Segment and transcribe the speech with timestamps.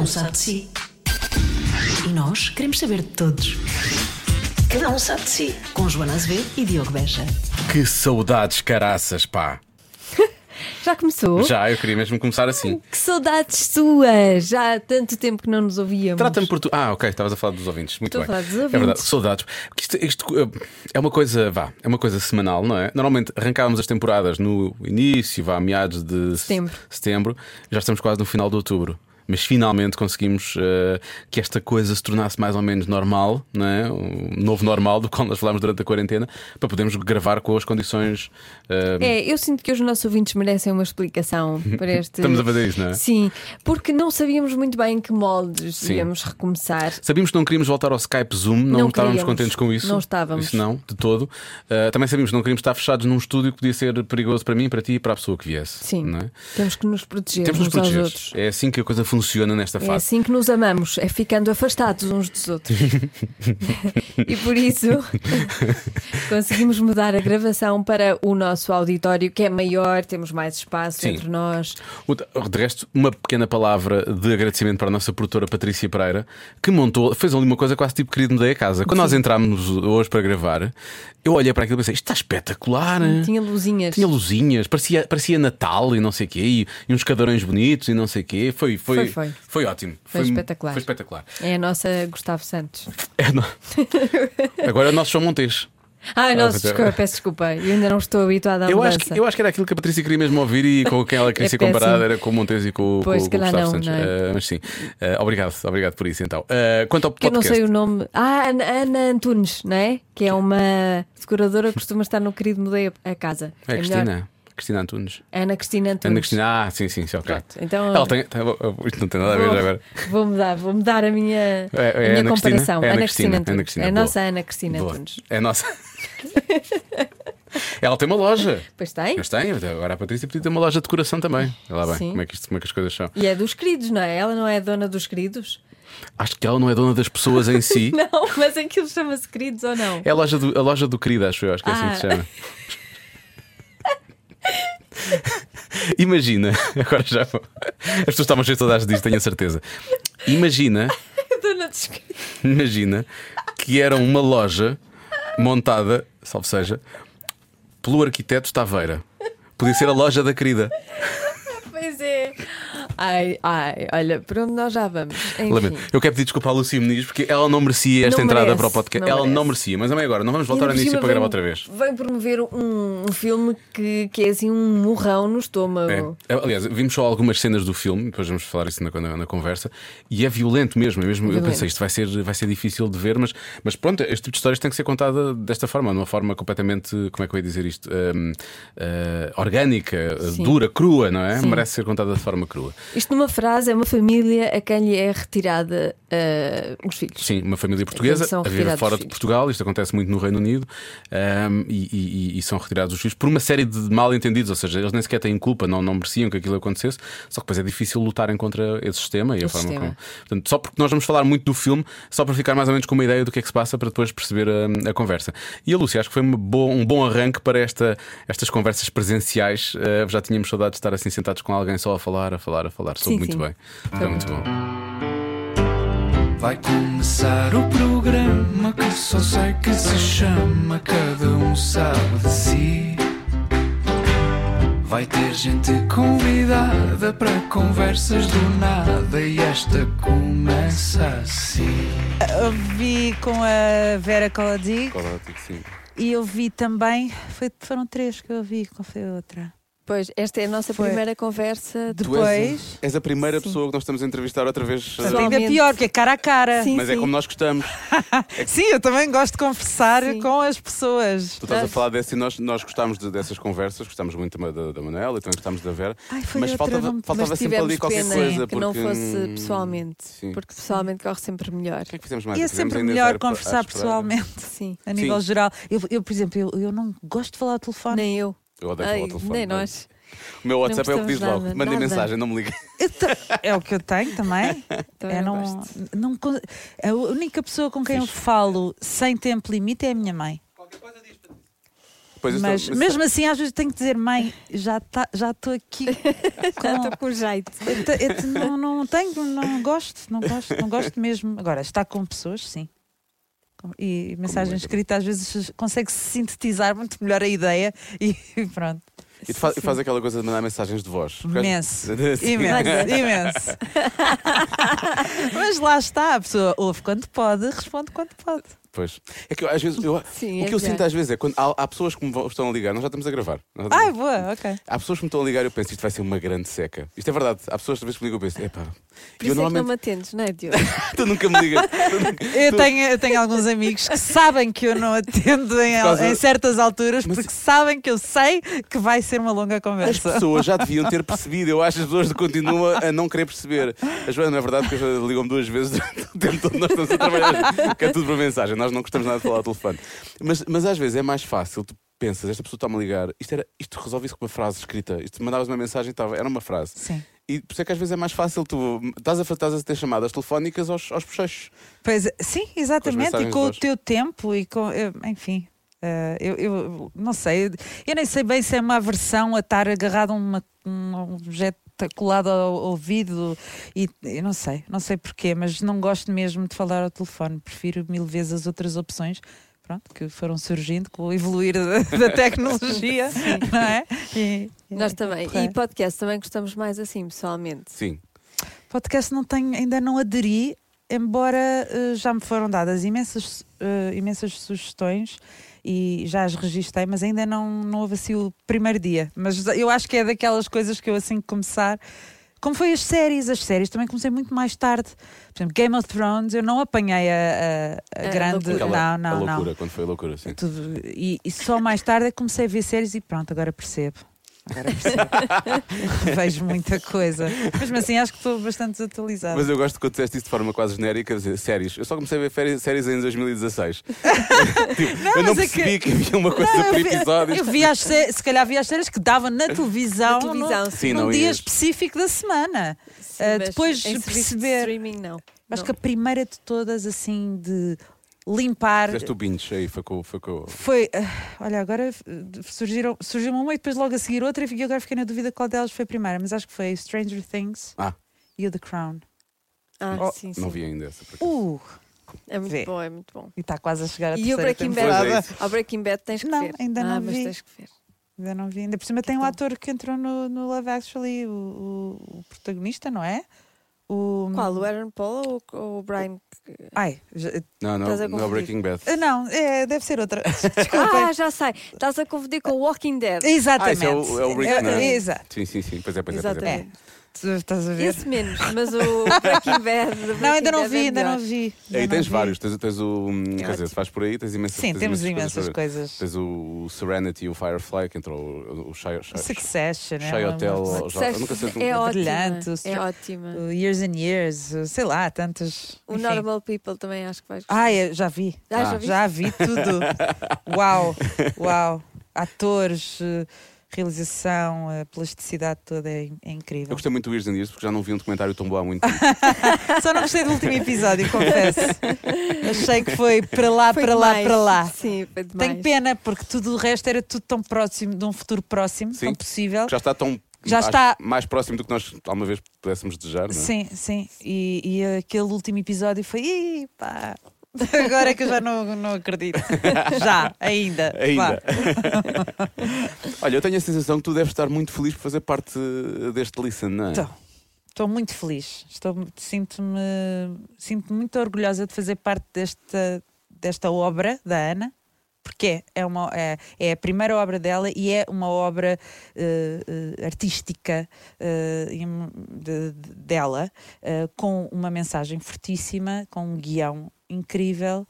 [0.00, 0.68] um sabe de si.
[2.06, 3.56] E nós queremos saber de todos.
[4.70, 5.54] Cada um sabe de si.
[5.74, 7.24] Com Joana Azevedo e Diogo Beja.
[7.72, 9.60] Que saudades, caraças, pá.
[10.84, 11.42] Já começou?
[11.44, 12.80] Já, eu queria mesmo começar assim.
[12.90, 14.46] Que saudades suas!
[14.48, 16.18] Já há tanto tempo que não nos ouvíamos.
[16.18, 16.68] Trata-me por tu.
[16.72, 17.98] Ah, ok, estavas a falar dos ouvintes.
[17.98, 18.44] Muito Estou a bem.
[18.44, 18.78] falar dos É ouvintes.
[18.80, 19.46] verdade, saudades.
[19.68, 20.48] Porque isto, isto, eh,
[20.94, 22.90] é uma coisa, vá, é uma coisa semanal, não é?
[22.94, 26.74] Normalmente arrancávamos as temporadas no início, vá, meados de Setembro.
[26.88, 27.36] setembro.
[27.70, 28.98] Já estamos quase no final de outubro.
[29.30, 33.90] Mas finalmente conseguimos eh, que esta coisa se tornasse mais ou menos normal, não é?
[33.90, 37.64] um novo normal do qual nós falámos durante a quarentena, para podermos gravar com as
[37.64, 38.30] condições.
[38.68, 42.20] eh, É, eu sinto que os nossos ouvintes merecem uma explicação para este.
[42.20, 42.94] Estamos a fazer isso, não é?
[42.94, 43.30] Sim,
[43.62, 45.94] porque não sabíamos muito bem em que moldes Sim.
[45.94, 46.92] íamos recomeçar.
[47.00, 49.86] Sabíamos que não queríamos voltar ao Skype Zoom, não, Não estávamos contentes com isso.
[49.86, 50.46] Não estávamos.
[50.46, 51.22] Isso não, de todo.
[51.22, 54.54] Uh, também sabíamos que não queríamos estar fechados num estúdio que podia ser perigoso para
[54.56, 55.84] mim, para ti e para a pessoa que viesse.
[55.84, 56.30] Sim, é?
[56.56, 58.02] temos que nos proteger Temos de nos proteger.
[58.02, 58.32] outros.
[58.34, 59.19] É assim que a coisa funciona
[59.56, 59.92] nesta É fase.
[59.92, 62.76] assim que nos amamos, é ficando afastados uns dos outros.
[64.26, 64.88] e por isso
[66.28, 71.10] conseguimos mudar a gravação para o nosso auditório, que é maior, temos mais espaço Sim.
[71.10, 71.74] entre nós.
[72.50, 76.26] De resto, uma pequena palavra de agradecimento para a nossa produtora Patrícia Pereira,
[76.62, 78.84] que montou, fez ali uma coisa quase tipo querido me dei a casa.
[78.84, 80.72] Quando nós entrámos hoje para gravar,
[81.24, 83.00] eu olhei para aquilo e pensei: isto está espetacular.
[83.24, 83.94] Tinha luzinhas.
[83.94, 87.88] Tinha luzinhas, parecia, parecia Natal e não sei o quê, e, e uns cadeirões bonitos
[87.88, 88.54] e não sei o quê.
[88.56, 89.64] Foi, foi, Foi, foi.
[89.64, 89.96] ótimo.
[90.04, 90.72] Foi espetacular.
[90.72, 91.24] Foi espetacular.
[91.40, 92.88] É a nossa Gustavo Santos.
[93.18, 93.44] É, não-
[94.68, 95.68] Agora é o nosso João Montes.
[96.16, 97.54] Ai, nossa, é- desculpa, peço desculpa.
[97.54, 98.96] Eu ainda não estou habituada à Eu mudança.
[98.96, 101.04] acho, que, eu acho que era aquilo que a Patrícia queria mesmo ouvir e com
[101.04, 103.36] quem ela queria É ser comparada era com o Montes e com, Pois, com, com
[103.36, 103.86] o Gustavo não, Santos.
[103.88, 104.00] não é?
[104.02, 104.60] Eh, mas sim,
[105.00, 106.44] Eh, obrigado, obrigado por isso então.
[106.48, 107.56] Eh, quanto ao Que eu não podcast.
[107.56, 108.06] sei o nome.
[108.14, 110.00] Ah, Ana, Ana Antunes, não é?
[110.14, 113.52] Que é uma seguradora que costuma estar no querido Mudei a Casa.
[113.68, 114.28] É a melhor- Cristina.
[114.56, 115.22] Cristina Antunes.
[115.32, 116.04] Ana Cristina Antunes.
[116.12, 117.34] Ana Cristina, ah, sim, sim, sim, ok.
[117.34, 119.80] Pronto, então- Ela tem, isto não tem nada a ver Vou, agora.
[120.10, 122.50] vou mudar, vou mudar a minha, É- é a minha Ana Cristina?
[122.58, 122.74] comparação.
[122.74, 123.62] É Ana Ana Cristina, Cristina Ana Antunes.
[123.64, 124.90] Cristina, é a nossa Ana Cristina Boa.
[124.92, 125.16] Antunes.
[125.30, 125.64] É a nossa.
[127.82, 128.62] Ela tem uma loja.
[128.76, 129.16] Pois tem.
[129.16, 131.52] Mas tem, agora a Patrícia podia ter uma loja de decoração também.
[131.68, 133.10] Olha lá bem, como é, que isto, como é que as coisas são.
[133.16, 134.16] E é dos queridos, não é?
[134.16, 135.60] Ela não é dona dos queridos?
[136.16, 137.90] Acho que ela não é dona das pessoas em si.
[137.94, 140.00] Não, mas aquilo chama-se queridos ou não?
[140.04, 141.88] É a loja do, a loja do querido, acho eu, acho que é assim que
[141.88, 141.94] Ah.
[141.96, 142.26] se chama.
[145.98, 147.42] Imagina, agora já vou.
[147.80, 149.60] As pessoas estavam cheias saudades disto, tenho a certeza.
[150.26, 150.88] Imagina,
[151.42, 152.16] dona dos queridos.
[152.44, 153.06] imagina
[153.58, 154.78] que era uma loja
[155.38, 156.80] montada, salve seja,
[157.82, 159.02] pelo arquiteto Taveira.
[159.56, 160.70] Podia ser a loja da querida.
[161.70, 162.34] Pois é.
[163.02, 165.14] Ai, ai, olha, para onde nós já vamos?
[165.38, 165.74] Enfim.
[165.90, 168.58] Eu quero pedir desculpa à Lucia Muniz porque ela não merecia esta Não entrada merece,
[168.58, 169.08] para o podcast.
[169.08, 169.34] ela merece.
[169.34, 171.64] não merecia, mas também agora, não vamos voltar ao início para gravar outra vez.
[171.78, 176.14] Vem promover um, um filme que, que é assim um murrão no estômago.
[176.28, 176.34] É.
[176.34, 179.70] Aliás, vimos só algumas cenas do filme, depois vamos falar isso na, na- na conversa,
[180.10, 181.02] e é violento mesmo.
[181.02, 181.50] é mesmo eu Violento.
[181.50, 183.32] pensei, isto vai ser, vai ser difícil de ver, mas,
[183.64, 186.34] mas pronto, este tipo de histórias tem que ser contada desta forma, de uma forma
[186.34, 187.88] completamente, como é que eu ia dizer isto?
[187.90, 188.32] Hum,
[188.76, 190.42] eh, orgânica, Sim.
[190.42, 191.38] dura, crua, não é?
[191.38, 191.48] Sim.
[191.48, 192.74] Merece ser contada de forma crua.
[192.94, 197.24] Isto numa frase é uma família a quem lhe é retirada ah, os filhos.
[197.24, 199.06] Sim, uma família portuguesa a viver fora de.
[199.06, 200.66] Portugal, isto acontece muito no Reino Unido,
[201.50, 201.88] hum, e,
[202.34, 204.92] e- e são retirados os filhos por uma série de mal entendidos, ou seja, eles
[204.92, 206.98] nem sequer têm culpa, não, não mereciam que aquilo acontecesse,
[207.28, 209.80] só que depois é difícil lutarem contra esse sistema e a forma sistema.
[209.80, 209.96] como.
[210.20, 212.86] Portanto, só porque nós vamos falar muito do filme, só para ficar mais ou menos
[212.86, 215.32] com uma ideia do que é que se passa para depois perceber a, a conversa.
[215.66, 217.96] E a Lúcia, acho que foi boa- um bom arranque para esta,
[218.26, 219.74] estas conversas presenciais.
[219.74, 222.66] Uh, já tínhamos saudade de estar assim sentados com alguém só a falar, a falar,
[222.66, 222.79] a falar.
[222.96, 223.38] Soube Sim, muito sim.
[223.38, 223.54] bem.
[223.98, 224.42] Foi muito bom.
[226.38, 232.96] Vai começar o programa que só sei que se chama Cada um sabe de si.
[234.84, 241.88] Vai ter gente convidada para conversas do nada e esta começa assim.
[242.40, 244.90] Eu vi com a Vera Coladig
[245.46, 245.60] Sim.
[245.96, 247.10] e eu vi também.
[247.28, 249.59] Foi, foram três que eu vi, qual foi a outra?
[249.90, 250.86] Pois, esta é a nossa Foi.
[250.86, 252.04] primeira conversa de...
[252.04, 252.78] Depois.
[252.80, 254.84] és, a primeira pessoa que nós estamos a entrevistar outra vez.
[254.84, 255.52] Portanto, ainda Pessoalmente.
[255.52, 256.62] pior, porque é cara a cara.
[256.62, 257.00] Sim, Mas é sim.
[257.00, 257.66] como nós gostamos.
[258.46, 260.20] Sim, eu também gosto de conversar Sim.
[260.20, 261.38] com as pessoas.
[261.40, 264.70] Tu estás a falar dessa e nós, nós gostámos de- dessas conversas, gostamos muito da,
[264.70, 265.96] da Manela e também gostámos da Vera.
[266.08, 268.46] Ai, foi mas outra, faltava, não- faltava Mas sempre ali qualquer pena coisa.
[268.46, 270.32] que não porque, fosse hum, pessoalmente, Sim.
[270.32, 271.82] porque pessoalmente corre sempre melhor.
[271.82, 272.38] O que é que fizemos mais?
[272.38, 273.64] E é Fizemos sempre ainda melhor conversar espera.
[273.66, 275.26] pessoalmente, Sim, a nível Sim.
[275.26, 275.50] geral.
[275.68, 277.96] Eu, eu, por exemplo, eu, eu não gosto de falar ao telefone.
[277.96, 278.36] nem eu.
[278.60, 279.32] Eu odeio falar ao telefone.
[279.32, 279.56] nem não.
[279.56, 279.88] nós.
[280.44, 281.40] O meu WhatsApp é o que diz logo.
[281.40, 281.78] Mandem nada.
[281.78, 282.52] mensagem, não me liguem.
[282.80, 283.06] Eu te-
[283.42, 284.64] É o que eu tenho também.
[284.98, 285.88] Também É, não gosto.
[285.96, 286.18] não,
[286.82, 290.40] a única pessoa com quem eu falo sem tempo limite é a minha mãe.
[292.20, 295.30] Pois isso Mas não- mesmo assim, às vezes tenho que dizer, mãe, já tá- já
[295.30, 295.86] estou aqui.
[296.62, 297.50] Já estou com jeito.
[297.66, 301.38] Eu te- eu te- não, não tenho, não gosto, não gosto, não gosto mesmo.
[301.40, 302.68] Agora, estar com pessoas, sim.
[303.78, 304.56] E mensagem é?
[304.56, 308.14] escrita às vezes consegue-se sintetizar muito melhor a ideia e
[308.54, 308.82] pronto.
[309.28, 311.20] E faz, faz aquela coisa de mandar mensagens de voz.
[311.24, 311.92] Imenso.
[311.92, 313.58] Imenso, imenso.
[315.34, 318.44] Mas lá está, a pessoa ouve quando pode, responde quando pode.
[318.72, 319.00] Pois.
[319.28, 321.16] É que eu, às vezes, eu- Sim, o é que eu sinto às vezes é
[321.16, 323.40] quando há, há pessoas que me vão- estão a ligar, nós já estamos a gravar.
[323.58, 324.54] Estamos- boa, ok.
[324.66, 326.48] Há pessoas que me estão a ligar e eu penso, isto vai ser uma grande
[326.48, 326.88] seca.
[326.96, 327.40] Isto é verdade.
[327.48, 328.62] Há pessoas que às vezes que me ligam e eu penso, epá.
[328.62, 328.80] Por eu isso
[329.24, 329.80] é que não me normalmente.
[329.90, 330.56] atendes, não é, Diogo?
[330.96, 331.62] tu nunca me ligas.
[331.62, 335.80] Nunca- Eu tu- tenho, eu tenho alguns amigos que sabem que eu não atendo em,
[335.80, 339.56] causa- em certas alturas Mas- porque sabem que eu sei que vai ser uma longa
[339.56, 340.12] As conversa.
[340.12, 341.50] pessoas já deviam ter percebido.
[341.50, 343.74] Eu acho que as pessoas continuam a não querer perceber.
[344.06, 346.70] A Joana, não é verdade que já ligam-me duas vezes durante o tempo todo nós
[346.70, 348.56] estamos a trabalhar, que é tudo por mensagem.
[348.60, 349.78] Nós não gostamos nada de falar ao telefone.
[350.20, 353.32] Mas, mas às vezes é mais fácil, tu pensas, esta pessoa está-me a ligar, isto,
[353.32, 355.02] era, isto resolve-se com uma frase escrita.
[355.02, 356.72] Isto mandavas uma mensagem e estava, era uma frase.
[356.76, 357.02] Sim.
[357.28, 359.62] E por isso é que às vezes é mais fácil, tu estás a, estás a
[359.62, 361.50] ter chamadas telefónicas aos, aos bochechos.
[361.82, 362.98] Pois, é, sim, exatamente.
[363.04, 364.70] mensagens E com o teu tempo e com.
[364.72, 365.46] eu- enfim.
[365.82, 367.46] eh, eu, eu não sei,
[367.86, 371.58] eu nem sei bem se é uma aversão a estar agarrado a uma, um objeto
[371.94, 373.36] colado ao ouvido
[373.74, 377.40] e eu não sei, não sei porquê, mas não gosto mesmo de falar ao telefone,
[377.40, 379.20] prefiro mil vezes as outras opções.
[379.62, 383.08] Pronto, que foram surgindo com o evoluir da, da tecnologia,
[383.52, 383.84] não é?
[384.16, 385.28] E- Nós também.
[385.32, 387.70] E podcast também gostamos mais assim, pessoalmente.
[387.70, 388.00] Sim.
[388.68, 390.56] Podcast não tenho, ainda não aderi,
[390.90, 395.18] embora eh, já me foram dadas imensas, eh, imensas sugestões
[395.64, 399.10] e já as registrei, mas ainda não, não houve assim o primeiro dia.
[399.14, 401.78] Mas eu acho que é daquelas coisas que eu assim que começar.
[402.40, 404.88] Como foi as séries, as séries também comecei muito mais tarde.
[405.34, 407.14] Por exemplo, Game of Thrones, eu não apanhei a,
[407.98, 408.32] a- a A grande.
[408.46, 408.54] loucura.
[408.64, 409.26] Aquela- Não, não, a não.
[409.34, 410.32] loucura, quando foi a loucura, sim.
[410.32, 413.52] Tudo- e, e só mais tarde é que comecei a ver séries e pronto, agora
[413.52, 413.98] percebo.
[414.50, 416.14] Agora percebo.
[416.16, 417.28] Vejo muita coisa.
[417.58, 419.36] Mesmo assim, acho que estou bastante desatualizada.
[419.36, 421.76] Mas eu gosto que quando disseste isso de forma quase genérica, dizer, séries.
[421.76, 423.82] Eu só comecei a ver férias- séries em 2016.
[424.76, 425.92] Tipo, eu não mas é que- percebi que...
[425.92, 427.38] havia uma coisa Não, por episódios.
[427.38, 430.70] Eu vi as se calhar vi as séries que davam na televisão, Na televisão, no-
[430.70, 431.36] Sim, num não dia ias.
[431.36, 432.76] específico da semana.
[433.00, 435.16] Sim, mas depois em serviço de perceber- streaming, não.
[435.50, 435.64] Acho Não.
[435.66, 437.76] que a primeira de todas, assim, de
[438.36, 438.88] limpar.
[438.88, 440.02] Fizeste o binge aí, foi com.
[440.02, 440.46] Foi com...
[440.46, 441.92] Foi, ah, olha, agora eh,
[442.44, 445.48] surgiram, surgiu uma e depois logo a seguir outra, e agora fiquei na dúvida qual
[445.48, 447.94] delas foi a primeira, mas acho que foi Stranger Things Ah.
[448.38, 449.00] e o The Crown.
[449.80, 450.40] Ah, Oh, sim, sim.
[450.40, 451.04] Não vi ainda essa.
[451.24, 451.60] Uh,
[452.28, 452.64] É muito Vê.
[452.64, 453.30] bom, é muito bom.
[453.36, 455.08] e está quase a chegar a E o terceira Breaking Bad?
[455.08, 455.34] É.
[455.42, 456.54] Ao Breaking Bad tens que Não, ver.
[456.58, 457.24] ainda ah, não mas vi.
[457.24, 457.68] tens que ver.
[458.18, 458.60] Ainda não vi.
[458.60, 459.26] Ainda por cima tem um bom.
[459.26, 463.22] ator que entrou no, no Love Actually, o, o- o protagonista, não é?
[463.92, 464.54] O, Qual?
[464.54, 466.18] O Aaron Paul ou, o Brian?
[466.76, 468.28] Ai, já- Não, não, Estás a não é.
[468.28, 468.80] Breaking Bad.
[468.86, 470.22] ah, não, é, deve ser outra.
[470.30, 471.02] Desculpem.
[471.04, 471.52] Ah, já sei.
[471.72, 473.24] Estás a confundir com o Walking Dead.
[473.24, 473.84] Exatamente.
[473.84, 474.84] Ah, é o- é o Rick, não é?
[474.94, 475.34] Exato.
[475.34, 475.80] Sim, sim, sim.
[475.82, 476.34] Pois é, pois é.
[476.34, 476.66] Pois é.
[477.12, 477.86] Estás a ver?
[477.88, 480.20] Esse menos, mas o Breaking Bad.
[480.20, 481.52] Não, ainda não vi, é ainda não vi.
[481.74, 482.12] Aí tens vi.
[482.12, 482.38] vários.
[482.38, 483.08] Tens, tens o.
[483.08, 483.68] hum, quer dizer, ótimo.
[483.68, 485.98] se faz por aí, tens imensas Sim, tens temos imensas coisas.
[485.98, 490.64] Tens o, Serenity e o Firefly, que entrou o, Shy, Succession, é Shy Hotel.
[491.18, 491.92] nunca sei é ótima.
[491.92, 493.34] Brilhante, o É Stra- ótima.
[493.36, 495.78] o Years and Years, sei lá, tantas.
[495.86, 495.98] O.
[495.98, 497.64] Normal People também acho que vais gostar.
[497.64, 498.36] Ah, já vi.
[498.48, 498.86] Ah, já viste?
[498.86, 499.80] já vi tudo.
[500.56, 500.96] uau,
[501.38, 501.82] uau.
[502.14, 503.24] Atores, eh,
[503.72, 506.74] realização, a plasticidade toda é, é Eu incrível.
[506.74, 508.80] gostei muito do and Years porque já não vi um documentário tão bom há muito
[508.82, 508.94] tempo.
[509.82, 511.60] Só não gostei do último episódio, confesso.
[512.50, 514.26] Achei que foi para lá, Foi para lá, demais.
[514.26, 514.66] para lá.
[514.66, 515.50] Sim, foi demais.
[515.50, 519.06] Tenho pena, porque tudo o resto era tudo tão próximo, de um futuro próximo, Sim.
[519.06, 519.66] tão possível.
[519.70, 520.20] Já está tão.
[520.44, 523.38] Já acho, está- mais próximo do que nós alguma vez pudéssemos desejar, não é?
[523.38, 524.08] Sim, sim.
[524.24, 526.20] E, e aquele último episódio foi.
[526.22, 527.14] "Ih, pá,
[527.84, 529.38] Agora é que eu já não, não acredito.
[529.98, 530.94] Já, ainda.
[530.98, 531.42] Ainda.
[533.22, 535.58] Olha, eu tenho a sensação que tu deves estar muito feliz por fazer parte
[536.14, 536.92] deste Listen, não é?
[536.92, 537.10] Estou.
[537.68, 538.66] Estou muito feliz.
[538.68, 539.78] Estou, sinto-me,
[540.58, 544.72] sinto-me muito orgulhosa de fazer parte desta, desta obra da Ana,
[545.22, 548.78] porque é, uma, é, é a primeira obra dela e é uma obra
[549.14, 549.60] eh,
[549.98, 550.88] eh, artística
[551.70, 553.50] im- de- de- dela,
[554.16, 557.86] com uma mensagem fortíssima, com um guião incrível.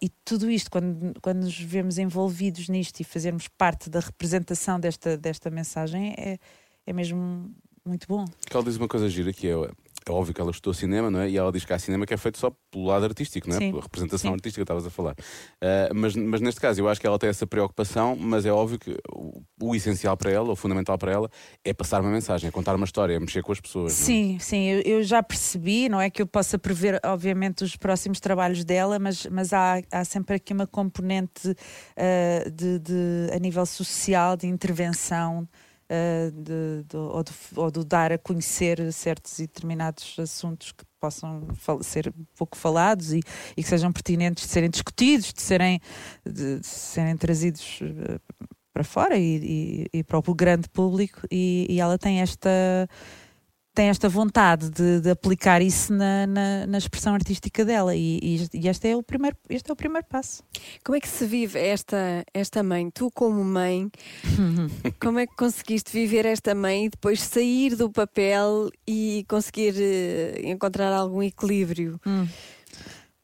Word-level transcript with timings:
e 0.00 0.08
tudo 0.24 0.50
isto, 0.50 0.70
quando, 0.70 1.12
quando 1.20 1.42
nos 1.42 1.58
vemos 1.58 1.98
envolvidos 1.98 2.68
nisto 2.68 3.00
e 3.00 3.04
fazermos 3.04 3.48
parte 3.48 3.90
da 3.90 4.00
representação 4.00 4.78
desta, 4.78 5.16
desta 5.16 5.50
mensagem, 5.50 6.14
é, 6.16 6.38
é 6.86 6.92
mesmo 6.92 7.50
muito 7.84 8.06
bom. 8.08 8.24
Ela 8.50 8.62
diz 8.62 8.76
uma 8.76 8.88
coisa 8.88 9.08
gira 9.08 9.32
que 9.32 9.48
é. 9.48 9.54
É 10.06 10.12
óbvio 10.12 10.34
que 10.34 10.40
ela 10.40 10.50
estudou 10.50 10.74
cinema, 10.74 11.10
não 11.10 11.20
é? 11.20 11.30
E 11.30 11.36
ela 11.38 11.50
diz 11.50 11.64
que 11.64 11.72
há 11.72 11.78
cinema 11.78 12.04
que 12.06 12.12
é 12.12 12.16
feito 12.16 12.38
só 12.38 12.52
pelo 12.70 12.84
lado 12.86 13.04
artístico, 13.04 13.48
não 13.48 13.56
é? 13.56 13.58
Sim, 13.58 13.70
Pela 13.70 13.82
representação 13.82 14.30
sim. 14.30 14.34
artística 14.34 14.60
que 14.60 14.64
estavas 14.64 14.86
a 14.86 14.90
falar. 14.90 15.14
Ah, 15.60 15.88
mas, 15.94 16.14
mas 16.14 16.40
neste 16.40 16.60
caso, 16.60 16.80
eu 16.80 16.88
acho 16.88 17.00
que 17.00 17.06
ela 17.06 17.18
tem 17.18 17.28
essa 17.30 17.46
preocupação, 17.46 18.14
mas 18.16 18.44
é 18.44 18.52
óbvio 18.52 18.78
que 18.78 18.96
o, 19.10 19.42
o 19.62 19.74
essencial 19.74 20.16
para 20.16 20.30
ela, 20.30 20.50
o 20.52 20.56
fundamental 20.56 20.98
para 20.98 21.12
ela, 21.12 21.30
é 21.64 21.72
passar 21.72 22.00
uma 22.00 22.10
mensagem, 22.10 22.48
é 22.48 22.50
contar 22.50 22.74
uma 22.74 22.84
história, 22.84 23.14
é 23.14 23.18
mexer 23.20 23.42
com 23.42 23.52
as 23.52 23.60
pessoas. 23.60 23.92
é? 23.92 23.94
Sim, 23.94 24.38
sim, 24.38 24.64
eu, 24.66 24.80
eu 24.82 25.02
já 25.02 25.22
percebi, 25.22 25.88
não 25.88 26.00
é 26.00 26.10
que 26.10 26.20
eu 26.20 26.26
possa 26.26 26.58
prever, 26.58 27.00
obviamente, 27.04 27.64
os 27.64 27.76
próximos 27.76 28.20
trabalhos 28.20 28.64
dela, 28.64 28.98
mas, 28.98 29.26
mas 29.26 29.52
há, 29.52 29.80
há 29.90 30.04
sempre 30.04 30.36
aqui 30.36 30.52
uma 30.52 30.66
componente 30.66 31.54
ah, 31.96 32.50
de, 32.50 32.78
de- 32.78 33.30
a 33.34 33.38
nível 33.38 33.64
social, 33.64 34.36
de 34.36 34.46
intervenção. 34.46 35.48
Ah, 35.94 36.30
de, 36.32 36.84
de- 36.88 36.96
ou, 36.96 37.22
de, 37.22 37.32
ou 37.56 37.70
de 37.70 37.84
dar 37.84 38.12
a 38.12 38.18
conhecer 38.18 38.92
certos 38.92 39.38
e 39.38 39.42
determinados 39.46 40.16
assuntos 40.18 40.72
que 40.72 40.84
possam 41.00 41.46
ser 41.82 42.12
pouco 42.36 42.56
falados 42.56 43.12
e, 43.12 43.20
e 43.56 43.62
que 43.62 43.68
sejam 43.68 43.92
pertinentes 43.92 44.44
de 44.44 44.50
serem 44.50 44.70
discutidos, 44.70 45.32
de 45.32 45.42
serem, 45.42 45.80
de, 46.24 46.58
de 46.60 46.66
serem 46.66 47.16
trazidos 47.16 47.78
eh, 47.82 48.18
para 48.72 48.84
fora 48.84 49.16
e, 49.16 49.86
e- 49.92 49.98
e 49.98 50.04
para 50.04 50.18
o 50.18 50.34
grande 50.34 50.68
público. 50.68 51.20
E, 51.30 51.66
e 51.70 51.80
ela 51.80 51.98
tem 51.98 52.20
esta 52.20 52.50
tem 53.74 53.88
esta 53.88 54.08
vontade 54.08 54.70
de, 54.70 55.00
de 55.00 55.10
aplicar 55.10 55.60
isso 55.60 55.92
na, 55.92 56.26
na, 56.26 56.66
na 56.66 56.78
expressão 56.78 57.12
artística 57.12 57.64
dela 57.64 57.94
e, 57.94 58.18
e, 58.54 58.68
este 58.68 58.88
é 58.88 58.96
o 58.96 59.02
primeiro 59.02 59.36
este 59.50 59.68
é 59.70 59.72
o 59.72 59.76
primeiro 59.76 60.06
passo 60.06 60.42
Como 60.84 60.96
é 60.96 61.00
que 61.00 61.08
se 61.08 61.26
vive 61.26 61.58
esta, 61.58 62.24
esta 62.32 62.62
mãe? 62.62 62.90
Tu, 62.90 63.10
como 63.10 63.42
mãe, 63.42 63.90
como 65.00 65.18
é 65.18 65.26
que 65.26 65.34
conseguiste 65.34 65.92
viver 65.92 66.24
esta 66.24 66.54
mãe 66.54 66.86
e 66.86 66.88
depois 66.88 67.20
sair 67.20 67.74
do 67.74 67.90
papel 67.90 68.70
e 68.86 69.24
conseguir 69.28 69.74
eh, 69.76 70.40
encontrar 70.44 70.92
algum 70.92 71.22
equilíbrio? 71.22 72.00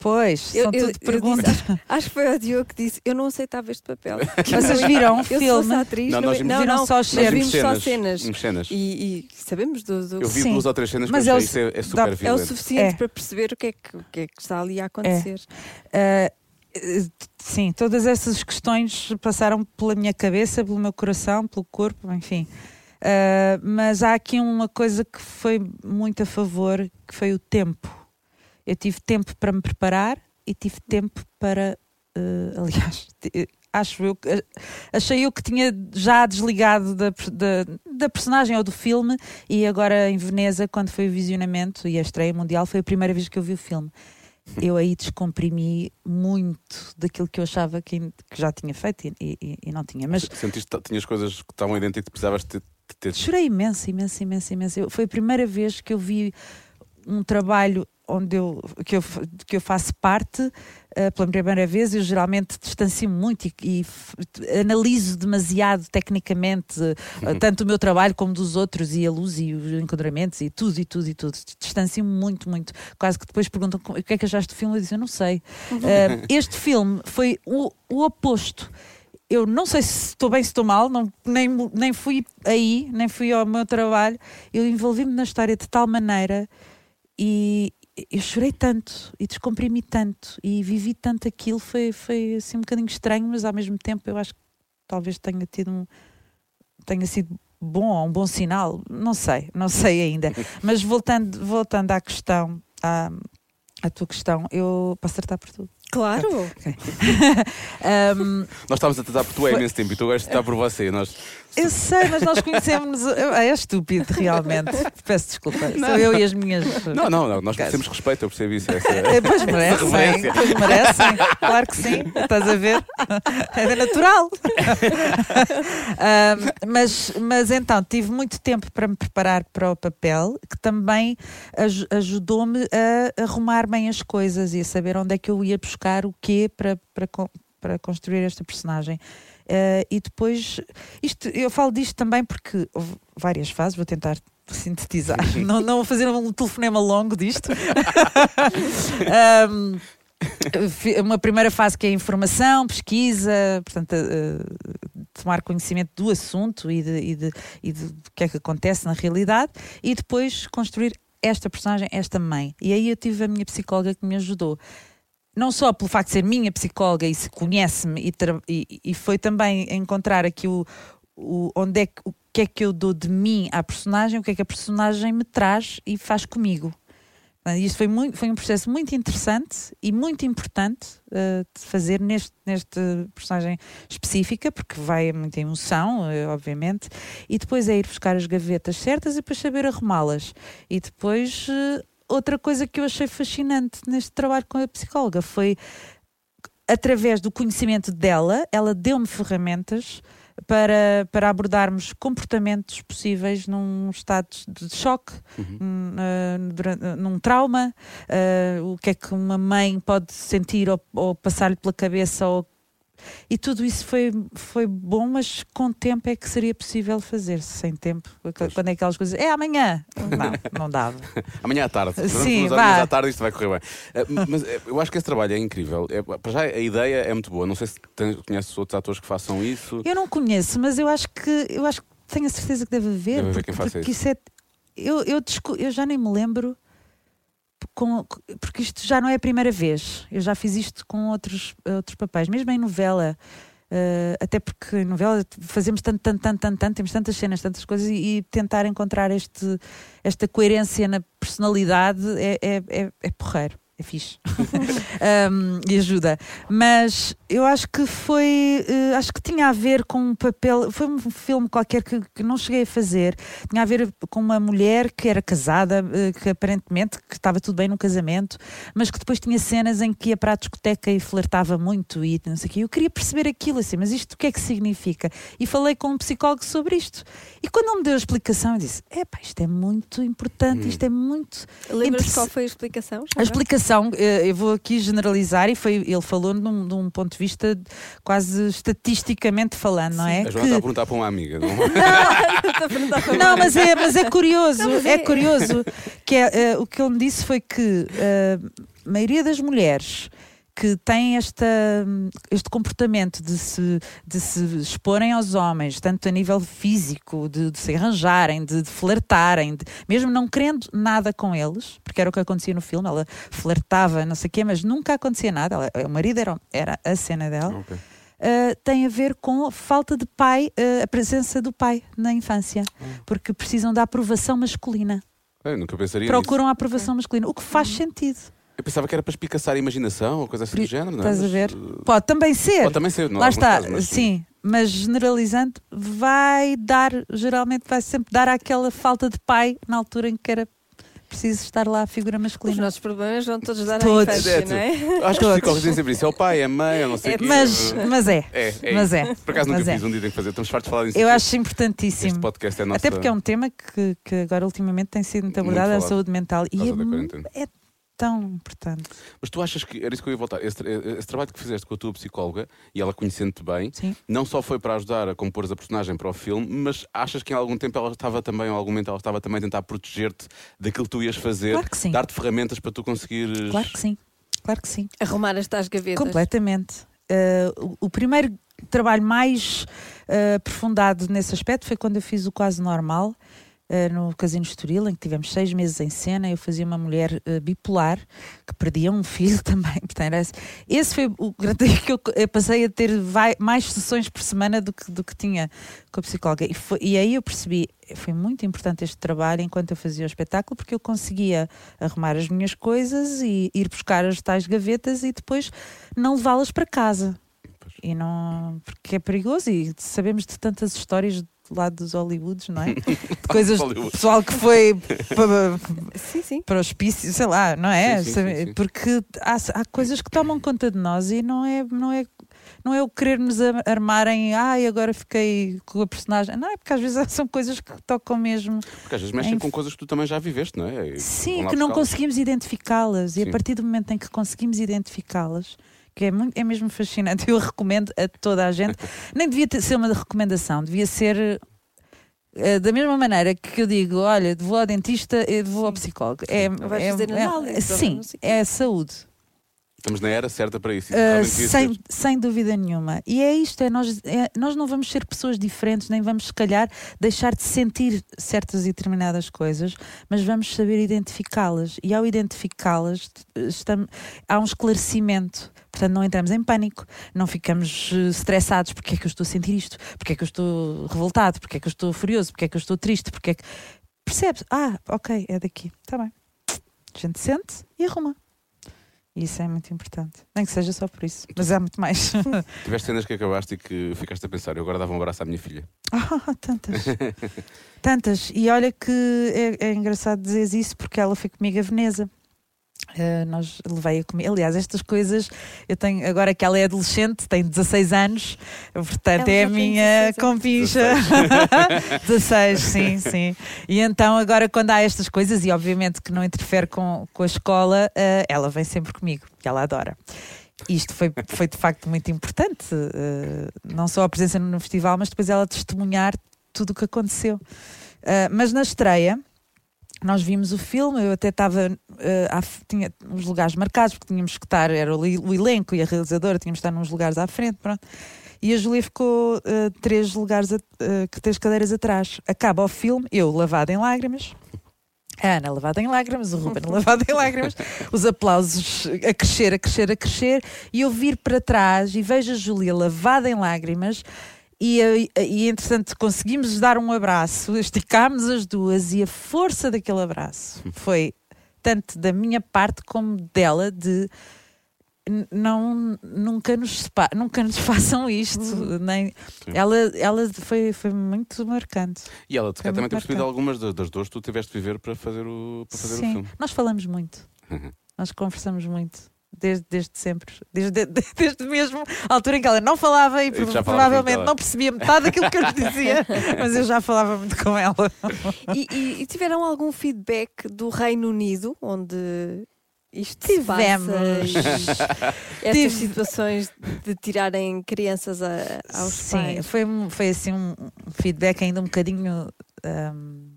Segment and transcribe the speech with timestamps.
[0.00, 3.71] Pois são tudo perguntas disse- acho, que foi o Diogo que disse: Eu não aceitava
[3.71, 4.19] este papel.
[4.45, 7.07] vocês viram o Eu filme atriz, Não, não, nós não, vimos- não, viram só nós
[7.07, 7.30] cenas.
[7.33, 7.83] vimos só cenas.
[7.85, 8.23] cenas.
[8.23, 8.69] Vimos cenas.
[8.71, 10.52] E, e sabemos do, do- Eu vi Sim.
[10.54, 12.33] duas ou três cenas Mas que eu é o- isso é, é dá- super é
[12.33, 12.97] o suficiente É.
[12.97, 15.38] para perceber o que, é que, o que é que está ali a acontecer.
[15.87, 16.28] Uh,
[17.07, 22.47] uh, sim, todas essas questões passaram pela minha cabeça, pelo meu coração, pelo corpo, enfim.
[23.02, 28.00] Uh, mas há aqui uma coisa que foi muito a favor, que foi o tempo.
[28.71, 31.77] Eu tive tempo para me preparar e tive tempo para,
[32.17, 33.09] uh, aliás,
[33.73, 34.45] acho eu que
[34.93, 37.65] achei eu que tinha já desligado da, da,
[37.99, 39.17] da personagem ou do filme
[39.49, 43.12] e agora em Veneza, quando foi o visionamento e a estreia mundial, foi a primeira
[43.12, 43.91] vez que eu vi o filme
[44.62, 47.99] eu aí descomprimi muito daquilo que eu achava que,
[48.31, 50.07] que já tinha feito e, e- e não tinha.
[50.09, 52.61] Mas Sentiste que tinhas coisas que estavam dentro e precisavas de ter.
[52.61, 54.81] de ter- chorei imenso, imenso, imenso, imenso.
[54.81, 56.33] Eu- foi a primeira vez que eu vi
[57.07, 59.05] um trabalho onde eu, que, eu,
[59.47, 60.50] que eu faço parte
[60.97, 61.95] eh, pela primeira vez.
[61.95, 63.87] Eu geralmente distancio muito e, e
[64.61, 66.81] analiso demasiado tecnicamente
[67.23, 70.50] eh, tanto o meu trabalho como dos outros e a luz e os enquadramentos e
[70.50, 71.38] tudo e tudo e tudo.
[71.59, 72.73] Distancio muito, muito.
[72.99, 74.76] Quase que depois perguntam "Como- o que é que achaste do filme.
[74.76, 75.43] Eu disse, eu não sei.
[75.85, 78.71] Eh, este filme foi o, o oposto
[79.33, 83.07] eu não sei se estou bem, se estou mal, não, nem, nem fui aí, nem
[83.09, 84.19] fui ao meu trabalho.
[84.52, 86.49] Eu envolvi-me na história de tal maneira
[87.17, 87.73] e
[88.11, 91.59] eu chorei tanto e descomprimi tanto e vivi tanto aquilo.
[91.59, 94.40] Foi, foi assim um bocadinho estranho, mas ao mesmo tempo eu acho que
[94.87, 95.87] talvez tenha tido um,
[96.85, 98.83] tenha sido bom ou um bom sinal.
[98.88, 100.33] Não sei, não sei ainda.
[100.62, 103.11] Mas voltando, voltando à questão, à,
[103.83, 105.71] à tua questão, eu posso tratar por tudo.
[105.90, 106.28] Claro!
[107.83, 110.54] Ahm, Nós estávamos a tratar por tu há imenso tempo e tu agora tratar por
[110.54, 110.90] você.
[110.90, 111.16] Nós...
[111.57, 113.04] Eu sei, mas nós conhecemos.
[113.07, 114.71] É estúpido, realmente.
[115.04, 115.59] Peço desculpa.
[115.59, 116.64] Sou eu e as minhas.
[116.87, 118.71] Não, não, não, nós merecemos respeito, eu percebi isso.
[118.71, 118.88] Essa...
[118.88, 121.07] Eh, Pois merecem, pois merecem,
[121.38, 122.85] claro que sim, estás a ver?
[123.57, 124.30] É natural.
[126.66, 131.16] Mas, mas então, tive muito tempo para me preparar para o papel, que também
[131.57, 135.59] aj- ajudou-me a arrumar bem as coisas e a saber onde é que eu ia
[135.59, 137.09] buscar o quê para, para,
[137.61, 138.99] para construir esta personagem.
[139.52, 140.61] Eh, e depois,
[141.02, 144.16] isto, eu falo disto também porque houve várias fases, vou tentar
[144.47, 147.49] sintetizar, não, não vou fazer um telefonema longo disto.
[150.71, 153.33] Fi- uma primeira fase que é a informação, pesquisa,
[153.64, 154.38] portanto, eh,
[155.14, 157.30] tomar conhecimento do assunto e, de, e, de,
[157.62, 159.52] e de- do que é que acontece na realidade,
[159.83, 160.92] e depois construir
[161.23, 162.54] esta personagem, esta mãe.
[162.61, 164.59] E aí eu tive a minha psicóloga que me ajudou
[165.37, 168.12] não só pelo facto de ser minha psicóloga e se conhece-me e,
[168.49, 170.64] e- e foi também encontrar aqui o,
[171.16, 174.22] o- onde é que, o que é que eu dou de mim à personagem, o
[174.22, 176.72] que é que a personagem me traz e faz comigo.
[177.58, 182.32] Isto foi, muito, foi um processo muito interessante e muito importante eh, de fazer neste,
[182.44, 182.78] neste
[183.14, 183.56] personagem
[183.88, 186.88] específica, porque vai muita emoção, eh, obviamente,
[187.28, 190.34] e depois é ir buscar as gavetas certas e depois saber arrumá-las.
[190.68, 195.57] E depois eh, outra coisa que eu achei fascinante neste trabalho com a psicóloga foi
[196.69, 200.02] através do conhecimento dela, ela deu-me ferramentas
[200.47, 205.12] para, para abordarmos comportamentos possíveis num estado de choque,
[205.61, 207.75] num, ah, durante- num trauma,
[208.09, 212.47] ah, o que é que uma mãe pode sentir ou, ou passar-lhe pela cabeça ou
[213.28, 217.40] e tudo isso foi, foi bom, mas com tempo é que seria possível fazer.
[217.42, 218.09] Sem tempo,
[218.54, 219.85] quando é aquelas coisas, é amanhã.
[219.97, 220.97] Não, não dava.
[221.42, 222.09] Amanhã à tarde.
[222.09, 222.57] Sim, vá.
[222.62, 223.69] amanhã à tarde isto vai correr bem.
[223.95, 225.87] Eh, Mas eh, eu acho que esse trabalho é incrível.
[225.90, 227.47] É, para já a ideia é muito boa.
[227.47, 229.80] Não sei se tens- conheces outros atores que façam isso.
[229.85, 232.88] Eu não conheço, mas eu acho que eu acho que tenho a certeza que deve
[232.88, 232.99] haver.
[233.16, 234.00] Deve haver porque, quem faça porque isso.
[234.00, 234.16] isso é.
[234.76, 235.21] Eu, eu,
[235.59, 236.57] eu já nem me lembro
[237.75, 238.05] com-
[238.40, 240.07] porque isto já não é a primeira vez.
[240.11, 243.17] Eu já fiz isto com outros, outros papéis, mesmo em novela.
[243.73, 247.64] eh, até porque em novela fazemos tanto, tanto, tanto, tanto, tanto, temos tantas cenas, tantas
[247.64, 249.47] coisas, e, e tentar encontrar este,
[250.02, 253.57] esta coerência na personalidade é, é, é, é porreiro.
[253.80, 254.18] É fixe.
[255.00, 256.18] Um, e ajuda.
[256.49, 258.66] Mas eu acho que foi.
[258.68, 260.70] eh, acho que tinha a ver com um papel.
[260.70, 263.16] Foi um filme qualquer que, que não cheguei a fazer.
[263.49, 267.56] Tinha a ver com uma mulher que era casada, eh, que aparentemente que estava tudo
[267.56, 268.37] bem no casamento,
[268.75, 272.20] mas que depois tinha cenas em que ia para a discoteca e flertava muito e
[272.26, 272.60] não sei o quê.
[272.60, 275.08] Eu queria perceber aquilo assim, mas isto o que é que significa?
[275.38, 277.04] E falei com um psicólogo sobre isto.
[277.42, 280.68] E quando ele me deu a explicação, eu disse: é pá, isto é muito importante,
[280.68, 281.46] isto é muito.
[281.70, 283.04] Lembras qual foi a explicação?
[283.14, 286.91] Já A explicação, eh, eu vou aqui generalizar, e foi, ele falou num, de um
[286.91, 287.59] ponto de vista
[288.05, 290.23] quase estatisticamente falando, não é?
[290.23, 291.39] A Joana está a Que- perguntar para uma amiga.
[291.39, 291.49] Não?
[292.69, 294.93] Perguntar para não, mas é, mas é curioso, Não, mas é...
[294.95, 295.65] é- curioso
[296.05, 298.39] que é, eh, o que ele me disse foi que eh,
[298.87, 300.11] a maioria das mulheres
[300.54, 301.45] que têm esta,
[302.30, 307.59] este comportamento de se, de se exporem aos homens, tanto a nível físico, de, de
[307.59, 312.12] se arranjarem, de, de flertarem, de- mesmo não querendo nada com eles, porque era o
[312.12, 315.87] que acontecia no filme, ela flertava, não sei o quê, mas nunca acontecia nada, ela-
[315.87, 317.76] o marido era, era a cena dela Ok.
[317.76, 322.12] uh, tem a ver com a falta de pai, uh, a presença do pai na
[322.12, 322.85] infância, Hum.
[323.07, 325.02] porque precisam da aprovação masculina.
[325.42, 328.19] Eu nunca pensaria Procuram a aprovação masculina, o que faz sentido.
[328.61, 331.11] Eu pensava que era para espicaçar a imaginação ou coisa assim do género, não é?
[331.11, 331.50] Estás a Mas, ver?
[331.52, 332.62] uh, Pode também ser.
[332.64, 337.62] Pode também ser, não Lá alguns está, casos, mas- sim, mas generalizando, vai dar, geralmente
[337.67, 340.47] vai sempre dar àquela falta de pai na altura em que era
[341.09, 342.62] preciso estar lá a figura Os masculina.
[342.62, 344.14] nossos problemas vão todos dar Todos.
[344.14, 345.05] à infância, não é?
[345.07, 346.05] Acho que os psicólogos dizem sempre isso.
[346.05, 347.25] É o pai, é a mãe, eu não sei o quê.
[347.26, 349.14] Mas, mas é, É, é mas é.
[349.17, 349.73] Por acaso nunca mas é.
[349.75, 350.29] fiz, um dia que fazer.
[350.29, 350.99] Estamos fartos de falar disso.
[350.99, 352.09] Eu acho importantíssimo.
[352.11, 352.76] Este podcast é nossa...
[352.79, 355.75] Até porque é um tema que, que agora ultimamente tem sido muito Muito abordado, a
[355.81, 355.88] falado.
[355.88, 356.45] saúde mental.
[356.52, 357.29] E causa é, da mu- quarentena.
[357.35, 357.47] é
[358.00, 358.85] tão importante.
[359.21, 360.62] Mas tu achas que, era isso que eu ia voltar, esse,
[360.97, 363.95] esse trabalho que fizeste com a tua psicóloga, e ela conhecendo-te bem, Sim.
[364.09, 367.35] não só foi para ajudar a compor a personagem para o filme, mas achas que
[367.35, 369.62] em algum tempo ela estava também, ou em algum momento ela estava também a tentar
[369.62, 370.28] proteger-te
[370.59, 373.50] daquilo que tu ias fazer, Claro dar-te ferramentas para tu conseguires.
[373.50, 373.99] Claro que sim.
[374.42, 374.88] Claro que sim.
[374.99, 376.02] Arrumar as tais gavetas.
[376.02, 376.87] Completamente.
[377.11, 378.33] Uh, o, o primeiro
[378.71, 379.64] trabalho mais
[380.09, 383.14] uh, aprofundado nesse aspecto foi quando eu fiz o Quase Normal.
[383.71, 387.23] Uh, no Casino Estoril, em que tivemos seis meses em cena, eu fazia uma mulher
[387.27, 387.99] uh, bipolar
[388.47, 389.78] que perdia um filho também.
[389.80, 390.33] Portanto, esse,
[390.69, 394.61] esse foi o grande que eu, eu passei a ter vai- mais sessões por semana
[394.61, 395.49] do que, do que tinha
[395.93, 396.45] com a psicóloga.
[396.45, 400.06] E, foi- e aí eu percebi, foi muito importante este trabalho enquanto eu fazia o
[400.06, 405.13] espetáculo, porque eu conseguia arrumar as minhas coisas e ir buscar as tais gavetas e
[405.13, 405.50] depois
[405.97, 407.17] não levá-las para casa.
[407.83, 412.75] E não, porque é perigoso e sabemos de tantas histórias lado dos Hollywoods, não é?
[412.75, 413.91] De coisas de Hollywood.
[413.93, 414.75] pessoal que foi
[415.08, 415.58] para,
[415.99, 416.43] Sim, sim.
[416.43, 417.99] para o hospício, sei lá, não é?
[417.99, 418.52] Sim, sim, Sabe- sim, sim.
[418.54, 422.04] Porque há, há coisas que tomam conta de nós e não é, não é,
[422.65, 426.36] não é o querermos a- armar em ai, agora fiquei com a personagem.
[426.36, 428.60] Não é porque às vezes são coisas que tocam mesmo.
[428.82, 430.91] Porque às vezes mexem Em- com coisas que tu também já viveste, não é?
[430.91, 433.17] E Sim, que não conseguimos identificá-las.
[433.17, 433.28] E Sim.
[433.28, 435.56] a partir do momento em que conseguimos identificá-las,
[436.00, 438.75] que é, muito, é mesmo fascinante, eu recomendo a toda a gente.
[439.15, 441.39] Nem devia ter- ser uma recomendação, devia ser.
[442.34, 446.25] eh, da mesma maneira que eu digo, olha, vou ao dentista, eu vou ao psicólogo.
[446.26, 448.95] É, Vais é- fazer é- análise, ou sim, é a saúde.
[449.80, 450.93] Estamos na era certa para isso.
[450.93, 453.02] Uh, sem, sem dúvida nenhuma.
[453.06, 456.34] E é isto: é nós, é- nós não vamos ser pessoas diferentes, nem vamos, se
[456.34, 456.69] calhar,
[457.00, 459.75] deixar de sentir certas e determinadas coisas,
[460.08, 461.78] mas vamos saber identificá-las.
[461.82, 463.10] E ao identificá-las,
[464.28, 465.50] há um esclarecimento.
[465.73, 468.75] Portanto, não entramos em pânico, não ficamos eh, estressados.
[468.75, 469.78] Porque é que eu estou a sentir isto?
[469.97, 471.40] Porque é que eu estou revoltado?
[471.40, 472.32] Porque é que eu estou furioso?
[472.32, 473.10] Porque é que eu estou triste?
[473.10, 473.45] Porque é que.
[474.04, 474.45] Percebes?
[474.50, 475.73] Ah, ok, é daqui.
[475.82, 476.12] Está bem.
[476.95, 478.14] A gente sente e arruma.
[479.14, 480.25] E isso é muito importante.
[480.34, 481.26] Nem que seja só por isso.
[481.36, 482.12] Mas há muito mais.
[482.64, 485.26] Tiveste cenas que acabaste e que ficaste a pensar, eu agora dava um abraço à
[485.26, 485.68] minha filha.
[485.92, 486.84] Ah, tantas.
[487.82, 488.32] tantas.
[488.34, 492.08] E olha que é, é engraçado dizer isso porque ela foi comigo a Veneza.
[492.99, 494.29] Eh, nós levei a comer.
[494.29, 495.31] Aliás, estas coisas
[495.69, 498.39] eu tenho agora que ela é adolescente, tem 16 anos,
[498.73, 500.95] portanto Ela é a minha 16 compincha.
[502.07, 503.37] 16, sim, sim.
[503.69, 507.26] E então, agora, quando há estas coisas, e obviamente que não interfere com, com a
[507.26, 509.97] escola, eh, ela vem sempre comigo e ela adora.
[510.69, 515.09] Isto foi, foi de facto muito importante, eh, não só a presença no festival, mas
[515.09, 516.15] depois ela testemunhar
[516.53, 517.41] tudo o que aconteceu.
[518.31, 519.21] Mas na estreia,
[520.02, 524.39] nós vimos o filme, eu até estava, eh, f- tinha uns lugares marcados, porque tínhamos
[524.39, 527.26] que estar, era o, o elenco e a realizadora, tínhamos que estar nos lugares à
[527.26, 527.80] frente, pronto.
[528.43, 532.21] E a Júlia ficou eh, três lugares, a- eh, que três cadeiras atrás.
[532.26, 534.34] Acaba o filme, eu lavada em lágrimas,
[535.23, 537.54] A Ana lavada em lágrimas, o Ruben lavado em lágrimas,
[537.93, 542.32] os aplausos a crescer, a crescer, a crescer, e eu vir para trás e vejo
[542.32, 544.02] a Júlia lavada em lágrimas.
[544.60, 550.00] E, eh, e entretanto conseguimos dar um abraço, esticámos as duas e a força daquele
[550.02, 551.14] abraço foi
[551.62, 554.06] tanto da minha parte como dela de
[555.32, 559.12] não nunca nos nunca nos façam isto nem
[559.46, 562.02] ela ela foi foi muito marcante.
[562.28, 564.78] E ela Foi também tem percebido algumas da- das dores que tu tiveste de viver
[564.78, 566.28] para fazer o, para fazer o sim filme.
[566.38, 567.28] nós falamos muito.
[567.50, 567.73] Uhum.
[567.99, 570.34] nós conversamos muito desde, desde sempre.
[570.52, 574.71] Desde, desde mesmo a altura em que ela não falava e muito provavelmente não percebia
[574.73, 576.06] metade daquilo que eu lhe dizia
[576.38, 577.75] mas eu já falava muito com ela.
[578.54, 581.97] E, e- e tiveram algum feedback do Reino Unido, onde
[582.93, 583.88] isto Tivemos.
[585.43, 586.52] estas Tive- situações
[586.84, 589.47] de tirarem crianças a- aos Sim, pais?
[589.47, 590.50] foi, um- foi assim um
[590.86, 592.28] um feedback ainda um bocadinho
[592.64, 593.28] ahm,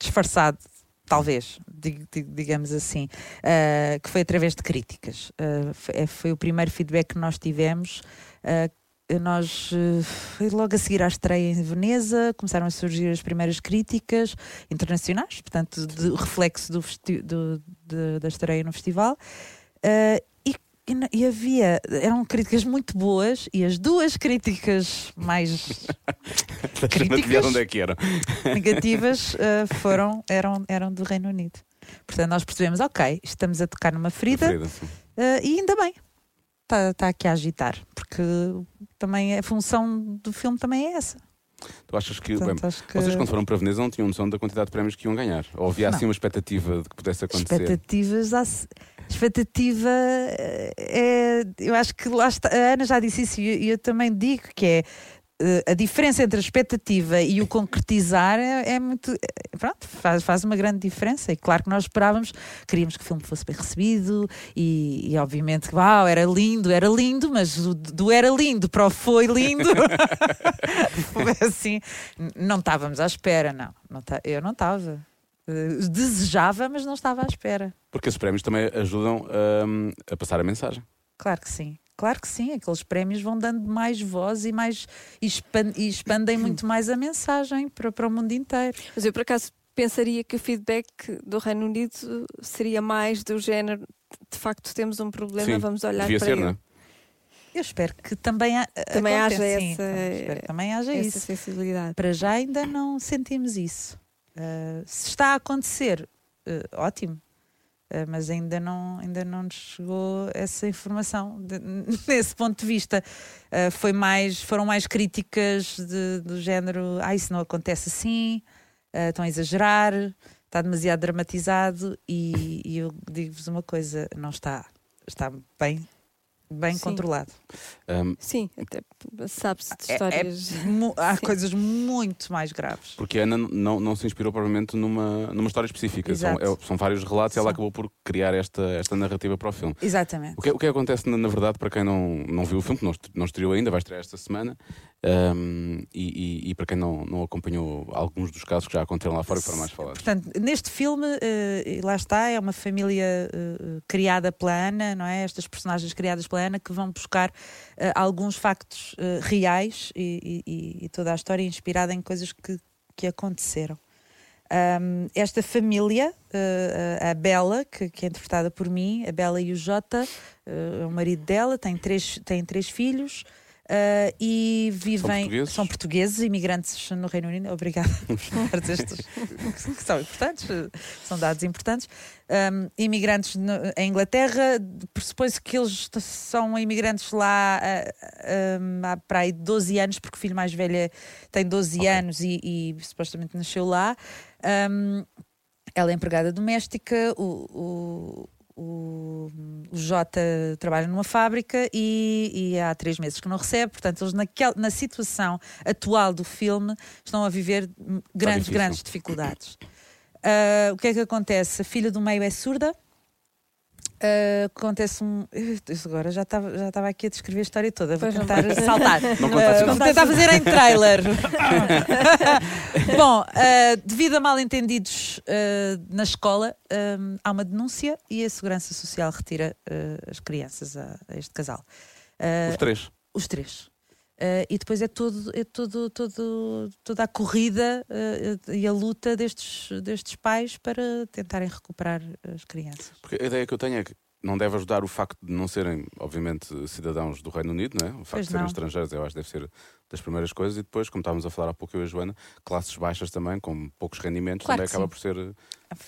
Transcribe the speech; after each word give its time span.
disfarçado, 0.00 0.58
talvez, 1.08 1.58
dig- 1.72 2.06
dig- 2.12 2.28
digamos 2.34 2.72
assim, 2.72 3.08
ah, 3.42 3.98
que 4.02 4.10
foi 4.10 4.20
através 4.22 4.54
de 4.54 4.62
críticas. 4.62 5.32
Ah, 5.38 5.72
foi, 5.74 5.94
é- 5.96 6.06
foi 6.06 6.32
o 6.32 6.36
primeiro 6.36 6.70
feedback 6.70 7.14
que 7.14 7.18
nós 7.18 7.38
tivemos. 7.38 8.02
ah, 8.44 8.70
nós 9.20 9.70
eh, 9.72 10.48
logo 10.50 10.74
a 10.74 10.78
seguir 10.78 11.00
à 11.00 11.06
estreia 11.06 11.52
em 11.52 11.62
Veneza, 11.62 12.34
começaram 12.36 12.66
a 12.66 12.70
surgir 12.70 13.08
as 13.08 13.22
primeiras 13.22 13.60
críticas 13.60 14.34
internacionais, 14.68 15.40
portanto, 15.40 15.86
de 15.86 16.10
reflexo 16.10 16.72
do 16.72 16.80
do- 17.22 17.62
de- 17.86 18.18
da 18.18 18.26
estreia 18.26 18.64
no 18.64 18.72
festival. 18.72 19.16
E 20.88 20.94
e, 21.12 21.26
havia, 21.26 21.80
eram 21.90 22.24
críticas 22.24 22.64
muito 22.64 22.96
boas 22.96 23.48
e 23.52 23.64
as 23.64 23.76
duas 23.76 24.16
críticas 24.16 25.12
mais 25.16 25.84
adivinhar 26.82 27.44
onde 27.44 27.58
é 27.58 27.66
que 27.66 27.80
era. 27.80 27.96
negativas 28.54 29.36
eh, 29.38 29.66
foram, 29.80 30.22
eram, 30.30 30.64
eram 30.68 30.92
do 30.92 31.02
Reino 31.02 31.28
Unido. 31.28 31.58
Portanto, 32.06 32.30
nós 32.30 32.44
percebemos, 32.44 32.78
ok, 32.78 33.20
estamos 33.22 33.60
a 33.60 33.66
tocar 33.66 33.92
numa 33.92 34.10
ferida 34.10 34.46
Ferida, 34.46 34.70
eh, 35.16 35.40
e 35.44 35.58
ainda 35.58 35.74
bem, 35.74 35.92
está 36.62 36.94
tá 36.94 37.08
aqui 37.08 37.26
a 37.26 37.32
agitar, 37.32 37.76
porque 37.92 38.22
também 38.96 39.36
a 39.36 39.42
função 39.42 40.18
do 40.22 40.32
filme 40.32 40.56
também 40.56 40.86
é 40.86 40.92
essa. 40.92 41.18
Tu 41.86 41.96
achas 41.96 42.20
que. 42.20 42.36
Portanto, 42.36 42.60
bem, 42.60 42.68
acho 42.68 42.84
que 42.84 42.94
Vocês, 42.94 43.16
quando 43.16 43.28
foram 43.28 43.44
para 43.44 43.56
Veneza, 43.56 43.80
não 43.80 43.90
tinham 43.90 44.06
noção 44.06 44.28
da 44.28 44.38
quantidade 44.38 44.66
de 44.66 44.72
prémios 44.72 44.94
que 44.94 45.06
iam 45.06 45.14
ganhar? 45.14 45.46
Ou 45.56 45.68
havia 45.68 45.88
assim 45.88 46.02
Não. 46.02 46.08
uma 46.08 46.12
expectativa 46.12 46.82
de 46.82 46.88
que 46.88 46.96
pudesse 46.96 47.24
acontecer? 47.24 47.62
expectativas 47.62 48.34
há 48.34 48.44
expectativa 49.08 49.88
eh, 49.90 50.72
é 50.78 51.42
eu 51.58 51.74
acho 51.74 51.94
que 51.94 52.08
lá 52.08 52.28
está, 52.28 52.48
a 52.48 52.72
Ana 52.74 52.84
já 52.84 52.98
disse 53.00 53.22
isso 53.22 53.40
e 53.40 53.68
eu, 53.68 53.78
também 53.78 54.12
digo 54.16 54.44
que 54.54 54.66
é 54.66 54.82
eh, 55.40 55.62
a 55.66 55.74
diferença 55.74 56.22
entre 56.22 56.38
a 56.38 56.40
expectativa 56.40 57.20
e 57.20 57.40
o 57.42 57.46
concretizar 57.46 58.38
é, 58.38 58.74
é 58.74 58.80
muito 58.80 59.12
eh, 59.12 59.56
pronto, 59.58 59.86
faz, 59.86 60.22
faz 60.22 60.44
uma 60.44 60.56
grande 60.56 60.78
diferença. 60.78 61.30
E 61.32 61.36
claro 61.36 61.62
que 61.64 61.68
nós 61.70 61.84
esperávamos 61.84 62.32
queríamos 62.66 62.96
que 62.96 63.02
o 63.02 63.06
filme 63.06 63.22
fosse 63.22 63.44
bem 63.44 63.54
recebido 63.56 64.26
e, 64.56 65.12
e 65.12 65.18
obviamente 65.18 65.74
uau, 65.74 66.06
era 66.06 66.24
lindo, 66.24 66.70
era 66.72 66.88
lindo 66.88 67.30
mas 67.30 67.58
o- 67.66 67.74
do 67.74 68.10
era 68.10 68.30
lindo 68.30 68.68
para 68.68 68.86
o 68.86 68.90
foi 68.90 69.26
lindo 69.26 69.68
assim, 71.46 71.80
não 72.34 72.58
estávamos 72.58 73.00
à 73.00 73.06
espera 73.06 73.52
não, 73.52 73.74
não 73.90 74.00
tá- 74.02 74.20
eu 74.24 74.40
não 74.40 74.50
estava 74.52 75.04
desejava, 75.90 76.68
mas 76.68 76.84
não 76.84 76.94
estava 76.94 77.22
à 77.22 77.26
espera. 77.26 77.74
Porque 77.90 78.08
esses 78.08 78.18
prémios 78.18 78.42
também 78.42 78.70
ajudam 78.74 79.26
hum, 79.66 79.90
a 80.10 80.16
passar 80.16 80.40
a 80.40 80.44
mensagem. 80.44 80.82
Claro 81.18 81.40
que 81.40 81.50
sim. 81.50 81.78
Claro 81.96 82.20
que 82.20 82.28
sim, 82.28 82.52
aqueles 82.52 82.82
prémios 82.82 83.22
vão 83.22 83.38
dando 83.38 83.66
mais 83.66 84.00
voz 84.02 84.44
e 84.44 84.52
mais 84.52 84.86
e 85.22 85.26
expan- 85.26 85.72
e 85.76 85.88
expandem 85.88 86.36
muito 86.36 86.66
mais 86.66 86.90
a 86.90 86.96
mensagem 86.96 87.68
para, 87.70 87.90
para 87.90 88.06
o 88.06 88.10
mundo 88.10 88.32
inteiro. 88.32 88.76
Mas 88.94 89.04
eu, 89.06 89.12
por 89.14 89.22
acaso, 89.22 89.50
pensaria 89.74 90.22
que 90.22 90.36
o 90.36 90.38
feedback 90.38 90.84
do 91.24 91.38
Reino 91.38 91.64
Unido 91.64 92.26
seria 92.42 92.82
mais 92.82 93.24
do 93.24 93.38
género 93.38 93.86
de 94.30 94.38
facto 94.38 94.74
temos 94.74 95.00
um 95.00 95.10
problema, 95.10 95.46
Sim, 95.54 95.58
vamos 95.58 95.84
olhar 95.84 96.02
Devia 96.02 96.18
para 96.18 96.26
ser, 96.26 96.32
ele. 96.32 96.40
não 96.42 96.48
é? 96.50 96.56
Eu 97.54 97.60
espero 97.62 97.94
que 97.94 98.14
também, 98.14 98.58
ha- 98.58 98.66
Também 98.92 99.14
aconteça, 99.18 99.42
haja 99.42 99.58
sim. 99.60 99.72
essa- 99.72 100.46
também 100.46 100.74
haja 100.74 100.92
Essa 100.94 101.08
isso. 101.08 101.20
sensibilidade. 101.20 101.94
Para 101.94 102.12
já 102.12 102.30
ainda 102.32 102.66
não 102.66 102.98
sentimos 103.00 103.56
isso. 103.56 103.98
Uh, 104.36 104.82
se 104.84 105.08
está 105.08 105.28
a 105.28 105.34
acontecer, 105.36 106.08
uh, 106.46 106.80
ótimo. 106.80 107.14
Uh, 107.88 108.04
mas 108.08 108.28
ainda 108.28 108.58
não, 108.60 108.98
ainda 108.98 109.24
não 109.24 109.44
nos 109.44 109.54
chegou 109.54 110.28
essa 110.34 110.68
informação. 110.68 111.40
De- 111.42 111.58
nesse 112.06 112.34
ponto 112.34 112.58
de 112.60 112.66
vista, 112.66 113.02
foi 113.72 113.92
mais, 113.92 114.42
foram 114.42 114.66
mais 114.66 114.86
críticas 114.86 115.76
de- 115.78 116.20
do 116.20 116.40
género: 116.40 116.98
ah, 117.00 117.14
isso 117.14 117.32
não 117.32 117.40
acontece 117.40 117.88
assim, 117.88 118.42
estão 118.92 119.24
a 119.24 119.28
exagerar, 119.28 119.94
está 120.44 120.60
demasiado 120.60 121.00
dramatizado. 121.00 121.98
E, 122.08 122.60
e 122.64 122.78
eu 122.78 122.92
digo-vos 123.10 123.46
uma 123.48 123.62
coisa: 123.62 124.08
não 124.16 124.30
está, 124.30 124.66
está 125.06 125.32
bem, 125.58 125.86
bem 126.50 126.74
Sim. 126.74 126.80
controlado. 126.80 127.32
Hum, 127.88 128.14
Sim, 128.18 128.48
até 128.56 128.80
sabe-se 129.28 129.70
de 129.76 129.84
É- 129.88 129.92
é 129.92 129.94
histórias. 129.94 130.50
mu- 130.64 130.94
há 130.96 131.14
Sim. 131.16 131.26
coisas 131.26 131.52
muito 131.54 132.32
mais 132.32 132.52
graves. 132.52 132.94
porque 132.96 133.18
a 133.18 133.22
Ana 133.24 133.36
não, 133.36 133.80
não 133.80 133.96
se 133.96 134.06
inspirou 134.06 134.32
provavelmente 134.32 134.76
numa, 134.76 135.28
numa 135.28 135.46
história 135.48 135.66
específica. 135.66 136.14
São, 136.14 136.34
é- 136.40 136.56
são 136.66 136.76
vários 136.76 137.02
relatos 137.04 137.36
e 137.36 137.40
ela 137.40 137.48
Sim. 137.50 137.52
acabou 137.54 137.72
por 137.72 137.90
criar 138.04 138.32
esta, 138.34 138.62
esta 138.72 138.94
narrativa 138.96 139.36
para 139.36 139.48
o 139.48 139.52
filme. 139.52 139.74
Exatamente. 139.82 140.34
O 140.38 140.42
que, 140.42 140.50
o 140.50 140.58
que 140.58 140.66
acontece, 140.66 141.08
na, 141.08 141.16
na 141.16 141.28
verdade, 141.28 141.58
para 141.58 141.70
quem 141.70 141.82
não, 141.84 142.24
não 142.28 142.44
viu 142.44 142.58
o 142.58 142.62
filme, 142.62 142.78
que 142.78 142.84
não, 142.84 142.94
não 143.14 143.24
estreou 143.24 143.52
ainda, 143.52 143.70
vai 143.70 143.78
estrear 143.78 144.00
esta 144.00 144.16
semana, 144.16 144.56
hum, 145.04 145.82
e, 145.94 146.44
e- 146.46 146.50
e 146.50 146.54
para 146.54 146.66
quem 146.66 146.76
não, 146.76 147.04
não 147.04 147.22
acompanhou 147.22 147.88
alguns 147.92 148.30
dos 148.30 148.44
casos 148.44 148.66
que 148.66 148.74
já 148.74 148.82
aconteceram 148.82 149.16
lá 149.16 149.22
fora 149.22 149.40
foram 149.40 149.58
mais 149.58 149.70
falados. 149.70 150.02
Portanto, 150.02 150.30
neste 150.40 150.70
filme, 150.70 151.06
e 151.64 151.80
lá 151.82 151.94
está, 151.96 152.28
é 152.28 152.38
uma 152.38 152.52
família 152.52 153.04
eh, 153.04 153.80
criada 153.86 154.32
pela 154.32 154.52
Ana, 154.52 154.94
não 154.94 155.04
é? 155.04 155.22
Estas 155.22 155.46
personagens 155.46 155.92
criadas 155.92 156.26
pela 156.26 156.42
Ana 156.42 156.58
que 156.58 156.72
vão 156.72 156.90
buscar 156.90 157.32
eh, 157.76 157.92
alguns 157.94 158.36
factos 158.36 158.94
reais 159.22 159.92
e, 159.94 160.42
e- 160.46 160.88
toda 160.88 161.12
a 161.12 161.14
história 161.14 161.42
inspirada 161.42 161.92
em 161.92 162.00
coisas 162.00 162.32
que, 162.32 162.58
que 162.96 163.06
aconteceram. 163.06 163.78
Ahm, 164.50 165.08
esta 165.14 165.42
família, 165.42 166.14
eh, 166.32 166.98
a 167.10 167.14
Bela, 167.14 167.64
que, 167.64 167.90
que 167.90 168.06
é 168.06 168.08
interpretada 168.08 168.48
por 168.50 168.68
mim, 168.70 169.04
a 169.06 169.12
Bela 169.12 169.40
e 169.40 169.52
o 169.52 169.56
Jota, 169.56 170.06
eh, 170.46 170.78
é 170.82 170.86
o 170.86 170.90
marido 170.90 171.24
dela, 171.24 171.58
tem 171.58 171.76
três, 171.76 172.20
tem 172.24 172.44
três 172.44 172.68
filhos. 172.68 173.24
Eh, 173.68 174.14
e 174.20 174.70
vivem 174.72 175.22
portugueses? 175.24 175.54
são 175.54 175.66
portugueses, 175.66 176.18
imigrantes 176.20 176.90
no 176.90 177.06
Reino 177.06 177.28
Unido. 177.28 177.48
Obrigada 177.52 177.88
por 178.50 178.70
estes 178.70 179.06
que 179.76 179.82
são 179.84 180.00
importantes, 180.00 180.46
são 181.04 181.18
dados 181.18 181.42
importantes. 181.42 181.88
Um, 182.28 182.68
imigrantes 182.76 183.36
no- 183.36 183.52
em 183.76 183.88
Inglaterra, 183.88 184.58
pressupõe-se 184.92 185.40
que 185.40 185.56
eles 185.56 185.88
são 186.00 186.58
imigrantes 186.58 187.12
lá 187.12 187.60
ah, 187.62 188.92
há 188.92 188.96
para 188.96 189.20
aí 189.20 189.32
12 189.32 189.78
anos, 189.78 189.98
porque 189.98 190.16
o 190.16 190.20
filho 190.20 190.34
mais 190.34 190.52
velho 190.52 190.90
tem 191.30 191.44
12 191.44 191.78
Ok. 191.78 191.88
anos 191.88 192.20
e, 192.20 192.40
e 192.42 192.76
supostamente 192.82 193.36
nasceu 193.36 193.64
lá. 193.64 193.96
Um, 194.70 195.04
ela 195.74 195.90
é 195.90 195.94
empregada 195.94 196.32
doméstica, 196.32 197.14
o, 197.16 197.46
o, 197.50 198.28
o, 198.56 199.30
o 199.70 199.76
Jota 199.76 200.20
trabalha 200.58 200.86
numa 200.86 201.04
fábrica 201.04 201.68
e, 201.72 202.30
e 202.32 202.60
há 202.60 202.74
três 202.74 202.98
meses 202.98 203.20
que 203.20 203.28
não 203.28 203.36
recebe, 203.36 203.72
portanto, 203.72 204.02
eles 204.02 204.14
naquel, 204.14 204.54
na 204.56 204.70
situação 204.70 205.38
atual 205.64 206.12
do 206.12 206.24
filme 206.24 206.74
estão 207.04 207.24
a 207.24 207.28
viver 207.28 207.68
grandes, 208.14 208.48
grandes 208.48 208.82
dificuldades. 208.82 209.58
Ah, 210.26 210.72
o 210.72 210.76
que 210.76 210.88
é 210.88 210.94
que 210.94 211.00
acontece? 211.00 211.62
A 211.62 211.64
filha 211.64 211.92
do 211.92 212.00
meio 212.00 212.22
é 212.22 212.30
surda. 212.30 212.74
Ah, 214.00 214.44
acontece 214.46 215.02
um. 215.02 215.26
Isso 215.68 215.88
agora 215.88 216.10
já 216.10 216.22
estava 216.22 216.56
já 216.56 216.68
estava 216.68 216.88
aqui 216.88 217.06
a 217.06 217.10
descrever 217.10 217.40
a 217.40 217.42
história 217.42 217.72
toda. 217.72 217.96
Vou 217.96 218.10
Pois 218.10 218.14
não 218.14 218.26
tentar 218.26 218.42
vai. 218.42 218.54
saltar. 218.64 219.00
Não 219.20 219.30
contaste 219.30 219.64
vou 219.64 219.76
tentar 219.78 220.06
fazer 220.06 220.32
em 220.34 220.40
trailer. 220.40 221.00
Bom, 222.96 223.24
ah, 223.26 223.76
devido 223.84 224.16
a 224.16 224.20
mal 224.20 224.38
entendidos 224.38 225.20
ah, 225.28 225.80
na 225.90 226.02
escola, 226.02 226.54
ah, 226.70 227.18
há 227.24 227.30
uma 227.30 227.44
denúncia 227.44 227.98
e 228.10 228.24
a 228.24 228.30
Segurança 228.30 228.74
Social 228.74 229.10
retira 229.10 229.56
as 230.10 230.20
crianças 230.20 230.76
a, 230.76 230.98
a 231.08 231.16
este 231.16 231.32
casal. 231.32 231.64
Os 232.50 232.56
três. 232.56 232.90
os 233.14 233.28
três. 233.28 233.70
Uh, 234.16 234.48
e 234.48 234.56
depois 234.56 234.80
é, 234.80 234.88
todo, 234.88 235.30
é 235.34 235.44
todo, 235.44 235.90
todo, 235.90 236.70
toda 236.82 237.02
a 237.02 237.08
corrida 237.08 237.84
uh, 237.90 238.50
e 238.50 238.66
a 238.66 238.72
luta 238.72 239.14
destes, 239.14 239.82
destes 239.82 240.16
pais 240.16 240.56
para 240.56 241.06
tentarem 241.12 241.48
recuperar 241.48 242.00
as 242.34 242.42
crianças. 242.44 242.92
Porque 243.02 243.22
a 243.22 243.26
ideia 243.26 243.46
que 243.46 243.52
eu 243.52 243.58
tenho 243.58 243.76
é 243.76 243.84
que 243.84 243.94
não 244.22 244.38
deve 244.38 244.56
ajudar 244.56 244.82
o 244.82 244.88
facto 244.88 245.18
de 245.22 245.32
não 245.32 245.46
serem, 245.46 245.86
obviamente, 246.00 246.48
cidadãos 246.66 247.20
do 247.20 247.28
Reino 247.30 247.50
Unido, 247.50 247.76
não 247.80 247.88
é? 247.88 247.90
O 247.92 248.04
facto 248.04 248.10
Pois 248.10 248.26
de 248.26 248.32
serem 248.32 248.40
não. 248.40 248.48
estrangeiros, 248.48 248.92
eu 248.92 249.02
acho 249.02 249.10
que 249.10 249.20
deve 249.20 249.28
ser 249.28 249.50
das 249.88 250.00
primeiras 250.00 250.32
coisas. 250.32 250.56
E 250.56 250.62
depois, 250.62 250.88
como 250.88 251.00
estávamos 251.00 251.26
a 251.26 251.30
falar 251.30 251.50
há 251.50 251.54
pouco 251.54 251.76
eu 251.76 251.82
e 251.82 251.84
a 251.84 251.86
Joana, 251.86 252.16
classes 252.44 252.76
baixas 252.76 253.10
também, 253.10 253.38
com 253.38 253.68
poucos 253.78 253.98
rendimentos, 253.98 254.46
Claro 254.46 254.62
também 254.62 254.68
acaba 254.68 254.84
sim. 254.84 254.88
por 254.88 254.98
ser. 254.98 255.36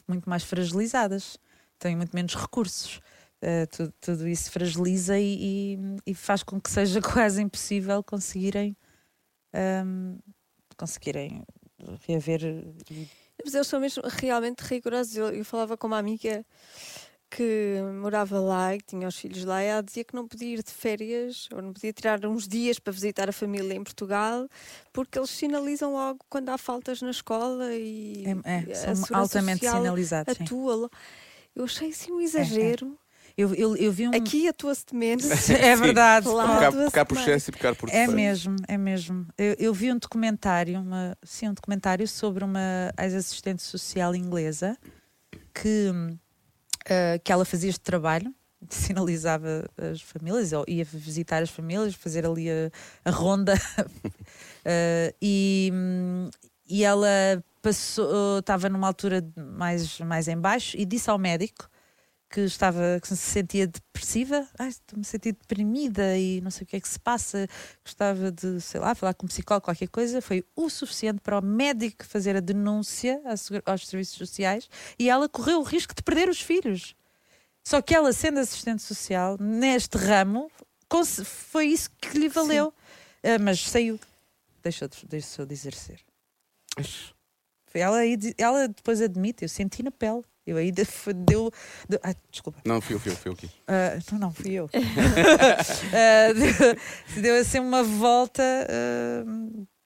Muito 0.06 0.28
mais 0.28 0.44
fragilizadas, 0.44 1.38
têm 1.78 1.96
muito 1.96 2.14
menos 2.14 2.34
recursos. 2.34 3.00
Uh, 3.42 3.66
tu- 3.70 3.92
tudo, 4.00 4.26
isso 4.26 4.50
fragiliza 4.50 5.18
e, 5.18 5.76
e- 5.76 5.78
e 6.06 6.14
faz 6.14 6.42
com 6.42 6.60
que 6.60 6.68
seja 6.70 7.00
quase 7.24 7.40
impossível 7.40 8.02
conseguirem 8.02 8.76
um, 9.84 10.18
conseguirem 10.76 11.44
reaver 12.06 12.40
Mas 13.44 13.54
eles 13.54 13.66
são 13.68 13.78
mesmo 13.78 14.02
realmente 14.04 14.60
rigorosos. 14.62 15.16
Eu, 15.16 15.28
eu 15.30 15.44
falava 15.44 15.76
com 15.76 15.86
uma 15.86 15.98
amiga 15.98 16.44
que 17.30 17.76
morava 18.00 18.40
lá 18.40 18.74
e 18.74 18.78
que 18.78 18.86
tinha 18.86 19.06
os 19.06 19.14
filhos 19.16 19.44
lá 19.44 19.62
e 19.62 19.66
ela 19.66 19.82
dizia 19.82 20.02
que 20.02 20.14
não 20.16 20.26
podia 20.26 20.54
ir 20.54 20.62
de 20.62 20.72
férias 20.72 21.46
ou 21.52 21.60
não 21.62 21.72
podia 21.74 21.92
tirar 21.92 22.24
uns 22.26 22.48
dias 22.48 22.78
para 22.78 22.92
visitar 22.92 23.28
a 23.28 23.32
família 23.32 23.74
em 23.74 23.84
Portugal 23.84 24.48
porque 24.94 25.18
eles 25.18 25.28
sinalizam 25.30 25.92
logo 25.92 26.20
quando 26.30 26.48
há 26.48 26.56
faltas 26.58 27.02
na 27.02 27.10
escola 27.10 27.72
e 27.74 28.24
é, 28.44 28.70
é, 28.70 28.74
são 28.74 28.94
altamente 29.14 29.66
sinalizados. 29.66 30.36
atua. 30.40 30.90
Eu 31.54 31.64
achei 31.64 31.90
assim 31.90 32.10
um 32.12 32.20
exagero. 32.20 32.98
Eu, 33.38 33.54
eu, 33.54 33.76
eu 33.76 33.92
vi 33.92 34.08
um. 34.08 34.10
Aqui 34.10 34.48
atua-se 34.48 34.84
de 34.84 34.96
menos. 34.96 35.24
É 35.48 35.76
verdade. 35.76 36.26
Claro. 36.26 36.86
Pecar, 36.86 37.06
por 37.06 37.16
excesso 37.16 37.50
e 37.50 37.52
pecar 37.52 37.72
por 37.76 37.88
É 37.88 37.92
defeito. 37.92 38.12
mesmo, 38.12 38.56
é 38.66 38.76
mesmo. 38.76 39.26
Eu, 39.38 39.54
eu 39.60 39.72
vi 39.72 39.92
um 39.92 39.96
documentário, 39.96 40.80
uma, 40.80 41.16
sim, 41.22 41.48
um 41.48 41.54
documentário 41.54 42.08
sobre 42.08 42.42
uma 42.42 42.92
ex-assistente 42.98 43.62
social 43.62 44.12
inglesa 44.16 44.76
que, 45.54 45.88
ah, 46.90 47.16
que 47.22 47.30
ela 47.30 47.44
fazia 47.44 47.70
este 47.70 47.80
trabalho, 47.82 48.34
sinalizava 48.68 49.70
as 49.92 50.02
famílias, 50.02 50.52
ou 50.52 50.64
ia 50.66 50.84
visitar 50.84 51.40
as 51.40 51.48
famílias, 51.50 51.94
fazer 51.94 52.26
ali 52.26 52.50
a, 52.50 52.72
a 53.04 53.10
ronda. 53.12 53.54
Ah, 54.64 55.14
e, 55.22 55.72
e 56.68 56.82
ela 56.82 57.08
passou, 57.62 58.40
estava 58.40 58.68
numa 58.68 58.88
altura 58.88 59.24
mais, 59.36 60.00
mais 60.00 60.26
em 60.26 60.36
baixo 60.36 60.76
e 60.76 60.84
disse 60.84 61.08
ao 61.08 61.18
médico 61.18 61.68
que 62.30 62.40
estava 62.40 63.00
que 63.00 63.08
se 63.08 63.16
sentia 63.16 63.66
depressiva, 63.66 64.46
ai, 64.58 64.68
estou-me 64.68 65.02
a 65.02 65.04
sentir 65.04 65.32
deprimida 65.32 66.16
e 66.18 66.40
não 66.42 66.50
sei 66.50 66.64
o 66.64 66.66
que 66.66 66.76
é 66.76 66.80
que 66.80 66.88
se 66.88 66.98
passa, 66.98 67.48
gostava 67.82 68.30
de, 68.30 68.60
sei 68.60 68.80
lá, 68.80 68.94
falar 68.94 69.14
com 69.14 69.24
um 69.26 69.28
psicólogo, 69.28 69.64
qualquer 69.64 69.88
coisa, 69.88 70.20
foi 70.20 70.44
o 70.54 70.68
suficiente 70.68 71.20
para 71.20 71.38
o 71.38 71.42
médico 71.42 72.04
fazer 72.04 72.36
a 72.36 72.40
denúncia 72.40 73.20
aos 73.64 73.88
serviços 73.88 74.16
sociais 74.16 74.68
e 74.98 75.08
ela 75.08 75.28
correu 75.28 75.60
o 75.60 75.62
risco 75.62 75.94
de 75.94 76.02
perder 76.02 76.28
os 76.28 76.40
filhos. 76.40 76.94
Só 77.64 77.82
que 77.82 77.94
ela, 77.94 78.12
sendo 78.12 78.40
assistente 78.40 78.82
social, 78.82 79.36
neste 79.38 79.96
ramo, 79.98 80.50
foi 81.24 81.66
isso 81.66 81.90
que 82.00 82.18
lhe 82.18 82.28
valeu. 82.28 82.72
Ah, 83.22 83.38
mas 83.38 83.60
saiu, 83.60 83.98
deixou 84.62 84.88
de, 84.88 85.06
deixou 85.06 85.44
de 85.44 85.52
exercer. 85.54 86.00
Foi 87.66 87.80
Ela, 87.80 88.00
ela 88.38 88.68
depois 88.68 89.02
admite, 89.02 89.42
eu 89.44 89.48
senti 89.48 89.82
na 89.82 89.90
pele. 89.90 90.24
Eu 90.48 90.56
aí 90.56 90.70
de- 90.72 90.86
deu. 91.26 91.50
deu 91.88 91.98
ai, 92.02 92.14
desculpa. 92.30 92.58
Não, 92.64 92.80
fui 92.80 92.94
eu, 92.94 93.00
fui 93.00 93.12
eu, 93.12 93.16
fui 93.16 93.30
eu 93.30 93.34
aqui. 93.34 93.50
Ah, 93.66 93.98
não, 94.12 94.18
não, 94.18 94.32
fui 94.32 94.52
eu. 94.54 94.68
Ah, 95.92 96.32
deu, 97.14 97.22
deu 97.22 97.36
assim 97.40 97.58
uma 97.60 97.82
volta, 97.82 98.42
ah, 98.42 99.24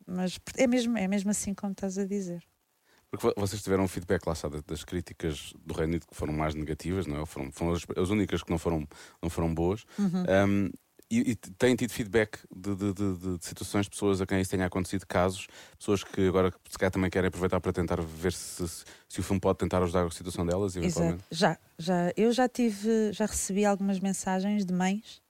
mas 0.06 0.38
é 0.56 0.66
mesmo, 0.66 0.96
é 0.98 1.06
mesmo 1.08 1.30
assim 1.30 1.54
como 1.54 1.72
estás 1.72 1.98
a 1.98 2.04
dizer. 2.06 2.42
Porque 3.10 3.26
vo- 3.26 3.34
vocês 3.36 3.62
tiveram 3.62 3.84
um 3.84 3.88
feedback 3.88 4.26
lá 4.26 4.32
das- 4.34 4.62
das 4.62 4.84
críticas 4.84 5.52
do 5.64 5.74
Reino 5.74 5.90
Unido 5.92 6.06
que 6.06 6.14
foram 6.16 6.32
mais 6.32 6.54
negativas, 6.54 7.06
não 7.06 7.20
é? 7.20 7.26
Foram, 7.26 7.52
foram 7.52 7.72
as, 7.72 7.82
as 7.96 8.08
únicas 8.10 8.42
que 8.42 8.50
não 8.50 8.58
foram, 8.58 8.86
não 9.22 9.28
foram 9.28 9.52
boas. 9.52 9.84
Uhum. 9.98 10.24
Um, 10.48 10.70
e, 11.20 11.30
e 11.32 11.36
têm 11.36 11.76
tido 11.76 11.90
feedback 11.90 12.38
de, 12.54 12.74
de- 12.74 12.92
de- 12.94 13.38
de- 13.38 13.44
situações 13.44 13.84
de 13.86 13.90
pessoas 13.90 14.20
a 14.20 14.26
quem 14.26 14.40
isso 14.40 14.50
tenha 14.50 14.66
acontecido, 14.66 15.06
casos, 15.06 15.46
pessoas 15.78 16.02
que 16.02 16.26
agora 16.28 16.52
se 16.70 16.78
calhar 16.78 16.90
também 16.90 17.10
querem 17.10 17.28
aproveitar 17.28 17.60
para 17.60 17.72
tentar 17.72 18.00
ver 18.00 18.32
se, 18.32 18.66
se, 18.68 18.84
se 19.08 19.20
o 19.20 19.22
filme 19.22 19.40
pode 19.40 19.58
tentar 19.58 19.82
ajudar 19.82 20.06
a 20.06 20.10
situação 20.10 20.46
delas, 20.46 20.74
Exato. 20.76 20.86
eventualmente. 20.86 21.24
Já, 21.30 21.58
já, 21.78 22.12
eu 22.16 22.32
já 22.32 22.48
tive, 22.48 23.12
já 23.12 23.26
recebi 23.26 23.64
algumas 23.64 24.00
mensagens 24.00 24.64
de 24.64 24.72
mães 24.72 25.20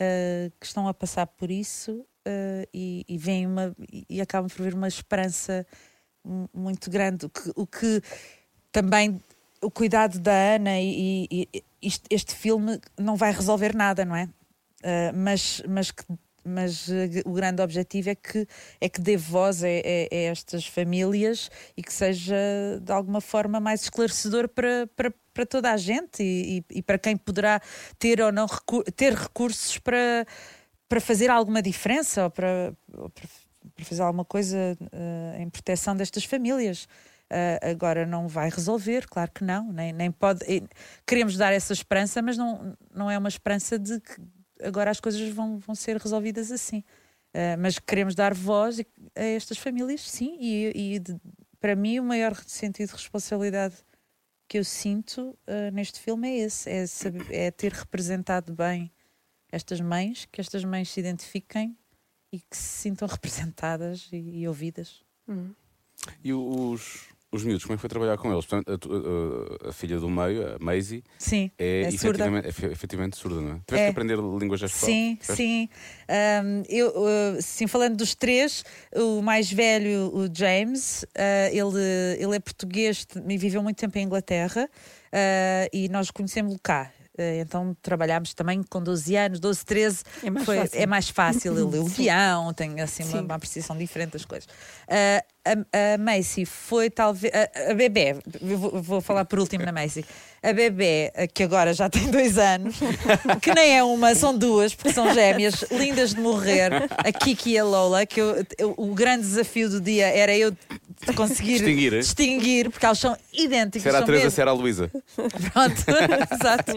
ah, 0.00 0.50
que 0.60 0.66
estão 0.66 0.86
a 0.88 0.92
passar 0.94 1.26
por 1.26 1.50
isso 1.50 2.04
ah, 2.26 2.68
e, 2.74 3.04
e 3.08 3.16
veem 3.16 3.46
uma 3.46 3.74
e, 4.08 4.20
acabam 4.20 4.50
por 4.50 4.62
ver 4.62 4.74
uma 4.74 4.88
esperança 4.88 5.66
mu- 6.24 6.48
muito 6.52 6.90
grande, 6.90 7.26
o 7.26 7.30
que, 7.30 7.52
o 7.56 7.66
que 7.66 8.02
também 8.70 9.20
o 9.62 9.70
cuidado 9.70 10.18
da 10.18 10.32
Ana 10.56 10.78
e, 10.80 11.26
e- 11.30 11.48
e 11.54 11.62
isto- 11.80 12.06
este 12.10 12.34
filme 12.34 12.78
não 12.98 13.16
vai 13.16 13.32
resolver 13.32 13.74
nada, 13.74 14.04
não 14.04 14.14
é? 14.14 14.28
Ah, 14.84 15.12
mas, 15.14 15.62
mas 15.68 15.90
que 15.90 16.04
mas 16.46 16.90
eh, 16.90 17.22
o 17.24 17.32
grande 17.32 17.62
objetivo 17.62 18.10
é 18.10 18.14
que 18.14 18.46
é 18.78 18.86
que 18.88 19.00
dê 19.00 19.16
voz 19.16 19.64
a, 19.64 19.66
a- 19.66 19.70
a 20.12 20.16
estas 20.30 20.66
famílias 20.66 21.50
e 21.76 21.82
que 21.82 21.90
seja 21.92 22.36
de 22.82 22.92
alguma 22.92 23.22
forma 23.22 23.58
mais 23.60 23.84
esclarecedor 23.84 24.48
para, 24.50 24.86
para, 24.94 25.10
para 25.32 25.46
toda 25.46 25.72
a 25.72 25.76
gente 25.78 26.22
e, 26.22 26.58
e- 26.58 26.78
e 26.78 26.82
para 26.82 26.98
quem 26.98 27.16
poderá 27.16 27.60
ter 27.98 28.20
ou 28.20 28.30
não 28.30 28.46
ter 28.94 29.14
recursos 29.14 29.78
para, 29.78 30.26
para 30.88 31.00
fazer 31.00 31.30
alguma 31.30 31.62
diferença 31.62 32.24
ou 32.24 32.30
para, 32.30 32.74
ou 32.94 33.08
para, 33.08 33.26
para 33.74 33.84
fazer 33.86 34.02
alguma 34.02 34.24
coisa 34.26 34.76
eh, 34.92 35.38
em 35.40 35.48
proteção 35.48 35.96
destas 35.96 36.24
famílias. 36.24 36.86
Ah, 37.30 37.70
agora 37.70 38.04
não 38.06 38.28
vai 38.28 38.50
resolver, 38.50 39.06
claro 39.08 39.30
que 39.32 39.42
não, 39.42 39.72
nem, 39.72 39.92
nem 39.94 40.10
pode. 40.12 40.40
Queremos 41.06 41.36
dar 41.38 41.52
essa 41.54 41.72
esperança, 41.72 42.20
mas 42.20 42.36
não, 42.36 42.76
não 42.94 43.10
é 43.10 43.16
uma 43.16 43.28
esperança 43.30 43.78
de 43.78 43.98
agora 44.62 44.90
as 44.90 45.00
coisas 45.00 45.28
vão, 45.30 45.58
vão 45.58 45.74
ser 45.74 45.96
resolvidas 45.96 46.50
assim. 46.50 46.82
Ah, 47.32 47.56
mas 47.58 47.78
queremos 47.78 48.14
dar 48.14 48.32
voz 48.34 48.80
a 49.14 49.22
estas 49.22 49.58
famílias, 49.58 50.00
sim, 50.08 50.36
e, 50.40 50.94
e 50.94 50.98
de- 50.98 51.16
para 51.60 51.74
mim 51.74 51.98
o 51.98 52.04
maior 52.04 52.34
sentido 52.46 52.88
de 52.88 52.94
responsabilidade 52.94 53.74
que 54.46 54.58
eu 54.58 54.64
sinto 54.64 55.36
ah, 55.46 55.70
neste 55.72 55.98
filme 56.00 56.28
é 56.28 56.36
esse: 56.44 56.70
é, 56.70 56.86
saber- 56.86 57.26
é 57.32 57.50
ter 57.50 57.72
representado 57.72 58.52
bem 58.52 58.90
estas 59.50 59.80
mães, 59.80 60.26
que 60.30 60.40
estas 60.40 60.64
mães 60.64 60.90
se 60.90 61.00
identifiquem 61.00 61.76
e 62.32 62.40
que 62.40 62.56
se 62.56 62.62
sintam 62.82 63.06
representadas 63.08 64.08
e, 64.12 64.16
e 64.40 64.48
ouvidas. 64.48 65.02
Hum. 65.28 65.52
E 66.22 66.32
os, 66.32 67.08
os 67.34 67.44
miúdos, 67.44 67.64
como 67.64 67.74
é 67.74 67.76
que 67.76 67.80
foi 67.80 67.88
trabalhar 67.90 68.16
com 68.16 68.32
eles? 68.32 68.46
Portanto, 68.46 68.72
a, 68.72 68.78
tu- 68.78 69.58
a- 69.64 69.68
a 69.68 69.72
filha 69.72 69.98
do 69.98 70.08
meio, 70.08 70.54
a 70.54 70.58
Maisie, 70.58 71.02
Sim, 71.18 71.50
é, 71.58 71.82
É 71.82 71.90
surda. 71.90 72.06
efetivamente, 72.06 72.48
é 72.48 72.52
fe- 72.52 72.66
efetivamente 72.66 73.16
surda, 73.16 73.40
não 73.40 73.52
é? 73.56 73.60
Tiveste 73.66 73.74
É. 73.74 73.84
que 73.84 73.90
aprender 73.90 74.16
língua 74.16 74.56
gestual? 74.56 74.90
Sim, 74.90 75.16
Tiveste? 75.20 75.36
sim. 75.42 75.68
Ahm, 76.08 76.62
eu, 76.68 76.88
uh, 76.88 77.42
sim, 77.42 77.66
falando 77.66 77.96
dos 77.96 78.14
três, 78.14 78.64
o 78.94 79.20
mais 79.22 79.50
velho, 79.52 80.10
o 80.14 80.28
James, 80.32 81.04
ah, 81.16 81.48
ele, 81.50 81.80
ele 82.22 82.36
é 82.36 82.40
português 82.40 83.06
e 83.28 83.38
viveu 83.38 83.62
muito 83.62 83.76
tempo 83.78 83.96
em 83.98 84.02
Inglaterra 84.02 84.68
ah, 85.12 85.68
e 85.72 85.88
nós 85.88 86.10
conhecemos-lo 86.10 86.58
cá. 86.62 86.90
Ah, 87.16 87.36
então 87.40 87.76
trabalhámos 87.80 88.34
também 88.34 88.60
com 88.64 88.82
12 88.82 89.14
anos, 89.16 89.38
12, 89.38 89.64
13. 89.64 90.02
É 90.24 90.30
mais 90.30 90.44
foi- 90.44 90.56
fácil. 90.58 90.80
é 90.80 90.86
mais 90.86 91.08
fácil. 91.08 91.52
Ele 91.52 91.70
leu 91.70 91.84
o 91.84 91.88
guião, 91.88 92.52
tem 92.52 92.80
assim 92.80 93.04
uma, 93.04 93.20
uma 93.22 93.34
apreciação 93.36 93.76
diferente 93.78 94.12
das 94.14 94.24
coisas. 94.24 94.48
Ah, 94.88 95.22
a, 95.44 95.94
a 95.94 95.98
Macy 95.98 96.44
foi 96.44 96.88
talvez. 96.90 97.32
A, 97.34 97.70
a 97.72 97.74
bebê, 97.74 98.16
vou, 98.40 98.82
vou 98.82 99.00
falar 99.00 99.24
por 99.24 99.38
último 99.38 99.64
na 99.64 99.72
Macy. 99.72 100.04
A 100.42 100.52
bebê, 100.52 101.10
ah, 101.16 101.26
que 101.26 101.42
agora 101.42 101.72
já 101.72 101.88
tem 101.88 102.10
dois 102.10 102.36
anos, 102.36 102.76
que 103.40 103.54
nem 103.54 103.78
é 103.78 103.82
uma, 103.82 104.14
são 104.14 104.36
duas, 104.36 104.74
porque 104.74 104.92
são 104.92 105.12
gêmeas, 105.14 105.64
lindas 105.70 106.12
de 106.14 106.20
morrer, 106.20 106.70
a 106.98 107.10
Kiki 107.12 107.52
e 107.52 107.58
a 107.58 107.64
Lola, 107.64 108.04
que 108.04 108.20
eu- 108.20 108.44
eu- 108.58 108.74
o 108.76 108.94
grande 108.94 109.22
desafio 109.22 109.70
do 109.70 109.80
dia 109.80 110.06
era 110.06 110.36
eu 110.36 110.54
conseguir 111.16 111.52
Distinguir, 111.54 111.94
hein? 111.94 112.00
distinguir, 112.00 112.70
porque 112.70 112.84
elas 112.84 112.98
são 112.98 113.16
idênticas. 113.32 113.82
Se 113.82 113.88
era 113.88 113.98
a 114.00 114.02
Teresa, 114.02 114.24
mesmo- 114.24 114.34
se 114.34 114.40
era 114.42 114.50
a 114.50 114.54
Luísa. 114.54 114.90
Pronto, 115.16 115.82
exato. 116.34 116.72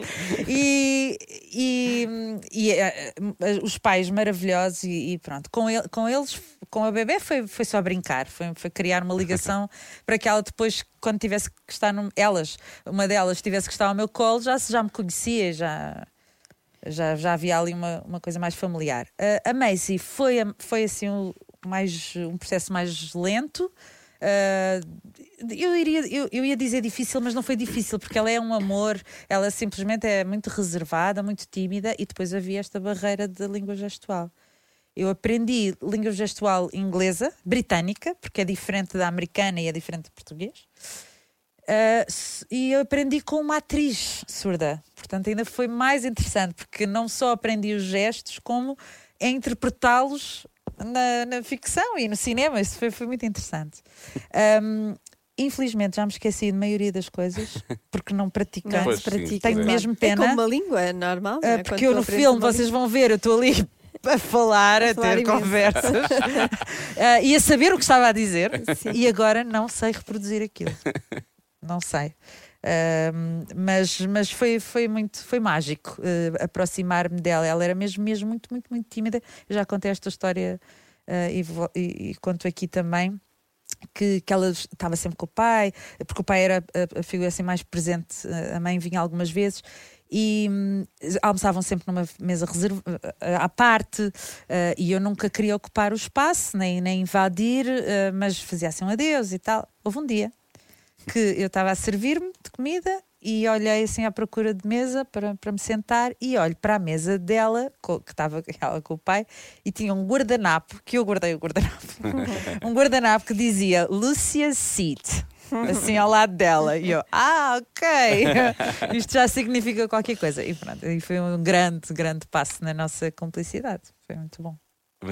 E, 0.48 1.18
e, 1.54 2.08
e, 2.54 2.72
eh, 2.72 3.14
os 3.62 3.78
pais 3.78 4.10
maravilhosos 4.10 4.84
e, 4.84 5.14
e 5.14 5.18
pronto, 5.18 5.50
com, 5.52 5.70
ele, 5.70 5.88
com 5.90 6.08
eles, 6.08 6.40
com 6.70 6.84
a 6.84 6.92
bebê 6.92 7.20
foi, 7.20 7.48
foi 7.48 7.66
só 7.66 7.82
brincar, 7.82 8.28
foi, 8.28 8.52
foi 8.56 8.70
criar 8.70 9.04
uma 9.04 9.14
ligação 9.14 9.70
para 10.06 10.18
que 10.18 10.28
ela 10.28 10.42
depois, 10.42 10.84
quando 11.02 11.20
tivesse 11.20 11.50
que 11.50 11.72
estar 11.72 11.94
no, 11.94 12.10
elas, 12.16 12.58
uma 12.86 13.08
delas 13.08 13.42
tivesse 13.42 13.68
que 13.68 13.74
estar 13.74 13.88
ao 13.88 13.96
meu 13.96 14.08
colo, 14.08 14.42
já, 14.42 14.58
já 14.58 14.84
me 14.84 14.90
conhecia, 14.90 15.54
já, 15.54 16.06
já, 16.86 17.16
já 17.16 17.34
havia 17.34 17.60
ali 17.60 17.74
uma, 17.74 18.02
uma 18.06 18.20
coisa 18.20 18.40
mais 18.40 18.56
familiar. 18.56 19.08
A- 19.20 19.50
a 19.50 19.54
Macy 19.54 19.98
foi, 19.98 20.38
foi 20.60 20.84
assim 20.84 21.10
um, 21.10 21.34
mais, 21.66 22.16
um 22.16 22.38
processo 22.38 22.72
mais 22.72 23.14
lento. 23.14 23.72
Ah, 24.22 24.80
eu, 25.50 25.76
iria, 25.76 26.08
eu, 26.14 26.28
eu 26.32 26.44
ia 26.46 26.58
dizer 26.58 26.82
difícil, 26.82 27.22
mas 27.22 27.34
não 27.34 27.44
foi 27.44 27.56
difícil, 27.56 28.00
porque 28.00 28.18
ela 28.18 28.30
é 28.30 28.40
um 28.40 28.54
amor, 28.54 29.00
ela 29.30 29.50
simplesmente 29.52 30.08
é 30.08 30.24
muito 30.24 30.48
reservada, 30.50 31.22
muito 31.22 31.46
tímida, 31.50 31.96
e 32.00 32.06
depois 32.06 32.34
havia 32.34 32.60
esta 32.60 32.80
barreira 32.80 33.28
da 33.28 33.48
língua 33.48 33.76
gestual. 33.76 34.32
Eu 35.00 35.10
aprendi 35.10 35.76
língua 35.84 36.12
gestual 36.12 36.70
inglesa, 36.74 37.32
britânica, 37.46 38.16
porque 38.20 38.42
é 38.42 38.44
diferente 38.46 38.98
da 38.98 39.08
americana 39.08 39.62
e 39.62 39.68
é 39.68 39.72
diferente 39.72 40.06
do 40.06 40.12
português. 40.12 40.66
Uh, 41.70 42.06
e 42.50 42.72
eu 42.72 42.80
aprendi 42.82 43.22
com 43.22 43.36
uma 43.42 43.58
atriz 43.58 44.24
surda. 44.28 44.82
Portanto, 44.96 45.28
ainda 45.30 45.44
foi 45.46 45.68
mais 45.68 46.04
interessante, 46.06 46.56
porque 46.56 46.88
não 46.88 47.08
só 47.08 47.32
aprendi 47.32 47.74
os 47.74 47.84
gestos, 47.84 48.40
como 48.40 48.76
a 49.22 49.28
interpretá-los 49.28 50.48
na, 50.78 51.26
na 51.28 51.44
ficção 51.44 51.98
e 52.00 52.08
no 52.08 52.16
cinema. 52.16 52.60
Isso 52.62 52.78
foi, 52.80 52.90
foi 52.90 53.06
muito 53.06 53.26
interessante. 53.26 53.82
Um, 54.64 54.96
infelizmente, 55.38 55.98
já 55.98 56.06
me 56.06 56.12
esqueci 56.12 56.52
de 56.52 56.58
maioria 56.58 56.92
das 56.92 57.10
coisas, 57.10 57.62
porque 57.92 58.14
não 58.14 58.30
pratiquei. 58.30 58.72
Não 58.72 58.84
Pois, 58.86 59.00
se 59.00 59.04
sim, 59.04 59.10
pratica. 59.12 59.48
Tenho 59.50 59.62
é. 59.62 59.66
mesmo 59.66 59.92
É 59.92 59.96
pena. 59.96 60.22
como 60.24 60.34
uma 60.42 60.48
língua, 60.48 60.82
é 60.82 60.94
normal. 60.94 61.40
não 61.44 61.50
é? 61.50 61.54
Ah, 61.54 61.58
Quando 61.58 61.66
porque 61.68 61.86
eu 61.86 61.94
no 61.94 62.02
filme, 62.04 62.40
vocês 62.40 62.68
língua- 62.68 62.80
vão 62.80 62.88
ver, 62.88 63.12
eu 63.12 63.18
estou 63.18 63.38
ali 63.38 63.68
a 64.06 64.18
falar, 64.18 64.82
a, 64.84 64.92
A 64.92 64.96
falar 64.96 65.16
ter 65.16 65.22
imenso. 65.22 65.32
conversas 65.40 66.08
Ah, 66.98 67.22
e 67.22 67.36
a 67.36 67.40
saber 67.40 67.74
o 67.74 67.78
que 67.78 67.84
estava 67.84 68.08
a 68.08 68.12
dizer. 68.12 68.52
Sim. 68.76 68.92
E 68.94 69.08
agora 69.08 69.44
não 69.44 69.68
sei 69.68 69.92
reproduzir 69.92 70.42
aquilo. 70.42 70.76
Não 71.62 71.80
sei. 71.80 72.14
Ahm, 72.64 73.46
mas 73.56 74.00
mas 74.02 74.32
foi, 74.32 74.60
foi 74.60 74.88
muito 74.88 75.24
foi 75.24 75.40
mágico 75.40 75.98
eh, 76.04 76.32
aproximar-me 76.44 77.20
dela. 77.22 77.46
Ela 77.46 77.64
era 77.64 77.76
mesmo, 77.76 78.04
mesmo 78.04 78.28
muito, 78.30 78.48
muito, 78.52 78.68
muito 78.70 78.88
tímida. 78.90 79.22
Eu 79.50 79.54
já 79.56 79.66
contei 79.66 79.92
esta 79.92 80.10
história 80.10 80.60
eh, 81.08 81.32
e, 81.34 81.44
vou- 81.44 81.70
e- 81.76 82.12
e 82.12 82.16
conto 82.16 82.48
aqui 82.48 82.68
também. 82.68 83.20
Que, 83.94 84.22
que 84.22 84.32
ela 84.34 84.50
estava 84.50 84.96
sempre 84.96 85.18
com 85.18 85.26
o 85.26 85.28
pai, 85.28 85.74
porque 86.08 86.22
o 86.22 86.24
pai 86.24 86.42
era 86.42 86.64
a, 86.74 87.00
a 87.00 87.04
figura 87.04 87.28
assim 87.28 87.44
mais 87.44 87.62
presente, 87.62 88.26
a 88.56 88.60
mãe 88.62 88.80
vinha 88.80 88.98
algumas 89.00 89.30
vezes 89.30 89.62
e 90.12 90.48
hum, 90.50 90.84
almoçavam 91.22 91.62
sempre 91.62 91.86
numa 91.88 92.08
mesa 92.20 92.46
reserva, 92.46 92.82
eh, 93.22 93.36
à 93.36 93.50
parte 93.50 94.12
eh, 94.48 94.76
e 94.78 94.92
eu 94.92 95.00
nunca 95.00 95.30
queria 95.30 95.56
ocupar 95.56 95.92
o 95.92 95.96
espaço, 95.96 96.58
nem, 96.58 96.82
nem 96.82 97.02
invadir, 97.02 97.68
eh, 97.68 98.12
mas 98.12 98.40
fazia 98.40 98.70
assim 98.70 98.86
um 98.86 98.90
adeus 98.90 99.32
e 99.32 99.40
tal. 99.40 99.68
Houve 99.84 100.00
um 100.00 100.06
dia 100.06 100.32
que 101.12 101.36
eu 101.38 101.48
estava 101.48 101.72
a 101.72 101.76
servir-me 101.76 102.32
de 102.44 102.52
comida 102.52 102.92
e 103.22 103.48
olhei 103.48 103.84
assim 103.84 104.06
à 104.06 104.12
procura 104.12 104.54
de 104.54 104.68
mesa 104.68 105.04
para, 105.04 105.36
para 105.36 105.52
me 105.52 105.60
sentar 105.60 106.14
e 106.22 106.38
olho 106.38 106.56
para 106.56 106.76
a 106.76 106.80
mesa 106.80 107.18
dela, 107.18 107.72
que 107.82 108.12
estava 108.12 108.44
ela 108.62 108.82
com 108.82 108.94
o 108.94 108.98
pai, 108.98 109.26
e 109.66 109.72
tinha 109.72 109.94
um 109.94 110.06
guardanapo, 110.06 110.82
que 110.86 110.98
eu 110.98 111.06
guardei 111.06 111.34
o 111.34 111.38
guardanapo, 111.38 111.86
um 112.64 112.74
guardanapo 112.74 113.26
que 113.26 113.34
dizia 113.34 113.88
Lucia 113.90 114.54
Seat. 114.54 115.26
Assim 115.70 115.98
ao 115.98 116.10
lado 116.10 116.34
dela, 116.36 116.78
e 116.78 116.92
eu, 116.92 117.02
ah, 117.12 117.60
ok, 117.62 117.88
isto 118.98 119.14
já 119.14 119.28
significa 119.28 119.88
qualquer 119.88 120.18
coisa. 120.18 120.44
E 120.44 120.54
pronto, 120.54 120.86
e 120.86 121.00
foi 121.00 121.20
um 121.20 121.42
grande, 121.42 121.94
grande 121.94 122.28
passo 122.28 122.64
na 122.64 122.74
nossa 122.74 123.12
cumplicidade. 123.12 123.84
Foi 124.06 124.16
muito 124.16 124.42
bom. 124.42 124.56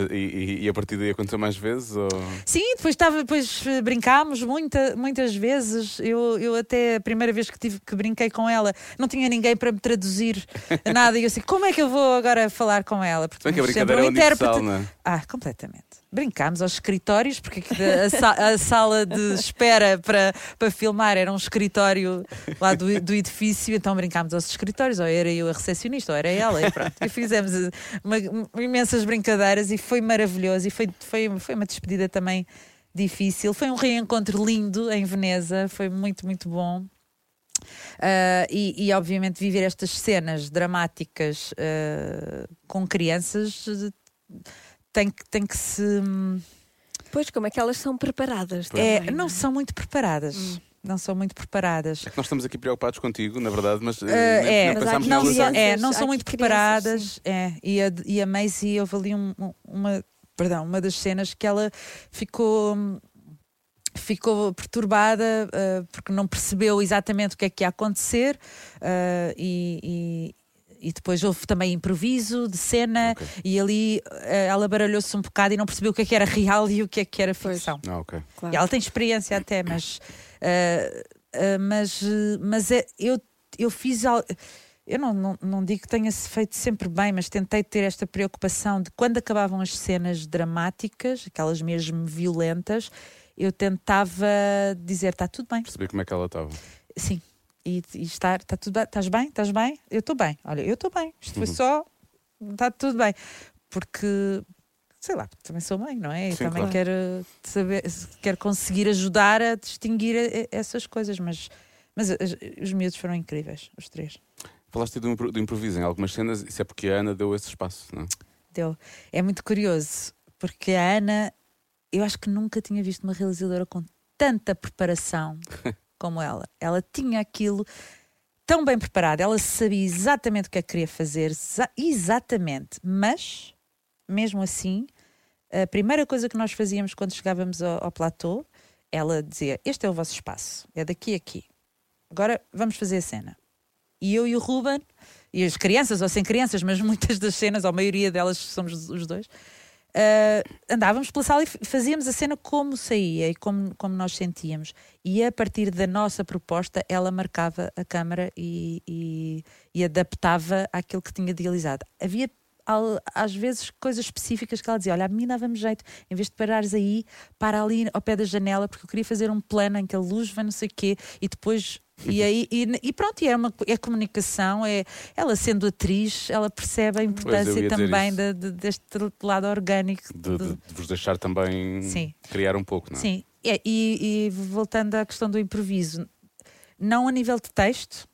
E, 0.10 0.16
e- 0.16 0.64
e 0.64 0.70
a 0.70 0.74
partir 0.74 0.98
daí 0.98 1.12
aconteceu 1.12 1.38
mais 1.38 1.56
vezes? 1.56 1.96
Ou... 1.96 2.10
Sim, 2.44 2.74
depois, 2.76 2.94
estava, 2.94 3.18
depois 3.18 3.64
brincámos 3.84 4.42
muita, 4.42 4.96
muitas 4.96 5.36
vezes. 5.36 6.00
Eu, 6.00 6.40
eu 6.40 6.56
até 6.56 6.96
a 6.96 7.00
primeira 7.00 7.32
vez 7.32 7.52
que, 7.52 7.60
tive, 7.60 7.80
que 7.86 7.96
brinquei 7.96 8.30
com 8.32 8.50
ela, 8.50 8.74
não 8.98 9.08
tinha 9.08 9.30
ninguém 9.30 9.56
para 9.56 9.72
me 9.72 9.80
traduzir 9.80 10.44
nada. 10.92 11.20
E 11.20 11.22
eu 11.24 11.28
assim, 11.28 11.42
como 11.42 11.66
é 11.66 11.72
que 11.72 11.80
eu 11.84 11.88
vou 11.88 12.16
agora 12.16 12.50
falar 12.50 12.84
com 12.84 13.04
ela? 13.04 13.30
Porque 13.30 13.44
bem 13.44 13.54
que 13.54 13.60
a 13.60 13.64
brincadeira 13.64 14.02
é 14.02 14.06
um 14.06 14.08
universal, 14.08 14.58
intérprete. 14.60 14.66
não 14.66 14.74
é? 14.74 14.90
Ah, 15.06 15.22
completamente. 15.30 15.85
Brincámos 16.16 16.62
aos 16.62 16.74
escritórios, 16.74 17.42
porque 17.42 17.62
a, 17.62 18.48
a 18.54 18.58
sala 18.58 19.06
de 19.06 19.34
espera 19.34 19.98
para, 19.98 20.34
para 20.58 20.72
filmar 20.72 21.18
era 21.18 21.30
um 21.32 21.36
escritório 21.36 22.24
lá 22.60 22.74
do, 22.74 23.02
do 23.02 23.14
edifício, 23.14 23.76
então 23.76 23.94
brincámos 23.94 24.34
aos 24.34 24.50
escritórios, 24.50 25.00
ou 25.00 25.06
era 25.06 25.30
eu 25.30 25.50
a 25.50 25.52
recepcionista, 25.52 26.14
ou 26.14 26.18
era 26.18 26.30
ela, 26.30 26.66
e 26.66 26.72
pronto. 26.72 26.94
E 27.02 27.10
fizemos 27.10 27.54
eh, 27.54 27.70
uma- 28.02 28.18
imensas 28.64 29.04
brincadeiras 29.04 29.72
e 29.72 29.78
foi 29.78 30.00
maravilhoso. 30.00 30.66
E 30.68 30.72
foi, 30.72 30.88
foi, 31.02 31.38
foi 31.38 31.56
uma 31.56 31.66
despedida 31.66 32.08
também 32.08 32.48
difícil. 32.94 33.54
Foi 33.54 33.70
um 33.70 33.76
reencontro 33.76 34.44
lindo 34.44 34.90
em 34.90 35.04
Veneza, 35.04 35.68
foi 35.68 35.90
muito, 35.90 36.26
muito 36.26 36.48
bom. 36.48 36.86
Ah, 38.00 38.46
e, 38.50 38.88
e, 38.88 38.94
obviamente 38.94 39.40
viver 39.40 39.64
estas 39.64 39.92
cenas 39.92 40.50
dramáticas 40.50 41.54
ah, 41.58 42.48
com 42.68 42.88
crianças 42.88 43.66
tem 44.96 45.10
que, 45.12 45.26
tem 45.30 45.46
que 45.46 45.58
se. 45.58 45.82
hum, 45.82 46.42
Pois, 47.12 47.30
como 47.30 47.46
é 47.48 47.50
que 47.50 47.60
elas 47.60 47.78
são 47.78 47.98
preparadas? 47.98 48.68
é, 48.74 48.98
também, 49.00 49.14
não 49.16 49.26
é? 49.26 49.30
são 49.30 49.52
muito 49.52 49.74
preparadas. 49.74 50.60
Não 50.84 50.98
são 50.98 51.16
muito 51.16 51.34
preparadas. 51.34 52.06
É 52.06 52.10
que 52.10 52.18
nós 52.18 52.26
estamos 52.26 52.46
aqui 52.46 52.58
preocupados 52.58 53.00
contigo, 53.00 53.40
na 53.40 53.50
verdade, 53.50 53.84
mas 53.84 54.02
nem- 54.02 54.14
é, 54.14 54.74
pensámos 54.74 55.08
não, 55.08 55.24
nelas 55.24 55.40
antes. 55.40 55.62
é, 55.62 55.78
não 55.78 55.92
são 55.94 56.08
muito 56.08 56.24
crianças, 56.26 57.20
preparadas. 57.20 57.20
É, 57.26 57.54
e, 57.64 57.82
a, 57.82 57.92
e 58.06 58.22
a 58.22 58.26
Maisie, 58.26 58.80
houve 58.80 58.96
ali 58.96 59.16
um- 59.16 59.34
um- 59.40 59.54
uma, 59.66 60.04
perdão, 60.38 60.64
uma 60.66 60.80
das 60.80 60.96
cenas 60.96 61.34
que 61.34 61.46
ela 61.48 61.70
ficou. 62.12 62.76
hum, 62.76 63.00
Ficou 63.98 64.54
perturbada 64.54 65.48
ah, 65.54 65.86
porque 65.90 66.12
não 66.12 66.28
percebeu 66.28 66.82
exatamente 66.82 67.34
o 67.36 67.38
que 67.38 67.46
é 67.46 67.50
que 67.50 67.64
ia 67.64 67.70
acontecer 67.70 68.38
ah, 68.82 69.34
e, 69.38 69.80
e- 69.82 70.36
e 70.88 70.94
depois 70.94 71.24
houve 71.24 71.46
também 71.48 71.74
improviso 71.74 72.48
de 72.48 72.58
cena 72.58 73.12
Ok. 73.12 73.28
e 73.44 73.60
ali 73.60 74.02
ah, 74.10 74.26
ela 74.28 74.68
baralhou-se 74.68 75.16
um 75.18 75.22
bocado 75.22 75.54
e 75.54 75.58
não 75.58 75.66
percebeu 75.66 75.92
o 75.92 75.94
que 75.94 76.04
é 76.04 76.06
que 76.06 76.16
era 76.16 76.26
real 76.26 76.70
e 76.70 76.84
o 76.84 76.88
que 76.88 77.00
é 77.02 77.06
que 77.06 77.22
era 77.22 77.34
ficção. 77.34 77.80
Ah, 77.88 77.98
ok. 78.00 78.22
Claro. 78.38 78.54
E 78.54 78.58
ela 78.58 78.68
tem 78.68 78.78
experiência 78.80 79.36
até, 79.38 79.64
mas, 79.64 80.00
ah, 80.42 81.04
ah, 81.34 81.58
mas, 81.60 82.02
eh, 82.04 82.38
mas 82.40 82.72
é- 82.72 82.86
eu, 83.00 83.20
eu 83.58 83.70
fiz. 83.70 84.06
al- 84.06 84.24
Eu 84.88 85.00
não, 85.00 85.14
não, 85.16 85.38
não 85.42 85.66
digo 85.66 85.82
que 85.82 85.88
tenha-se 85.88 86.30
feito 86.30 86.56
sempre 86.56 86.88
bem, 86.88 87.12
mas 87.12 87.28
tentei 87.28 87.64
ter 87.64 87.80
esta 87.84 88.06
preocupação 88.06 88.80
de 88.80 88.92
quando 88.92 89.18
acabavam 89.18 89.60
as 89.60 89.76
cenas 89.76 90.28
dramáticas, 90.28 91.26
aquelas 91.26 91.60
mesmo 91.60 92.06
violentas, 92.06 92.92
eu 93.36 93.52
tentava 93.52 94.28
dizer: 94.78 95.14
está 95.14 95.28
tudo 95.28 95.48
bem, 95.50 95.64
Perceber 95.64 95.88
como 95.88 96.02
é 96.04 96.06
que 96.06 96.14
ela 96.14 96.28
estava. 96.28 96.50
sim. 96.96 97.20
E, 97.66 97.82
e 97.96 98.04
estar, 98.04 98.42
está 98.42 98.56
tudo 98.56 98.74
bem, 98.76 98.84
estás 98.84 99.08
bem? 99.10 99.28
Estás 99.28 99.52
bem? 99.52 99.80
Eu 99.90 100.00
estou 100.00 100.16
bem. 100.16 100.38
Olha, 100.44 100.62
eu 100.62 100.76
estou 100.76 100.92
bem. 100.92 101.14
Isto 101.20 101.34
foi 101.40 101.48
Uhum. 101.48 101.54
só, 101.54 101.86
está 102.52 102.70
tudo 102.70 102.98
bem. 102.98 103.14
Porque, 103.70 104.08
sei 105.00 105.16
lá, 105.16 105.28
também 105.42 105.62
sou 105.62 105.78
mãe, 105.80 105.96
não 105.98 106.12
é? 106.12 106.30
E 106.30 106.36
Sim, 106.36 106.44
também 106.46 106.62
claro. 106.62 106.72
quero 106.72 106.92
saber, 107.44 107.84
quero 108.22 108.38
conseguir 108.38 108.88
ajudar 108.88 109.42
a 109.42 109.56
distinguir 109.56 110.16
a- 110.16 110.42
a- 110.42 110.60
essas 110.60 110.86
coisas, 110.86 111.18
mas, 111.20 111.50
mas 111.96 112.12
as- 112.12 112.36
os 112.62 112.72
miúdos 112.72 112.98
foram 112.98 113.16
incríveis, 113.16 113.72
os 113.78 113.90
três. 113.90 114.20
Falaste 114.70 115.00
do, 115.00 115.16
do 115.16 115.40
improviso 115.40 115.80
em 115.80 115.84
algumas 115.84 116.14
cenas, 116.14 116.44
isso 116.44 116.62
é 116.62 116.66
porque 116.66 116.88
a 116.88 117.00
Ana 117.00 117.16
deu 117.16 117.34
esse 117.34 117.48
espaço, 117.48 117.88
não 117.96 118.04
é? 118.04 118.06
Deu. 118.52 118.78
É 119.12 119.22
muito 119.24 119.44
curioso, 119.44 120.14
porque 120.38 120.74
a 120.74 120.98
Ana, 120.98 121.34
eu 121.92 122.04
acho 122.04 122.20
que 122.20 122.30
nunca 122.30 122.62
tinha 122.62 122.84
visto 122.84 123.04
uma 123.04 123.14
realizadora 123.14 123.66
com 123.66 123.84
tanta 124.18 124.54
preparação 124.54 125.40
como 126.06 126.22
ela. 126.22 126.48
Ela 126.60 126.84
tinha 126.94 127.20
aquilo 127.20 127.66
tão 128.46 128.64
bem 128.64 128.78
preparado, 128.78 129.22
ela 129.22 129.40
sabia 129.40 129.84
exatamente 129.84 130.48
o 130.48 130.52
que 130.52 130.60
é 130.60 130.62
que 130.62 130.68
queria 130.68 130.88
fazer, 130.88 131.32
exa- 131.32 131.70
exatamente, 131.76 132.80
mas, 132.84 133.56
mesmo 134.08 134.40
assim, 134.40 134.86
a 135.52 135.66
primeira 135.66 136.06
coisa 136.06 136.30
que 136.30 136.38
nós 136.38 136.52
fazíamos 136.52 136.94
quando 136.94 137.12
chegávamos 137.14 137.64
ao, 137.64 137.86
ao 137.86 137.92
platô, 137.92 138.46
ela 138.92 139.24
dizia: 139.24 139.60
Este 139.66 139.88
é 139.88 139.90
o 139.90 139.94
vosso 139.94 140.14
espaço, 140.14 140.68
é 140.76 140.86
daqui 140.86 141.14
a 141.14 141.18
aqui. 141.18 141.46
Agora 142.12 142.40
vamos 142.54 142.76
fazer 142.76 142.98
a 142.98 143.02
cena. 143.02 143.36
E 144.00 144.14
eu 144.14 144.28
e 144.28 144.36
o 144.36 144.40
Ruben, 144.40 144.80
e 145.34 145.44
as 145.44 145.58
crianças, 145.58 146.02
ou 146.02 146.10
sem 146.10 146.24
crianças, 146.24 146.62
mas 146.62 146.80
muitas 146.80 147.18
das 147.18 147.34
cenas, 147.34 147.64
ou 147.64 147.70
a 147.70 147.74
maioria 147.74 148.12
delas 148.12 148.38
somos 148.38 148.90
os 148.90 149.08
dois, 149.08 149.28
ah, 149.96 150.44
andávamos 150.70 151.10
pela 151.10 151.24
sala 151.24 151.44
e 151.44 151.46
fazíamos 151.66 152.08
a 152.08 152.12
cena 152.12 152.36
como 152.36 152.76
saía 152.76 153.30
e 153.30 153.36
como, 153.36 153.74
como 153.78 153.96
nós 153.96 154.16
sentíamos. 154.16 154.74
E 155.04 155.24
a 155.24 155.32
partir 155.32 155.72
da 155.72 155.88
nossa 155.88 156.26
proposta, 156.26 156.84
ela 156.90 157.12
marcava 157.12 157.72
a 157.76 157.86
câmara 157.86 158.32
e, 158.36 158.82
e, 158.88 159.44
e 159.74 159.84
adaptava 159.86 160.68
àquilo 160.74 161.02
que 161.02 161.14
tinha 161.14 161.32
idealizado. 161.32 161.86
Havia 162.02 162.30
às 163.14 163.34
vezes 163.36 163.72
coisas 163.80 164.04
específicas 164.06 164.62
que 164.62 164.70
ela 164.70 164.78
dizia: 164.78 164.94
Olha, 164.94 165.06
a 165.06 165.10
mim 165.10 165.28
dava-me 165.28 165.56
jeito, 165.56 165.84
em 166.10 166.16
vez 166.16 166.28
de 166.28 166.34
parares 166.34 166.74
aí, 166.74 167.04
para 167.38 167.62
ali 167.64 167.88
ao 167.94 168.02
pé 168.02 168.16
da 168.16 168.24
janela, 168.24 168.68
porque 168.68 168.86
eu 168.86 168.90
queria 168.90 169.06
fazer 169.06 169.30
um 169.30 169.40
plano 169.42 169.78
em 169.78 169.86
que 169.86 169.96
a 169.96 170.00
luz 170.00 170.30
vai 170.32 170.44
não 170.44 170.52
sei 170.52 170.68
o 170.68 170.72
quê, 170.76 170.96
e 171.22 171.28
depois. 171.28 171.80
E, 172.06 172.22
aí, 172.22 172.46
e, 172.52 172.68
e 172.84 172.92
pronto, 172.92 173.22
e 173.22 173.28
é, 173.30 173.34
uma, 173.38 173.54
é 173.66 173.78
comunicação, 173.78 174.66
é 174.66 174.84
ela 175.16 175.34
sendo 175.38 175.66
atriz, 175.68 176.30
ela 176.30 176.50
percebe 176.50 177.00
a 177.00 177.04
importância 177.06 177.70
também 177.70 178.14
de- 178.14 178.34
de- 178.34 178.52
deste 178.52 178.84
lado 179.24 179.48
orgânico. 179.48 180.04
De, 180.14 180.38
de- 180.38 180.58
vos 180.74 180.88
deixar 180.88 181.18
também 181.18 181.82
Sim. 181.82 182.14
criar 182.30 182.58
um 182.58 182.66
pouco, 182.66 182.92
não 182.92 182.98
é? 183.00 183.02
Sim, 183.02 183.24
e, 183.42 183.62
e 184.26 184.30
voltando 184.30 184.96
à 184.96 185.06
questão 185.06 185.30
do 185.30 185.40
improviso, 185.40 186.06
não 186.78 187.08
a 187.08 187.12
nível 187.14 187.38
de 187.38 187.50
texto, 187.54 188.06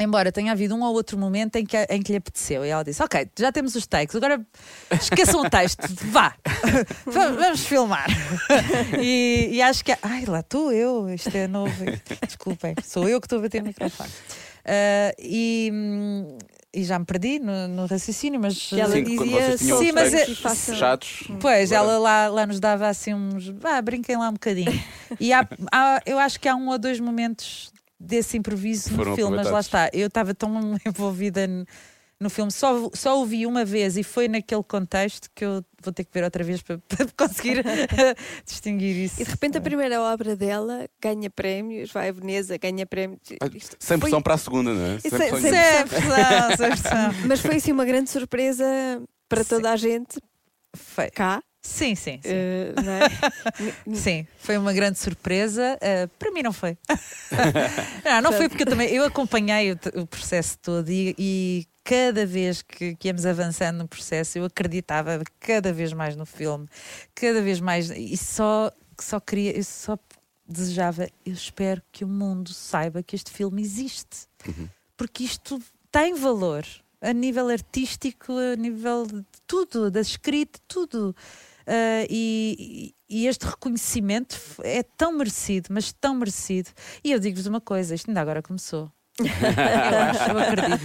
embora 0.00 0.32
tenha 0.32 0.52
havido 0.52 0.74
um 0.74 0.82
ou 0.82 0.92
outro 0.94 1.16
momento 1.18 1.56
em 1.56 1.64
que, 1.64 1.76
em 1.90 2.02
que 2.02 2.12
lhe 2.12 2.18
apeteceu, 2.18 2.64
e 2.64 2.68
ela 2.68 2.82
disse: 2.84 3.02
Ok, 3.02 3.28
já 3.38 3.52
temos 3.52 3.74
os 3.74 3.86
takes, 3.86 4.14
agora 4.16 4.40
esqueçam 5.00 5.40
o 5.42 5.48
texto, 5.50 5.82
vá, 6.10 6.34
Va- 7.06 7.28
vamos 7.32 7.64
filmar. 7.66 8.06
e, 9.00 9.48
e 9.52 9.62
acho 9.62 9.84
que. 9.84 9.92
Ai, 10.02 10.24
lá 10.26 10.40
estou 10.40 10.72
eu, 10.72 11.08
isto 11.12 11.34
é 11.36 11.46
novo. 11.46 11.74
Desculpem, 12.26 12.74
sou 12.84 13.08
eu 13.08 13.20
que 13.20 13.26
estou 13.26 13.38
a 13.38 13.42
bater 13.42 13.60
no 13.62 13.68
microfone. 13.68 14.10
Ah, 14.66 15.14
e, 15.18 15.70
e 16.72 16.82
já 16.84 16.98
me 16.98 17.04
perdi 17.04 17.38
no, 17.38 17.68
no 17.68 17.86
raciocínio, 17.86 18.40
mas. 18.40 18.68
Que 18.68 18.80
ela 18.80 18.92
Sim, 18.92 19.04
dizia 19.04 19.58
Sim, 19.58 19.92
mas 19.92 20.12
é- 20.14 20.26
chatos. 20.74 21.24
Pois, 21.40 21.70
agora- 21.70 21.90
ela 21.92 21.98
lá, 21.98 22.28
lá 22.28 22.46
nos 22.46 22.58
dava 22.58 22.88
assim 22.88 23.14
uns. 23.14 23.48
Vá, 23.48 23.80
brinquem 23.82 24.16
lá 24.16 24.28
um 24.30 24.32
bocadinho. 24.32 24.72
E 25.20 25.32
há, 25.32 25.46
há- 25.70 26.00
eu 26.06 26.18
acho 26.18 26.40
que 26.40 26.48
há 26.48 26.56
um 26.56 26.68
ou 26.68 26.78
dois 26.78 26.98
momentos 26.98 27.72
desse 28.04 28.36
improviso 28.36 28.90
Foram 28.94 29.10
no 29.12 29.16
filme, 29.16 29.36
mas 29.36 29.50
lá 29.50 29.60
está. 29.60 29.90
Eu 29.92 30.06
estava 30.08 30.34
tão 30.34 30.76
envolvida 30.86 31.46
n- 31.46 31.64
no 32.20 32.30
filme, 32.30 32.50
só, 32.50 32.88
só 32.94 33.20
o 33.20 33.26
vi 33.26 33.44
uma 33.44 33.64
vez 33.64 33.96
e 33.96 34.02
foi 34.04 34.28
naquele 34.28 34.62
contexto 34.62 35.28
que 35.34 35.44
eu 35.44 35.64
vou 35.82 35.92
ter 35.92 36.04
que 36.04 36.10
ver 36.14 36.22
outra 36.24 36.42
vez 36.44 36.62
para, 36.62 36.78
para 36.88 37.06
conseguir 37.16 37.62
distinguir 38.46 38.96
isso. 39.04 39.20
E 39.20 39.24
de 39.24 39.30
repente 39.30 39.58
a 39.58 39.60
primeira 39.60 40.00
obra 40.00 40.36
dela 40.36 40.88
ganha 41.02 41.28
prémios, 41.28 41.90
vai 41.92 42.08
a 42.08 42.12
Veneza, 42.12 42.56
ganha 42.56 42.86
prémios. 42.86 43.20
Isto 43.54 43.76
Sem 43.78 43.96
foi- 43.98 44.08
pressão 44.08 44.22
para 44.22 44.34
a 44.34 44.38
segunda, 44.38 44.72
não 44.72 44.84
é? 44.94 44.98
Sem 45.00 45.10
Sem- 45.10 45.18
pressão 45.18 45.40
sem- 45.40 45.50
não, 45.50 46.56
sempre 46.56 46.94
não. 46.94 47.28
Mas 47.28 47.40
foi 47.40 47.56
assim 47.56 47.72
uma 47.72 47.84
grande 47.84 48.08
surpresa 48.10 48.64
para 49.28 49.42
Sim. 49.42 49.48
toda 49.50 49.70
a 49.72 49.76
gente 49.76 50.18
Foi. 50.74 51.10
cá. 51.10 51.42
Sim, 51.66 51.94
sim, 51.94 52.20
sim. 52.22 52.28
não 52.84 52.92
é? 52.92 53.96
Sim, 53.96 54.26
foi 54.38 54.58
uma 54.58 54.72
grande 54.74 54.98
surpresa. 54.98 55.76
Uh, 55.76 56.08
para 56.18 56.30
mim 56.30 56.42
não 56.42 56.52
foi. 56.52 56.76
não, 58.04 58.20
não 58.20 58.32
foi 58.32 58.50
porque 58.50 58.64
eu 58.64 58.66
também 58.66 58.88
eu 58.90 59.02
acompanhei 59.02 59.72
o, 59.72 59.78
o 60.02 60.06
processo 60.06 60.58
todo 60.58 60.90
e, 60.90 61.14
e 61.18 61.66
cada 61.82 62.26
vez 62.26 62.60
que, 62.60 62.94
que 62.94 63.08
íamos 63.08 63.24
avançando 63.24 63.78
no 63.78 63.88
processo 63.88 64.38
eu 64.38 64.44
acreditava 64.44 65.22
cada 65.40 65.72
vez 65.72 65.94
mais 65.94 66.14
no 66.14 66.26
filme, 66.26 66.68
cada 67.14 67.40
vez 67.40 67.60
mais 67.60 67.90
e 67.90 68.16
só 68.16 68.70
só 69.00 69.18
queria, 69.18 69.56
eu 69.56 69.64
só 69.64 69.98
desejava, 70.46 71.08
eu 71.24 71.32
espero 71.32 71.82
que 71.90 72.04
o 72.04 72.08
mundo 72.08 72.52
saiba 72.52 73.02
que 73.02 73.16
este 73.16 73.30
filme 73.30 73.62
existe, 73.62 74.28
porque 74.96 75.24
isto 75.24 75.60
tem 75.90 76.14
valor 76.14 76.64
a 77.00 77.12
nível 77.12 77.48
artístico, 77.48 78.32
a 78.32 78.54
nível 78.56 79.06
de 79.06 79.24
tudo, 79.46 79.90
da 79.90 80.00
escrita, 80.00 80.58
tudo. 80.68 81.14
Ah, 81.66 82.06
e, 82.10 82.94
e 83.08 83.26
este 83.26 83.46
reconhecimento 83.46 84.36
é 84.62 84.82
tão 84.82 85.12
merecido, 85.12 85.68
mas 85.70 85.92
tão 85.92 86.14
merecido. 86.14 86.70
E 87.02 87.12
eu 87.12 87.18
digo-vos 87.18 87.46
uma 87.46 87.60
coisa: 87.60 87.94
isto 87.94 88.08
ainda 88.10 88.20
agora 88.20 88.42
começou. 88.42 88.90
eu 89.20 89.98
acho, 89.98 90.30
eu 90.30 90.38
acredito. 90.38 90.84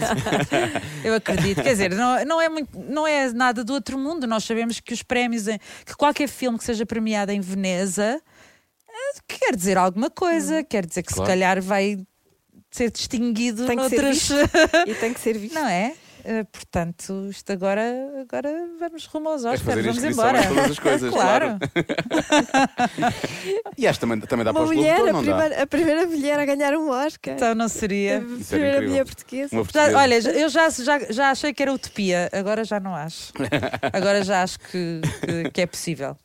Eu 1.04 1.14
acredito. 1.16 1.64
Quer 1.64 1.72
dizer, 1.72 1.92
não, 1.96 2.24
não, 2.26 2.40
é 2.42 2.48
muito, 2.48 2.78
não 2.80 3.08
é 3.08 3.32
nada 3.34 3.64
do 3.64 3.74
outro 3.74 3.98
mundo. 3.98 4.28
Nós 4.28 4.44
sabemos 4.44 4.80
que 4.80 4.94
os 4.94 5.02
prémios, 5.02 5.48
em- 5.48 5.58
que 5.86 5.96
qualquer 5.96 6.28
filme 6.28 6.58
que 6.58 6.64
seja 6.64 6.86
premiado 6.86 7.32
em 7.32 7.40
Veneza 7.42 8.22
eh, 8.88 9.20
quer 9.28 9.56
dizer 9.56 9.78
alguma 9.80 10.12
coisa, 10.12 10.64
quer 10.64 10.86
dizer 10.86 11.02
que 11.04 11.12
Claro. 11.14 11.26
se 11.26 11.32
calhar 11.34 11.60
vai 11.62 11.98
ser 12.70 12.92
distinguido 12.92 13.66
Tem 13.66 13.76
que 13.78 13.90
ser 13.90 14.02
noutras. 14.04 14.30
E 14.88 14.94
tem 14.94 15.12
que 15.12 15.20
ser 15.20 15.36
visto. 15.36 15.56
Não 15.56 15.68
é? 15.68 15.96
Eh, 16.24 16.44
portanto, 16.46 17.28
isto 17.30 17.52
agora, 17.52 17.82
agora 18.22 18.50
vamos 18.80 19.06
rumo 19.06 19.30
aos 19.30 19.46
É 19.46 19.50
Oscars, 19.52 19.62
fazer 19.64 19.82
vamos 19.84 20.04
embora. 20.04 20.44
em 20.44 20.48
todas 20.48 20.72
as 20.72 20.80
coisas, 20.80 21.12
claro. 21.14 21.58
E 23.78 23.88
acho 23.88 24.00
que 24.00 24.06
também, 24.06 24.20
também 24.22 24.44
dá 24.46 24.52
para 24.54 24.62
Uma 24.62 24.70
os 24.70 24.76
Globos 24.76 24.92
mulher, 24.92 25.00
Ouro, 25.00 25.10
a 25.10 25.14
não 25.14 25.24
dá? 25.24 25.32
primeira, 25.38 25.64
a 25.64 25.68
primeira 25.68 26.06
mulher 26.06 26.40
a 26.40 26.46
ganhar 26.46 26.74
um 26.76 26.90
Oscar. 26.90 27.34
Então 27.36 27.56
não 27.56 27.68
seria. 27.70 28.18
a 28.18 28.22
era 28.22 28.44
primeira 28.50 28.82
mulher 28.82 29.06
portuguesa. 29.06 29.56
Portuguesa. 29.56 29.98
olha, 29.98 30.16
eu 30.16 30.50
já, 30.50 30.70
já, 30.70 31.00
já 31.10 31.32
achei 31.32 31.54
que 31.54 31.62
era 31.64 31.72
utopia, 31.74 32.30
agora 32.34 32.64
já 32.66 32.80
não 32.80 32.96
acho. 32.96 33.32
Agora 33.94 34.24
já 34.24 34.44
acho 34.44 34.60
que, 34.60 35.02
que, 35.26 35.52
que 35.52 35.62
é 35.62 35.66
possível. 35.66 36.16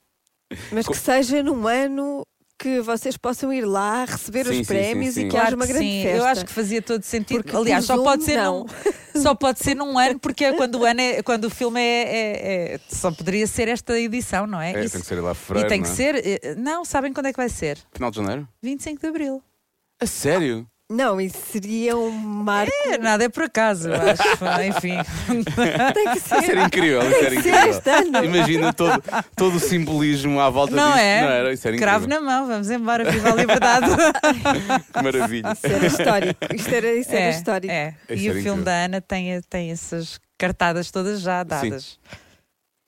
Mas 0.72 0.86
que 0.86 0.96
seja 0.96 1.42
num 1.42 1.66
ano 1.66 2.24
que 2.58 2.80
vocês 2.80 3.16
possam 3.16 3.52
ir 3.52 3.64
lá 3.64 4.04
receber 4.04 4.46
Sim, 4.46 4.60
os 4.60 4.66
prémios 4.66 5.14
sim, 5.14 5.20
sim. 5.20 5.20
e 5.22 5.24
que 5.24 5.30
Claro 5.30 5.46
haja 5.48 5.56
uma 5.56 5.66
grande 5.66 5.84
sim, 5.84 6.02
festa. 6.02 6.16
eu 6.18 6.24
acho 6.24 6.44
que 6.46 6.52
fazia 6.52 6.80
todo 6.82 7.02
sentido. 7.02 7.42
Porque 7.42 7.56
Aliás, 7.56 7.84
só 7.84 7.96
pode 8.02 8.24
ser 8.24 8.36
não. 8.36 8.60
num, 9.14 9.20
só 9.22 9.34
pode 9.34 9.58
ser 9.58 9.74
num 9.74 9.98
ano, 9.98 10.18
porque 10.20 10.44
é 10.44 10.52
quando 10.52 10.76
o 10.76 10.84
ano 10.84 11.00
é, 11.00 11.22
quando 11.22 11.44
o 11.46 11.50
filme 11.50 11.80
é, 11.80 12.02
é- 12.02 12.74
é- 12.74 12.80
só 12.88 13.10
poderia 13.10 13.46
ser 13.46 13.68
esta 13.68 13.98
edição, 13.98 14.46
não 14.46 14.60
é? 14.60 14.72
É, 14.72 14.84
Isso- 14.84 14.92
tem 14.92 15.00
que 15.00 15.06
ser 15.06 15.20
lá 15.20 15.32
e 15.32 15.34
fevereiro, 15.34 15.68
tem 15.68 15.82
que 15.82 15.88
não 15.88 15.92
é? 15.92 15.96
ser. 15.96 16.14
eh, 16.42 16.54
Não, 16.56 16.84
sabem 16.84 17.12
quando 17.12 17.26
é 17.26 17.32
que 17.32 17.36
vai 17.36 17.48
ser? 17.48 17.78
Final 17.92 18.10
de 18.10 18.16
janeiro? 18.18 18.48
25 18.62 19.00
de 19.00 19.06
Abril. 19.08 19.42
A 20.00 20.06
sério? 20.06 20.66
Não, 20.90 21.18
isso 21.18 21.38
seria 21.50 21.96
um 21.96 22.10
marco. 22.10 22.70
É, 22.86 22.98
nada 22.98 23.24
é 23.24 23.28
por 23.30 23.44
acaso, 23.44 23.88
eu 23.88 23.94
acho. 23.94 24.22
Enfim. 24.68 24.96
Tem 25.94 26.12
que 26.12 26.20
ser. 26.20 26.36
Isso 26.42 26.50
era 26.50 26.64
incrível, 26.64 27.00
isso 27.10 27.24
era 27.24 27.34
incrível. 27.34 27.70
este 27.70 27.90
ano. 27.90 28.24
Imagina 28.24 28.72
todo, 28.72 29.02
todo 29.34 29.56
o 29.56 29.60
simbolismo 29.60 30.38
à 30.40 30.50
volta 30.50 30.76
Não 30.76 30.88
disto. 30.88 30.98
é? 31.00 31.20
Não 31.22 31.28
era? 31.30 31.52
Isso 31.54 31.66
era 31.68 31.76
Cravo 31.78 32.04
incrível. 32.04 32.22
na 32.24 32.30
mão, 32.30 32.46
vamos 32.46 32.70
embora, 32.70 33.10
viva 33.10 33.30
a 33.30 33.34
liberdade. 33.34 33.86
Que 34.92 35.02
maravilha. 35.02 35.52
Isso 35.52 35.66
era 35.66 35.86
histórico. 35.86 36.40
Isto 36.54 36.74
era, 36.74 36.92
isso 36.94 37.10
era 37.14 37.30
histórico. 37.30 37.72
é. 37.72 37.94
Isso 38.10 38.22
E 38.24 38.30
o 38.30 38.32
filme 38.34 38.40
incrível. 38.40 38.64
da 38.64 38.72
Ana 38.84 39.00
tem, 39.00 39.40
tem 39.48 39.70
essas 39.70 40.20
cartadas 40.38 40.90
todas 40.90 41.20
já 41.22 41.42
dadas. 41.42 41.98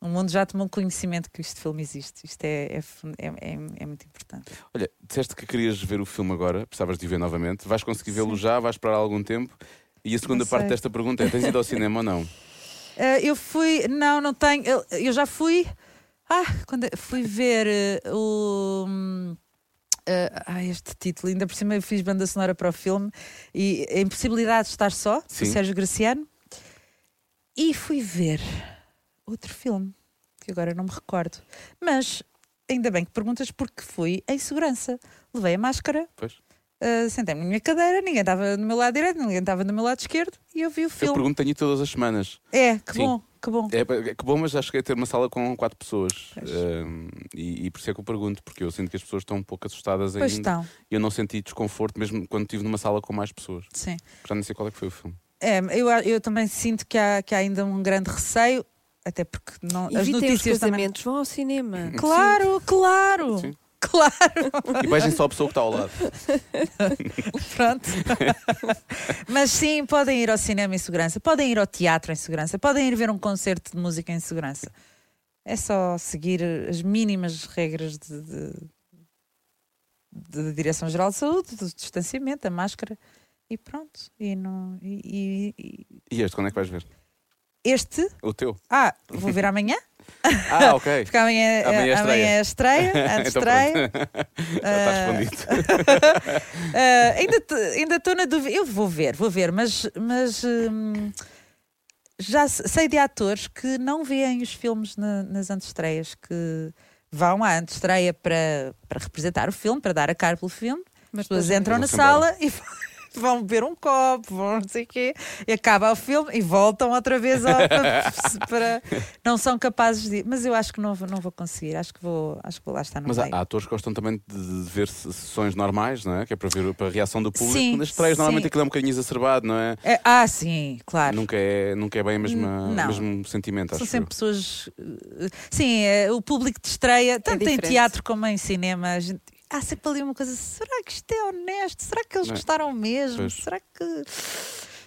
O 0.06 0.08
mundo 0.08 0.30
já 0.30 0.46
tomou 0.46 0.68
conhecimento 0.68 1.28
que 1.32 1.40
este 1.40 1.60
filme 1.60 1.82
existe. 1.82 2.24
Isto 2.24 2.44
é, 2.44 2.66
é, 2.66 2.78
é, 3.18 3.26
é- 3.26 3.58
é 3.80 3.86
muito 3.86 4.06
importante. 4.06 4.52
Olha, 4.72 4.88
disseste 5.02 5.34
que 5.34 5.44
querias 5.44 5.82
ver 5.82 6.00
o 6.00 6.06
filme 6.06 6.32
agora, 6.32 6.64
precisavas 6.64 6.96
de 6.96 7.06
ver 7.08 7.18
novamente. 7.18 7.66
Vais 7.66 7.82
conseguir 7.82 8.12
vê-lo 8.12 8.36
já? 8.36 8.60
Vais 8.60 8.76
esperar 8.76 8.94
algum 8.94 9.20
tempo? 9.20 9.52
E 10.04 10.14
a 10.14 10.18
segunda 10.20 10.46
parte 10.46 10.68
desta 10.68 10.88
pergunta 10.88 11.24
é: 11.24 11.28
tens 11.28 11.44
ido 11.44 11.58
ao 11.58 11.64
cinema 11.64 11.98
ou 11.98 12.02
não? 12.04 12.28
Ah, 12.96 13.18
eu 13.20 13.34
fui. 13.34 13.88
Não, 13.88 14.20
não 14.20 14.32
tenho. 14.32 14.64
Eu, 14.64 14.84
eu 14.92 15.12
já 15.12 15.26
fui. 15.26 15.66
Ah, 16.30 16.44
quando 16.68 16.86
fui 16.96 17.22
ver 17.24 17.66
eh, 17.66 18.00
o. 18.12 18.84
hum, 18.88 19.36
ah, 20.08 20.42
ah, 20.46 20.64
este 20.64 20.94
título, 21.00 21.32
ainda 21.32 21.48
por 21.48 21.56
cima 21.56 21.74
eu 21.74 21.82
fiz 21.82 22.00
banda 22.00 22.24
sonora 22.28 22.54
para 22.54 22.68
o 22.68 22.72
filme 22.72 23.10
e 23.52 23.84
a 23.92 23.98
impossibilidade 23.98 24.68
de 24.68 24.70
estar 24.74 24.92
só, 24.92 25.20
Sim. 25.26 25.46
do 25.46 25.52
Sérgio 25.52 25.74
Graciano, 25.74 26.28
e 27.56 27.74
fui 27.74 28.00
ver 28.00 28.40
outro 29.26 29.52
filme, 29.52 29.94
que 30.40 30.50
agora 30.50 30.74
não 30.74 30.84
me 30.84 30.90
recordo. 30.90 31.38
Mas 31.80 32.22
ainda 32.70 32.90
bem 32.90 33.04
que 33.04 33.10
perguntas 33.10 33.50
porque 33.50 33.82
fui 33.82 34.22
em 34.28 34.38
segurança. 34.38 34.98
Levei 35.34 35.54
a 35.54 35.58
máscara, 35.58 36.08
Pois. 36.16 36.34
ah, 36.80 37.08
sentei-me 37.10 37.40
na 37.42 37.46
minha 37.46 37.60
cadeira, 37.60 38.00
ninguém 38.00 38.20
estava 38.20 38.56
no 38.56 38.66
meu 38.66 38.76
lado 38.76 38.94
direito, 38.94 39.18
ninguém 39.20 39.38
estava 39.38 39.64
no 39.64 39.72
meu 39.72 39.84
lado 39.84 39.98
esquerdo 40.00 40.36
e 40.54 40.62
eu 40.62 40.70
vi 40.70 40.82
o 40.82 40.84
Eu 40.84 40.90
filme. 40.90 41.14
pergunto, 41.14 41.42
tenho 41.42 41.54
todas 41.54 41.80
as 41.80 41.90
semanas. 41.90 42.40
É, 42.52 42.78
que 42.78 42.92
Sim. 42.94 42.98
bom, 43.00 43.22
que 43.42 43.50
bom. 43.50 43.68
É, 43.72 43.80
é 44.10 44.14
que 44.14 44.24
bom, 44.24 44.36
mas 44.38 44.50
já 44.52 44.62
cheguei 44.62 44.80
a 44.80 44.82
ter 44.82 44.94
uma 44.94 45.06
sala 45.06 45.28
com 45.28 45.56
quatro 45.56 45.76
pessoas. 45.78 46.12
E, 47.34 47.66
e 47.66 47.70
por 47.70 47.78
isso 47.78 47.90
é 47.90 47.94
que 47.94 48.00
eu 48.00 48.04
pergunto, 48.04 48.42
porque 48.42 48.62
eu 48.64 48.70
sinto 48.70 48.90
que 48.90 48.96
as 48.96 49.02
pessoas 49.02 49.20
estão 49.22 49.36
um 49.36 49.42
pouco 49.42 49.66
assustadas 49.66 50.12
Pois 50.12 50.34
ainda. 50.34 50.50
estão, 50.50 50.68
E 50.90 50.94
eu 50.94 51.00
não 51.00 51.10
senti 51.10 51.40
desconforto 51.42 51.98
mesmo 51.98 52.26
quando 52.28 52.42
estive 52.42 52.62
numa 52.64 52.78
sala 52.78 53.00
com 53.00 53.12
mais 53.12 53.32
pessoas. 53.32 53.64
sim. 53.72 53.96
Já 54.28 54.34
nem 54.34 54.42
sei 54.42 54.54
qual 54.54 54.68
é 54.68 54.70
que 54.70 54.78
foi 54.78 54.88
o 54.88 54.90
filme. 54.90 55.16
É, 55.40 55.58
eu, 55.78 55.88
eu 55.90 56.20
também 56.20 56.46
sinto 56.46 56.86
que 56.86 56.96
há, 56.96 57.22
que 57.22 57.34
há 57.34 57.38
ainda 57.38 57.64
um 57.64 57.82
grande 57.82 58.10
receio, 58.10 58.64
até 59.06 59.24
porque 59.24 59.52
não, 59.62 59.86
as 59.86 59.92
Evitem 59.94 60.14
os 60.16 60.22
notícias 60.22 60.58
também. 60.58 60.72
casamentos, 60.72 61.02
vão 61.02 61.16
ao 61.16 61.24
cinema. 61.24 61.92
Claro, 61.96 62.60
claro, 62.66 63.38
Sim. 63.38 63.54
claro, 63.80 64.50
E 64.84 64.86
beijem 64.88 65.10
só 65.12 65.24
a 65.24 65.28
pessoa 65.28 65.48
que 65.48 65.52
está 65.52 65.60
ao 65.60 65.70
lado. 65.70 65.90
pronto. 67.56 67.88
Mas 69.28 69.50
sim, 69.50 69.84
podem 69.86 70.22
ir 70.22 70.30
ao 70.30 70.38
cinema 70.38 70.74
em 70.74 70.78
segurança, 70.78 71.20
podem 71.20 71.50
ir 71.52 71.58
ao 71.58 71.66
teatro 71.66 72.12
em 72.12 72.16
segurança, 72.16 72.58
podem 72.58 72.88
ir 72.88 72.96
ver 72.96 73.10
um 73.10 73.18
concerto 73.18 73.70
de 73.74 73.78
música 73.80 74.12
em 74.12 74.20
segurança. 74.20 74.70
É 75.44 75.54
só 75.56 75.96
seguir 75.98 76.42
as 76.68 76.82
mínimas 76.82 77.44
regras 77.44 77.96
de, 77.98 78.20
de, 78.22 78.52
de 80.12 80.52
Direção-Geral 80.52 81.10
de 81.10 81.16
Saúde, 81.16 81.54
do 81.56 81.66
distanciamento, 81.72 82.46
a 82.48 82.50
máscara 82.50 82.98
e 83.48 83.56
pronto. 83.56 84.10
E, 84.18 84.34
não, 84.34 84.76
e- 84.82 85.00
e- 85.04 85.54
e- 85.56 85.86
E 86.18 86.22
este, 86.22 86.34
quando 86.34 86.48
é 86.48 86.50
que 86.50 86.56
vais 86.56 86.68
ver? 86.68 86.84
Este, 87.70 88.06
O 88.22 88.32
teu? 88.34 88.56
ah, 88.70 88.94
vou 89.08 89.32
ver 89.32 89.44
amanhã. 89.44 89.76
Ah, 90.50 90.74
ok. 90.74 91.02
Porque 91.04 91.16
amanhã, 91.16 91.62
Amanhã 91.64 91.92
é 91.92 91.94
amanhã 91.98 92.26
é 92.26 92.40
estreia, 92.40 92.92
antes 93.18 93.28
Então 93.34 93.42
estreia. 93.42 93.90
Já 94.62 94.78
está 94.78 94.92
respondido. 94.92 96.16
Ah, 96.74 97.14
ainda 97.16 97.36
ainda 97.74 97.96
estou 97.96 98.14
na 98.14 98.24
dúvida. 98.24 98.56
Eu 98.56 98.64
vou 98.64 98.88
ver, 98.88 99.14
vou 99.16 99.30
ver, 99.30 99.52
mas, 99.52 99.88
mas 100.00 100.42
hum, 100.44 101.12
já 102.18 102.48
se- 102.48 102.68
sei 102.68 102.88
de 102.88 102.98
atores 102.98 103.46
que 103.48 103.78
não 103.78 104.04
veem 104.04 104.42
os 104.42 104.52
filmes 104.54 104.96
na- 104.96 105.22
nas 105.24 105.50
antestreias, 105.50 106.14
que 106.14 106.72
vão 107.10 107.42
à 107.44 107.56
antestreia 107.58 108.12
para, 108.14 108.74
para 108.88 109.00
representar 109.02 109.48
o 109.48 109.52
filme, 109.52 109.80
para 109.80 109.92
dar 109.92 110.10
a 110.10 110.14
cara 110.14 110.36
pelo 110.36 110.48
filme. 110.48 110.82
Mas 111.12 111.20
As 111.22 111.28
pessoas 111.28 111.46
depois 111.46 111.60
entram 111.60 111.74
na 111.78 111.86
Vão-se 111.86 111.94
embora. 111.94 112.12
sala 112.12 112.36
e 112.40 112.52
vão 113.20 113.40
beber 113.42 113.64
um 113.64 113.74
copo, 113.74 114.34
vão 114.34 114.60
não 114.60 114.68
sei 114.68 114.84
o 114.84 114.86
quê, 114.86 115.14
e 115.46 115.52
acaba 115.52 115.90
o 115.92 115.96
filme 115.96 116.30
e 116.34 116.40
voltam 116.40 116.90
outra 116.90 117.18
vez 117.18 117.44
ao- 117.44 117.56
para, 118.48 118.82
Não 119.24 119.36
são 119.38 119.58
capazes 119.58 120.08
de. 120.10 120.24
Mas 120.26 120.44
eu 120.44 120.54
acho 120.54 120.72
que 120.72 120.80
não, 120.80 120.94
vou- 120.94 121.08
não 121.08 121.18
vou 121.20 121.32
conseguir, 121.32 121.76
acho 121.76 121.92
que 121.94 122.02
vou, 122.02 122.38
acho 122.42 122.60
que 122.60 122.66
vou 122.66 122.74
lá 122.74 122.82
estar 122.82 123.00
no 123.00 123.08
Mas 123.08 123.18
há, 123.18 123.22
meio. 123.24 123.34
há 123.34 123.40
atores 123.40 123.66
que 123.66 123.70
gostam 123.70 123.92
também 123.94 124.20
de, 124.26 124.62
ver 124.70 124.88
se- 124.88 125.12
sessões 125.12 125.54
normais, 125.54 126.04
não 126.04 126.14
é? 126.20 126.26
Que 126.26 126.32
é 126.32 126.36
para 126.36 126.48
ver 126.48 126.74
para 126.74 126.86
a 126.86 126.90
reação 126.90 127.22
do 127.22 127.30
público. 127.32 127.58
Sim, 127.58 127.76
Nas 127.76 127.88
estreias, 127.88 128.18
normalmente 128.18 128.46
aquilo 128.46 128.60
é 128.60 128.64
um 128.64 128.68
bocadinho 128.68 128.90
exacerbado, 128.90 129.46
não 129.46 129.54
é? 129.56 129.76
É, 129.84 130.00
ah, 130.04 130.26
sim, 130.26 130.78
claro. 130.86 131.16
Nunca 131.16 131.36
é, 131.36 131.74
nunca 131.74 131.98
é 131.98 132.02
bem 132.02 132.16
o 132.16 132.20
mesmo 132.20 133.24
sentimento, 133.26 133.70
São 133.70 133.76
acho 133.76 133.86
sempre 133.86 134.04
eu. 134.04 134.08
pessoas. 134.08 134.68
eh, 134.78 135.28
Sim, 135.50 135.82
eh, 135.84 136.12
o 136.12 136.20
público 136.20 136.60
de 136.60 136.68
estreia, 136.68 137.18
tanto 137.20 137.42
em 137.42 137.46
diferente. 137.50 137.68
teatro 137.68 138.02
como 138.02 138.26
em 138.26 138.36
cinema, 138.36 138.92
a 138.92 139.00
gente- 139.00 139.20
há 139.50 139.60
sempre 139.60 139.88
ali 139.90 140.02
uma 140.02 140.14
coisa: 140.14 140.34
será 140.34 140.82
que 140.84 140.92
isto 140.92 141.12
é 141.12 141.24
honesto? 141.24 141.82
Será 141.82 142.02
que 142.08 142.16
eles 142.18 142.28
Não 142.28 142.34
é? 142.34 142.36
gostaram 142.36 142.72
mesmo? 142.72 143.18
Pois. 143.18 143.32
Será 143.34 143.58
que. 143.60 144.04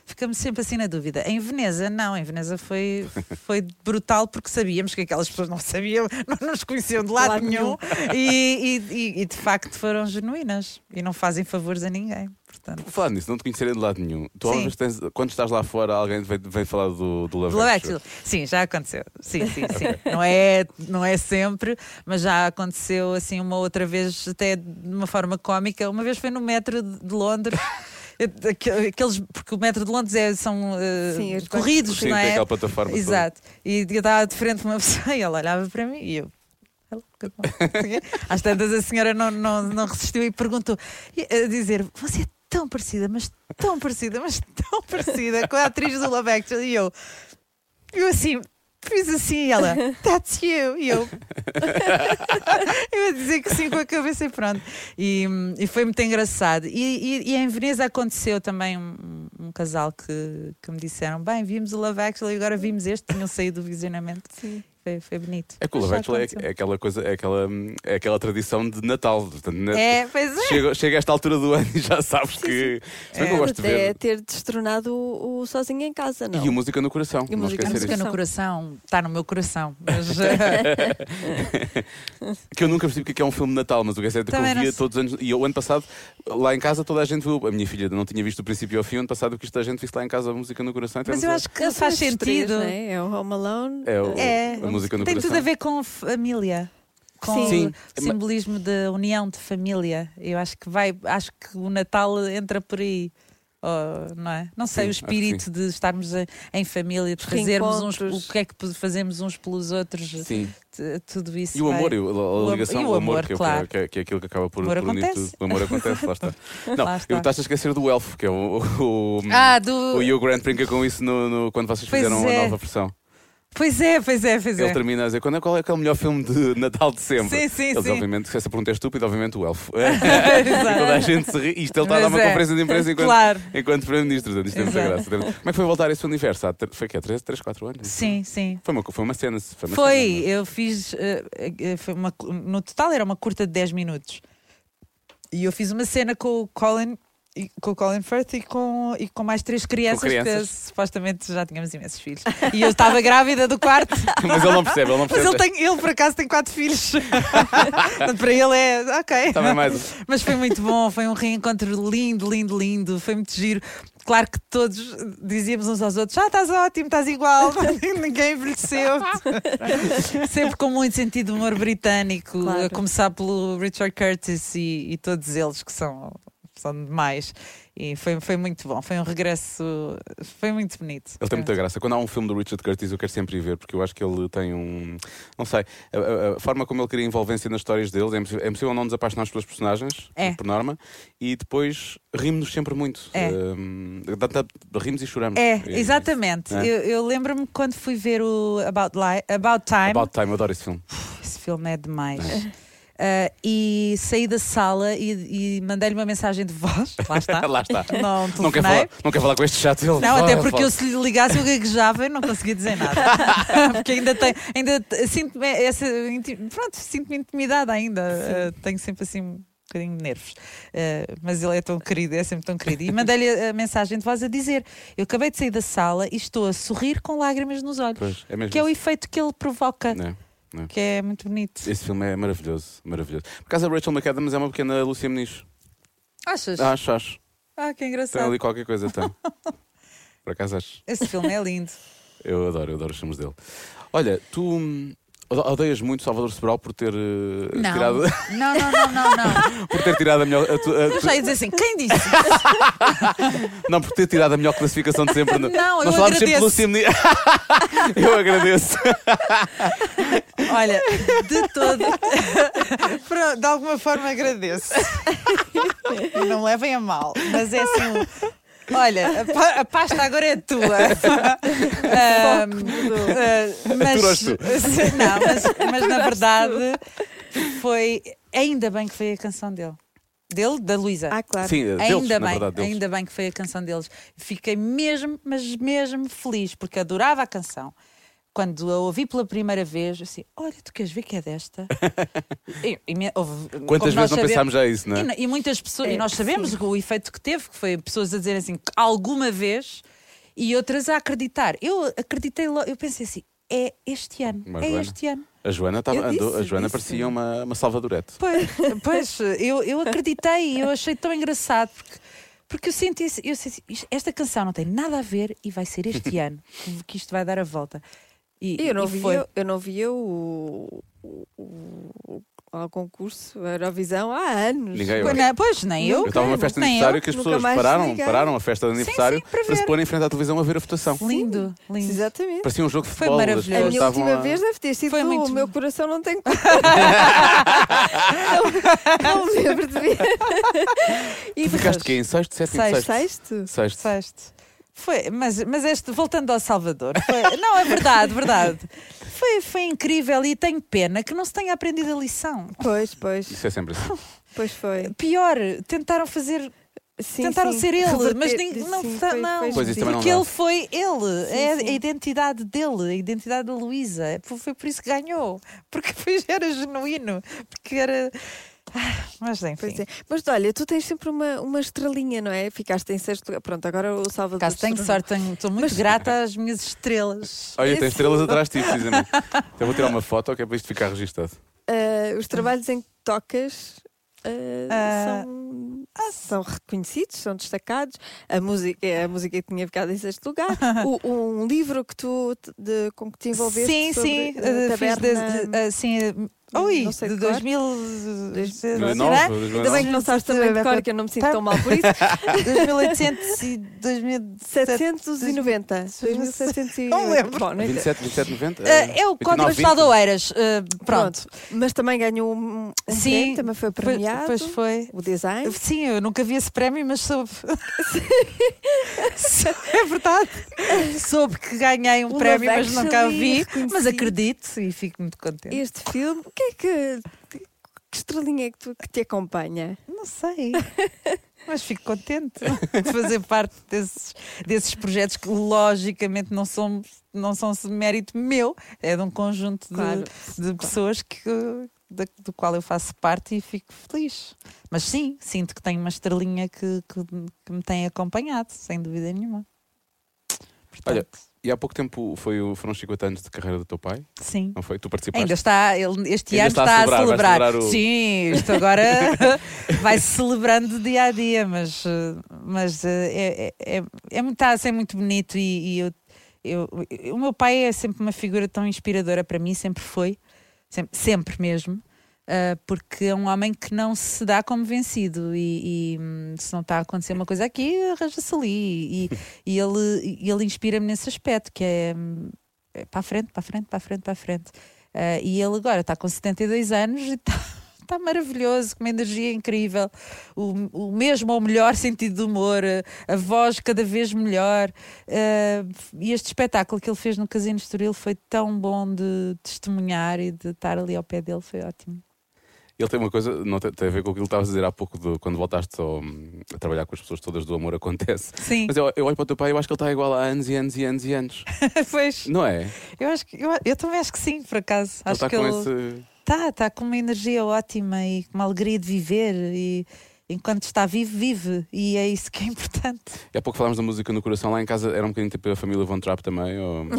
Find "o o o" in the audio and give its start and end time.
319.92-322.22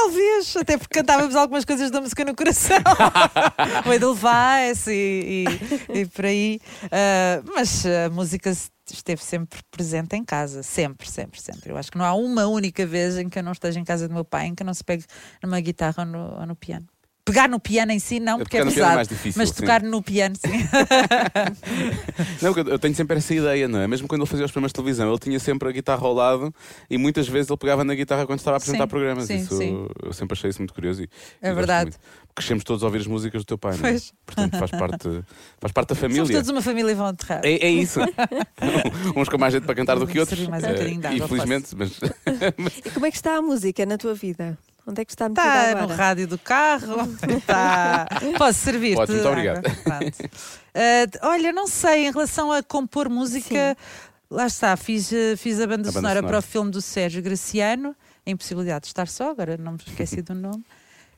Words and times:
Talvez, 0.00 0.56
até 0.56 0.78
porque 0.78 0.94
cantávamos 0.94 1.34
algumas 1.34 1.64
coisas 1.64 1.90
da 1.90 2.00
música 2.00 2.24
no 2.24 2.32
coração. 2.32 2.78
o 3.84 3.92
Edelweiss 3.92 4.86
e, 4.86 5.44
e, 5.92 6.00
e 6.00 6.06
por 6.06 6.24
aí. 6.24 6.60
Ah, 6.84 7.42
mas 7.44 7.84
a 7.84 8.08
música 8.08 8.52
esteve 8.88 9.22
sempre 9.24 9.58
presente 9.72 10.14
em 10.14 10.24
casa. 10.24 10.62
Sempre, 10.62 11.10
sempre, 11.10 11.40
sempre. 11.40 11.72
Eu 11.72 11.76
acho 11.76 11.90
que 11.90 11.98
não 11.98 12.04
há 12.04 12.14
uma 12.14 12.46
única 12.46 12.86
vez 12.86 13.18
em 13.18 13.28
que 13.28 13.40
eu 13.40 13.42
não 13.42 13.50
esteja 13.50 13.80
em 13.80 13.84
casa 13.84 14.06
do 14.06 14.14
meu 14.14 14.24
pai 14.24 14.46
em 14.46 14.54
que 14.54 14.62
eu 14.62 14.66
não 14.66 14.74
se 14.74 14.84
pegue 14.84 15.04
numa 15.42 15.60
guitarra 15.60 16.04
ou 16.04 16.06
no, 16.06 16.40
ou 16.40 16.46
no 16.46 16.54
piano. 16.54 16.86
Pegar 17.32 17.48
no 17.48 17.60
piano 17.60 17.92
em 17.92 17.98
si, 17.98 18.18
não, 18.20 18.38
porque 18.38 18.56
é 18.56 18.60
é 18.60 18.64
pesado. 18.64 18.94
mais 18.96 19.08
difícil, 19.08 19.38
mas 19.40 19.48
sim. 19.50 19.54
tocar 19.56 19.82
no 19.82 20.02
piano, 20.02 20.34
sim. 20.36 20.48
Não, 22.42 22.52
eu- 22.56 22.78
tenho 22.78 22.94
sempre 22.94 23.16
essa 23.18 23.34
ideia, 23.34 23.68
não 23.68 23.80
é? 23.80 23.86
Mesmo 23.86 24.06
quando 24.08 24.22
ele 24.22 24.28
fazia 24.30 24.44
os 24.46 24.50
programas 24.50 24.70
de 24.70 24.74
televisão, 24.74 25.08
ele 25.08 25.18
tinha 25.18 25.38
sempre 25.38 25.68
a 25.68 25.72
guitarra 25.72 26.06
ao 26.06 26.12
lado 26.14 26.54
e 26.88 26.96
muitas 26.98 27.28
vezes 27.28 27.50
ele 27.50 27.58
pegava 27.58 27.84
na 27.84 27.94
guitarra 27.94 28.26
quando 28.26 28.38
estava 28.38 28.56
a 28.56 28.58
apresentar 28.58 28.84
Sim, 28.84 28.88
programas. 28.88 29.24
sim, 29.26 29.36
isso 29.36 29.56
sim. 29.56 29.88
eu 30.02 30.12
sempre 30.12 30.34
achei 30.36 30.50
isso 30.50 30.58
muito 30.60 30.74
curioso. 30.74 31.02
E, 31.02 31.08
É 31.42 31.50
e 31.50 31.54
verdade. 31.54 31.92
Crescemos 32.34 32.62
todos 32.62 32.82
a 32.84 32.86
ouvir 32.86 32.98
as 33.00 33.06
músicas 33.06 33.42
do 33.42 33.46
teu 33.46 33.58
pai, 33.58 33.76
não 33.76 33.86
é? 33.86 33.90
Pois. 33.92 34.12
Portanto, 34.24 34.58
faz 34.58 34.70
parte, 34.70 35.24
faz 35.60 35.72
parte 35.72 35.88
da 35.88 35.94
Somos 35.96 36.16
família. 36.16 36.36
todos 36.36 36.50
uma 36.50 36.62
família 36.62 36.92
e 36.92 36.94
vão 36.94 37.08
enterrar. 37.10 37.40
É, 37.44 37.52
é 37.54 37.68
isso. 37.70 37.98
Uns 39.16 39.28
com 39.28 39.38
mais 39.38 39.52
gente 39.52 39.64
para 39.64 39.74
cantar 39.74 39.98
do 39.98 40.06
que 40.06 40.18
outros. 40.20 40.46
Mais 40.46 40.62
um 40.62 40.68
Eh, 40.68 41.14
Infelizmente, 41.14 41.68
mas 41.76 41.98
E 42.84 42.90
como 42.90 43.06
é 43.06 43.10
que 43.10 43.16
está 43.16 43.36
a 43.36 43.42
música 43.42 43.84
na 43.86 43.98
tua 43.98 44.14
vida? 44.14 44.56
Onde 44.88 45.02
é 45.02 45.04
que 45.04 45.12
está 45.12 45.28
metida 45.28 45.46
Está 45.46 45.70
agora? 45.70 45.86
no 45.86 45.94
rádio 45.94 46.26
do 46.26 46.38
carro. 46.38 46.96
Está... 47.36 48.06
Posso 48.38 48.58
servir-te? 48.60 48.96
Pode, 48.96 49.12
muito 49.12 49.28
obrigado. 49.28 49.60
Ah, 50.74 51.28
olha, 51.28 51.52
não 51.52 51.66
sei, 51.66 52.06
em 52.06 52.10
relação 52.10 52.50
a 52.50 52.62
compor 52.62 53.10
música, 53.10 53.76
lá 54.30 54.46
está, 54.46 54.74
fiz, 54.78 55.12
eh, 55.12 55.36
fiz 55.36 55.60
a 55.60 55.66
banda, 55.66 55.76
banda 55.76 55.92
sonora, 55.92 56.20
sonora. 56.20 56.26
para 56.26 56.38
o 56.38 56.42
filme 56.42 56.70
do 56.70 56.80
Sérgio 56.80 57.20
Graciano, 57.20 57.94
A 58.26 58.30
Impossibilidade 58.30 58.82
de 58.82 58.86
Estar 58.86 59.08
Só, 59.08 59.30
agora 59.30 59.58
não 59.58 59.72
me 59.72 59.78
esqueci 59.86 60.22
do 60.22 60.34
nome. 60.34 60.64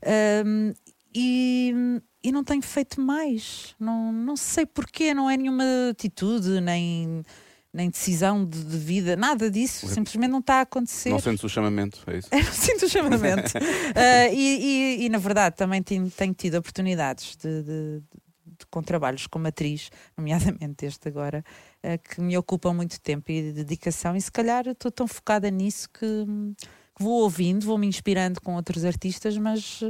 Ahm, 0.05 0.73
e, 1.15 1.73
e 2.25 2.33
não 2.33 2.43
tenho 2.43 2.63
feito 2.63 3.01
mais. 3.01 3.77
Não, 3.79 4.13
não 4.13 4.37
sei 4.37 4.67
porquê, 4.67 5.15
não 5.15 5.31
é 5.31 5.37
nenhuma 5.37 5.65
atitude, 5.91 6.61
nem. 6.61 7.23
Nem 7.73 7.89
decisão 7.89 8.45
de, 8.45 8.65
de 8.65 8.77
vida, 8.77 9.15
nada 9.17 9.51
disso, 9.51 9.87
simplesmente 9.87 10.31
não 10.31 10.41
está 10.41 10.57
a 10.57 10.61
acontecer. 10.63 11.11
Não 11.11 11.21
sentes 11.21 11.45
o 11.45 11.49
chamamento, 11.49 12.01
é 12.09 12.19
isso? 12.19 12.29
Eu 12.33 12.43
não 12.43 12.53
sinto 12.53 12.87
o 12.87 12.89
chamamento. 12.89 13.53
Ah, 13.95 14.29
e, 14.35 14.99
e- 15.01 15.05
e, 15.05 15.09
na 15.09 15.19
verdade, 15.19 15.57
também 15.57 15.83
tenho, 15.83 16.11
tenho 16.11 16.35
tido 16.35 16.57
oportunidades 16.57 17.37
de, 17.37 17.63
de- 17.63 18.01
de- 18.01 18.67
com 18.71 18.83
trabalhos 18.83 19.27
como 19.29 19.47
atriz, 19.47 19.89
nomeadamente 20.17 20.85
este 20.85 21.07
agora, 21.09 21.45
ah, 21.83 21.97
que 21.97 22.21
me 22.21 22.37
ocupam 22.37 22.73
muito 22.75 23.01
tempo 23.01 23.31
e 23.31 23.41
de 23.41 23.53
dedicação, 23.53 24.17
e 24.17 24.21
se 24.21 24.33
calhar 24.33 24.67
estou 24.67 24.91
tão 24.91 25.07
focada 25.07 25.49
nisso 25.51 25.89
que, 25.91 26.07
que 26.97 27.03
vou 27.05 27.23
ouvindo, 27.23 27.65
vou 27.65 27.79
me 27.79 27.87
inspirando 27.87 28.41
com 28.41 28.55
outros 28.57 28.85
artistas, 28.85 29.37
mas. 29.39 29.81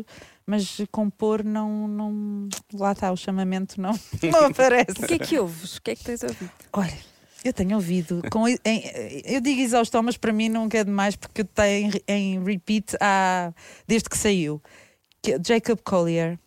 Mas 0.46 0.78
compor 0.90 1.44
não, 1.44 1.86
não. 1.86 2.48
Lá 2.74 2.90
está, 2.90 3.12
o 3.12 3.16
chamamento 3.16 3.80
não, 3.80 3.92
não 4.32 4.46
aparece. 4.46 5.00
O 5.00 5.06
que 5.06 5.14
é 5.14 5.18
que 5.18 5.38
ouves? 5.38 5.76
O 5.76 5.82
que 5.82 5.92
é 5.92 5.94
que 5.94 6.02
tens 6.02 6.24
ouvido? 6.24 6.50
Olha, 6.72 6.98
eu 7.44 7.52
tenho 7.52 7.74
ouvido. 7.76 8.22
Com, 8.30 8.46
em- 8.48 8.58
eu 9.24 9.40
digo 9.40 9.60
exaustão, 9.60 10.02
mas 10.02 10.16
para 10.16 10.32
mim 10.32 10.48
nunca 10.48 10.78
é 10.78 10.84
demais 10.84 11.16
porque 11.16 11.40
eu 11.42 11.44
tenho 11.44 11.92
em, 12.06 12.42
repeat 12.44 12.96
há, 13.00 13.52
desde 13.86 14.08
que 14.08 14.16
saiu. 14.18 14.62
É 15.26 15.38
Jacob 15.46 15.78
Collier. 15.84 16.38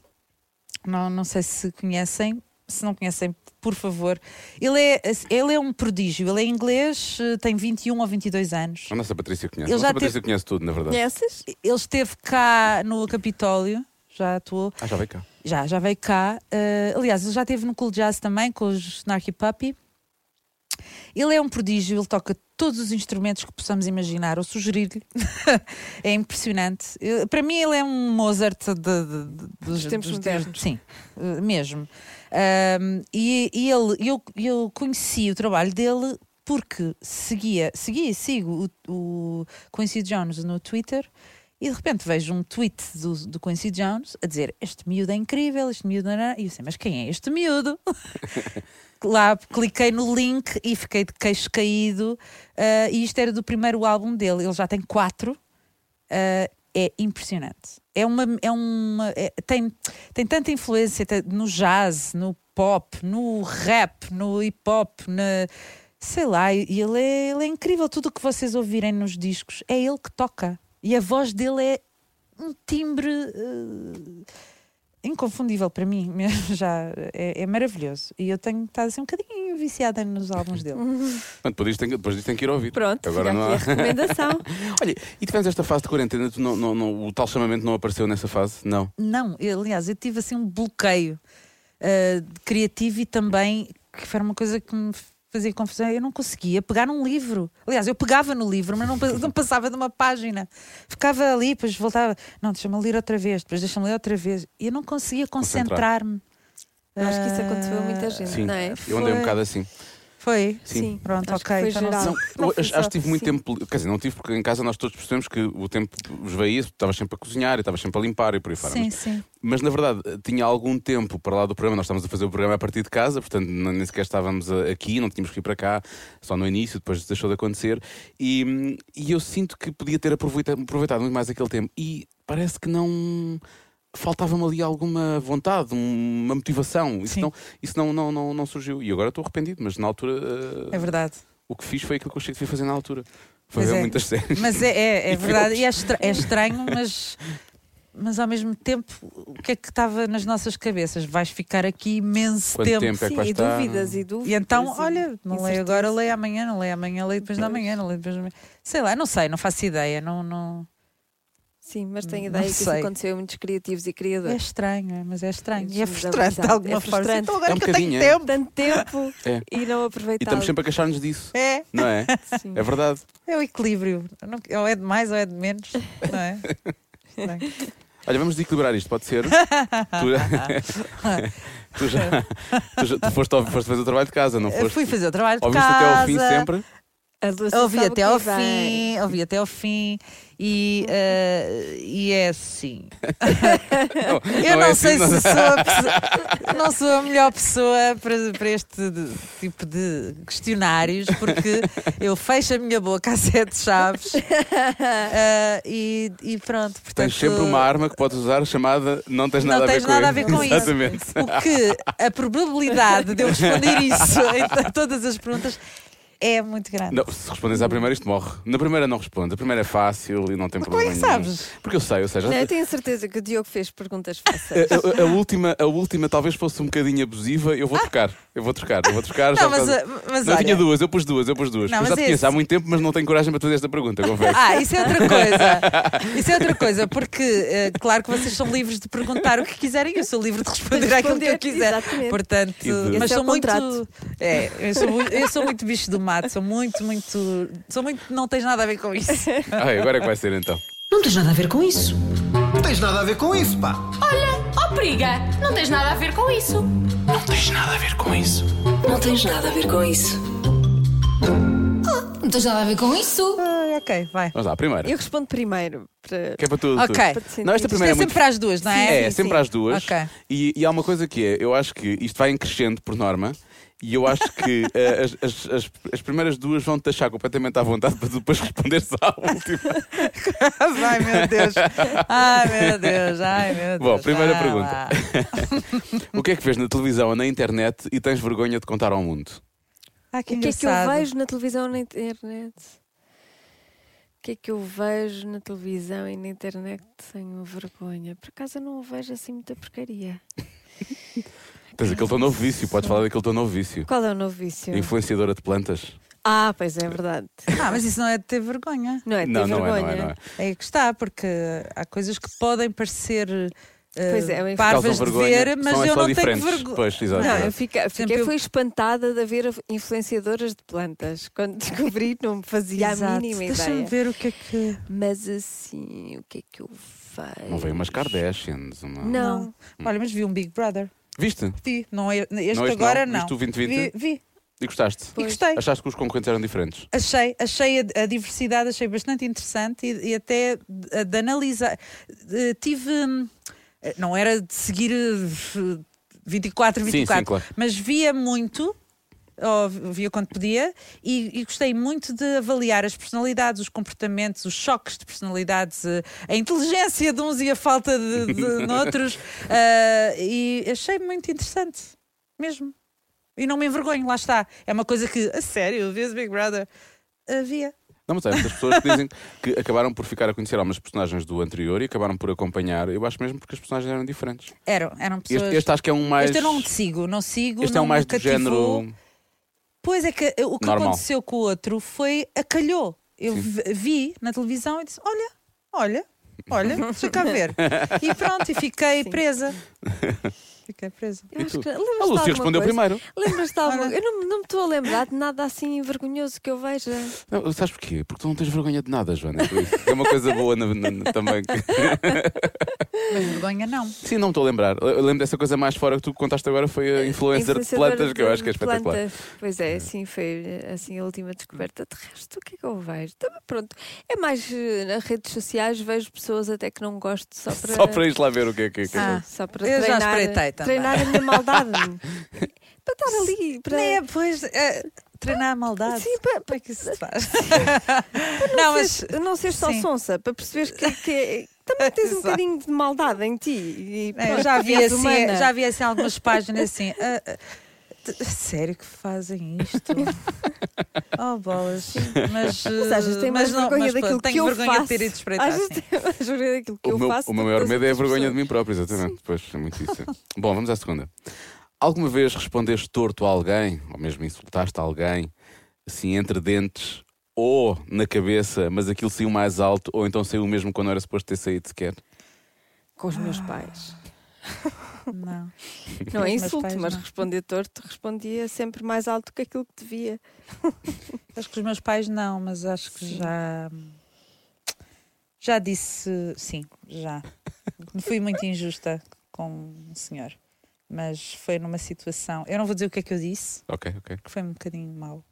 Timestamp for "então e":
154.34-154.80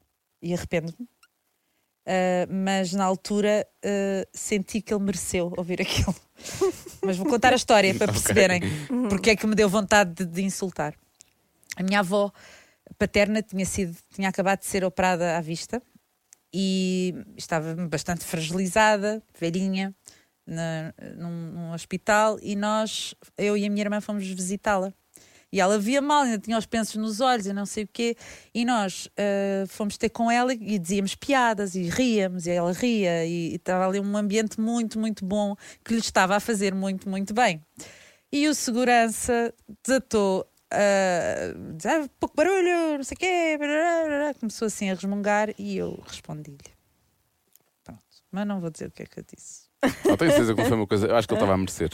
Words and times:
E 0.41 0.53
arrependo-me. 0.53 1.07
Ah, 2.13 2.45
mas 2.49 2.91
na 2.91 3.05
altura 3.05 3.65
ah, 3.85 4.27
senti 4.33 4.81
que 4.81 4.93
ele 4.93 5.03
mereceu 5.03 5.53
ouvir 5.55 5.81
aquilo. 5.81 6.13
mas 7.05 7.15
vou 7.15 7.25
contar 7.25 7.53
a 7.53 7.55
história 7.55 7.93
para 7.95 8.11
perceberem 8.11 8.61
porque 9.09 9.29
é 9.29 9.35
que 9.35 9.47
me 9.47 9.55
deu 9.55 9.69
vontade 9.69 10.13
de, 10.13 10.25
de 10.25 10.41
insultar. 10.41 10.93
A 11.77 11.83
minha 11.83 11.99
avó 11.99 12.29
paterna 12.97 13.41
tinha, 13.41 13.65
sido, 13.65 13.95
tinha 14.13 14.27
acabado 14.27 14.59
de 14.59 14.65
ser 14.65 14.83
operada 14.83 15.37
à 15.37 15.41
vista 15.41 15.81
e 16.53 17.15
estava 17.37 17.73
bastante 17.87 18.25
fragilizada, 18.25 19.23
velhinha, 19.39 19.95
na- 20.45 20.93
num, 21.15 21.51
num 21.53 21.71
hospital. 21.73 22.37
E 22.41 22.55
nós, 22.57 23.15
eu 23.37 23.55
e 23.55 23.65
a 23.65 23.69
minha 23.69 23.83
irmã, 23.85 24.01
fomos 24.01 24.27
visitá-la. 24.27 24.93
E 25.51 25.59
ela 25.59 25.77
via 25.77 26.01
mal, 26.01 26.23
ainda 26.23 26.39
tinha 26.39 26.57
os 26.57 26.65
pensos 26.65 26.95
nos 26.95 27.19
olhos 27.19 27.45
e 27.45 27.53
não 27.53 27.65
sei 27.65 27.83
o 27.83 27.87
quê. 27.87 28.15
E 28.53 28.63
nós 28.63 29.09
ah, 29.17 29.65
fomos 29.67 29.97
ter 29.97 30.09
com 30.09 30.31
ela 30.31 30.53
e 30.53 30.79
dizíamos 30.79 31.15
piadas 31.15 31.75
e 31.75 31.83
ríamos, 31.83 32.47
e 32.47 32.51
ela 32.51 32.71
ria. 32.71 33.25
E, 33.25 33.55
estava 33.55 33.87
ali 33.87 33.99
um 33.99 34.15
ambiente 34.17 34.59
muito, 34.59 34.97
muito 34.99 35.25
bom 35.25 35.55
que 35.83 35.93
lhe 35.93 35.99
estava 35.99 36.35
a 36.35 36.39
fazer 36.39 36.73
muito, 36.73 37.09
muito 37.09 37.33
bem. 37.33 37.61
E 38.31 38.47
o 38.47 38.55
segurança 38.55 39.53
desatou. 39.83 40.47
dizer, 41.75 41.89
"Ah, 41.89 42.09
pouco 42.19 42.35
barulho, 42.35 42.97
não 42.97 43.03
sei 43.03 43.15
o 43.15 43.19
quê, 43.19 43.57
barará", 43.59 44.33
começou 44.35 44.67
assim 44.67 44.89
a 44.89 44.93
resmungar 44.93 45.53
e 45.57 45.77
eu 45.77 46.01
respondi-lhe. 46.07 46.57
Pronto, 47.83 48.01
mas 48.31 48.47
não 48.47 48.61
vou 48.61 48.69
dizer 48.69 48.87
o 48.87 48.91
que 48.91 49.03
é 49.03 49.05
que 49.05 49.19
eu 49.19 49.25
disse. 49.35 49.70
Não 50.05 50.15
tenho 50.17 50.31
certeza 50.31 50.53
que 50.53 50.63
foi 50.63 50.77
uma 50.77 50.85
coisa. 50.87 51.07
Eu 51.07 51.15
acho 51.15 51.27
que 51.27 51.33
ele 51.33 51.39
estava 51.39 51.53
a 51.53 51.57
merecer. 51.57 51.89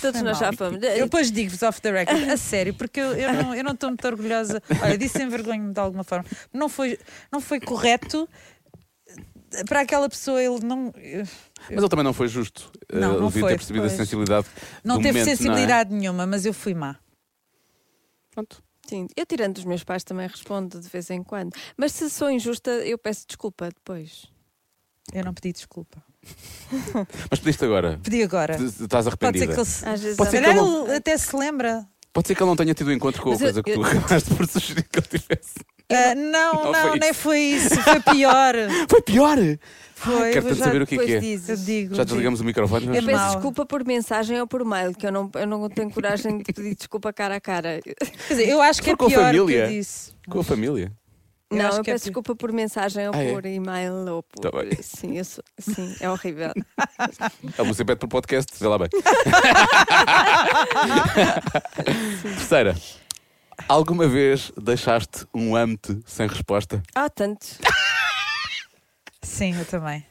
Todos 0.00 0.20
Foi 0.20 0.28
nós 0.28 0.40
mal. 0.40 0.52
já 0.52 0.56
fomos. 0.56 0.82
Eu 0.82 1.04
depois 1.04 1.32
digo-vos 1.32 1.62
off 1.62 1.80
the 1.80 1.90
record, 1.90 2.28
a 2.30 2.36
sério, 2.36 2.74
porque 2.74 3.00
eu, 3.00 3.12
eu 3.14 3.32
não 3.32 3.54
eu 3.54 3.64
não 3.64 3.72
estou 3.72 3.90
muito 3.90 4.06
orgulhosa. 4.06 4.62
Olha, 4.82 4.96
disse 4.96 5.18
sem 5.18 5.28
vergonha 5.28 5.72
de 5.72 5.80
alguma 5.80 6.04
forma. 6.04 6.24
Não 6.52 6.68
foi, 6.68 6.98
não 7.32 7.40
foi 7.40 7.58
correto 7.60 8.28
para 9.68 9.80
aquela 9.80 10.08
pessoa, 10.08 10.42
ele 10.42 10.60
não. 10.64 10.92
eu- 10.96 11.26
Mas 11.68 11.78
ele 11.78 11.88
também 11.88 12.04
não 12.04 12.12
foi 12.12 12.28
justo. 12.28 12.70
Não, 12.92 12.98
Eh, 12.98 13.00
não 13.00 13.10
ele 13.16 13.26
devia 13.26 13.40
foi, 13.40 13.50
ter 13.52 13.56
percebido 13.58 13.84
a 13.84 13.88
pois. 13.88 13.96
sensibilidade. 13.96 14.46
Não 14.84 14.96
do 14.98 15.02
teve 15.02 15.18
momento, 15.18 15.36
sensibilidade 15.36 15.92
nenhuma, 15.94 16.26
mas 16.26 16.44
eu 16.46 16.52
fui 16.54 16.74
má. 16.74 16.96
Pronto. 18.30 18.62
Sim, 18.86 19.06
eu 19.16 19.24
tirando 19.24 19.54
dos 19.54 19.64
meus 19.64 19.82
pais 19.82 20.04
também 20.04 20.26
respondo 20.28 20.78
de 20.78 20.88
vez 20.88 21.08
em 21.10 21.22
quando. 21.22 21.52
Mas 21.76 21.92
se 21.92 22.10
sou 22.10 22.30
injusta, 22.30 22.70
eu 22.70 22.98
peço 22.98 23.26
desculpa 23.26 23.68
depois. 23.70 24.26
Eu 25.12 25.24
não 25.24 25.32
pedi 25.32 25.52
desculpa. 25.52 26.02
Mas 27.30 27.38
pediste 27.40 27.64
agora. 27.64 27.98
Pedi 28.02 28.22
agora. 28.22 28.54
Estás 28.56 28.74
Pode 28.78 29.02
ser 29.04 29.08
arrependida. 29.08 29.46
que 29.54 29.60
ele 29.60 29.64
se. 29.66 29.88
Às 29.88 30.00
vezes 30.00 30.16
Pode 30.16 30.28
há- 30.28 30.30
ser 30.30 30.36
Se 30.38 30.42
que 30.44 30.50
ele 30.50 30.58
ele 30.88 30.96
até 30.96 31.18
se 31.18 31.36
lembra. 31.36 31.86
Pode 32.12 32.28
ser 32.28 32.34
que 32.36 32.42
ele 32.42 32.48
não 32.48 32.56
tenha 32.56 32.74
tido 32.74 32.92
encontro 32.92 33.20
com 33.22 33.30
a 33.30 33.32
Mas 33.32 33.40
eu- 33.40 33.46
coisa 33.46 33.62
que 33.62 33.72
tu 33.74 33.80
eu- 33.80 33.84
acabaste 33.86 34.34
por 34.34 34.46
sugerir 34.46 34.84
que 34.84 34.98
ele 34.98 35.06
tivesse. 35.06 35.54
Ah, 35.90 36.14
não, 36.14 36.54
Não 36.54 36.72
não, 36.72 36.74
foi 36.90 36.98
nem 36.98 37.10
isso. 37.10 37.20
foi 37.20 37.38
isso. 37.40 37.82
Foi 37.82 38.00
pior. 38.00 38.54
Foi 38.88 39.02
pior! 39.02 39.36
Foi. 39.96 40.30
Quero 40.32 40.46
tanto 40.46 40.58
já 40.58 40.64
saber 40.64 40.82
o 40.82 40.86
que 40.86 40.94
é 40.94 40.98
que 40.98 41.04
depois 41.06 41.16
é. 41.24 41.26
dizes. 41.26 41.48
Eu 41.48 41.56
digo. 41.56 41.94
Já 41.94 42.04
desligamos 42.04 42.40
o 42.40 42.44
microfone. 42.44 42.86
Eu 42.86 42.92
mas- 42.94 43.04
peço 43.04 43.16
Mal. 43.18 43.32
desculpa 43.34 43.66
por 43.66 43.84
mensagem 43.84 44.40
ou 44.40 44.46
por 44.46 44.64
mail, 44.64 44.94
que 44.94 45.06
eu 45.06 45.12
não, 45.12 45.30
eu 45.34 45.46
não 45.46 45.68
tenho 45.68 45.90
coragem 45.90 46.38
de 46.38 46.52
pedir 46.52 46.74
desculpa 46.74 47.12
cara 47.12 47.36
a 47.36 47.40
cara. 47.40 47.80
Quer 47.82 47.94
dizer, 48.34 48.48
eu 48.48 48.62
acho 48.62 48.82
que 48.82 48.90
é 48.90 48.92
For 48.92 48.98
com 48.98 49.04
a 49.04 49.08
pior 49.08 49.30
que 49.32 49.38
família. 49.38 49.64
eu 49.64 49.68
disse. 49.68 50.12
Com 50.28 50.40
a 50.40 50.44
família. 50.44 50.92
Eu 51.50 51.58
não, 51.58 51.66
acho 51.68 51.78
eu 51.78 51.84
que 51.84 51.90
é 51.90 51.94
peço 51.94 52.04
pi- 52.04 52.08
desculpa 52.10 52.34
por 52.34 52.52
mensagem 52.52 53.06
ou 53.08 53.14
Ah, 53.14 53.22
é? 53.22 53.32
por 53.32 53.46
e-mail 53.46 53.92
ou 54.12 54.22
por. 54.22 54.40
Tá 54.40 54.50
bem. 54.50 54.70
sim, 54.82 55.18
eu 55.18 55.24
sou- 55.24 55.44
sim, 55.58 55.94
é 56.00 56.10
horrível. 56.10 56.52
A 57.58 57.62
você 57.62 57.84
pede 57.84 57.98
para 58.00 58.06
o 58.06 58.08
podcast, 58.08 58.52
vê 58.58 58.66
lá 58.66 58.78
bem. 58.78 58.88
Terceira. 62.22 62.74
Alguma 63.68 64.08
vez 64.08 64.52
deixaste 64.60 65.26
um 65.32 65.54
ame-te 65.54 66.00
sem 66.06 66.26
resposta? 66.26 66.82
Há 66.94 67.08
tanto. 67.08 67.46
Sim, 69.22 69.56
eu 69.58 69.64
também. 69.64 70.04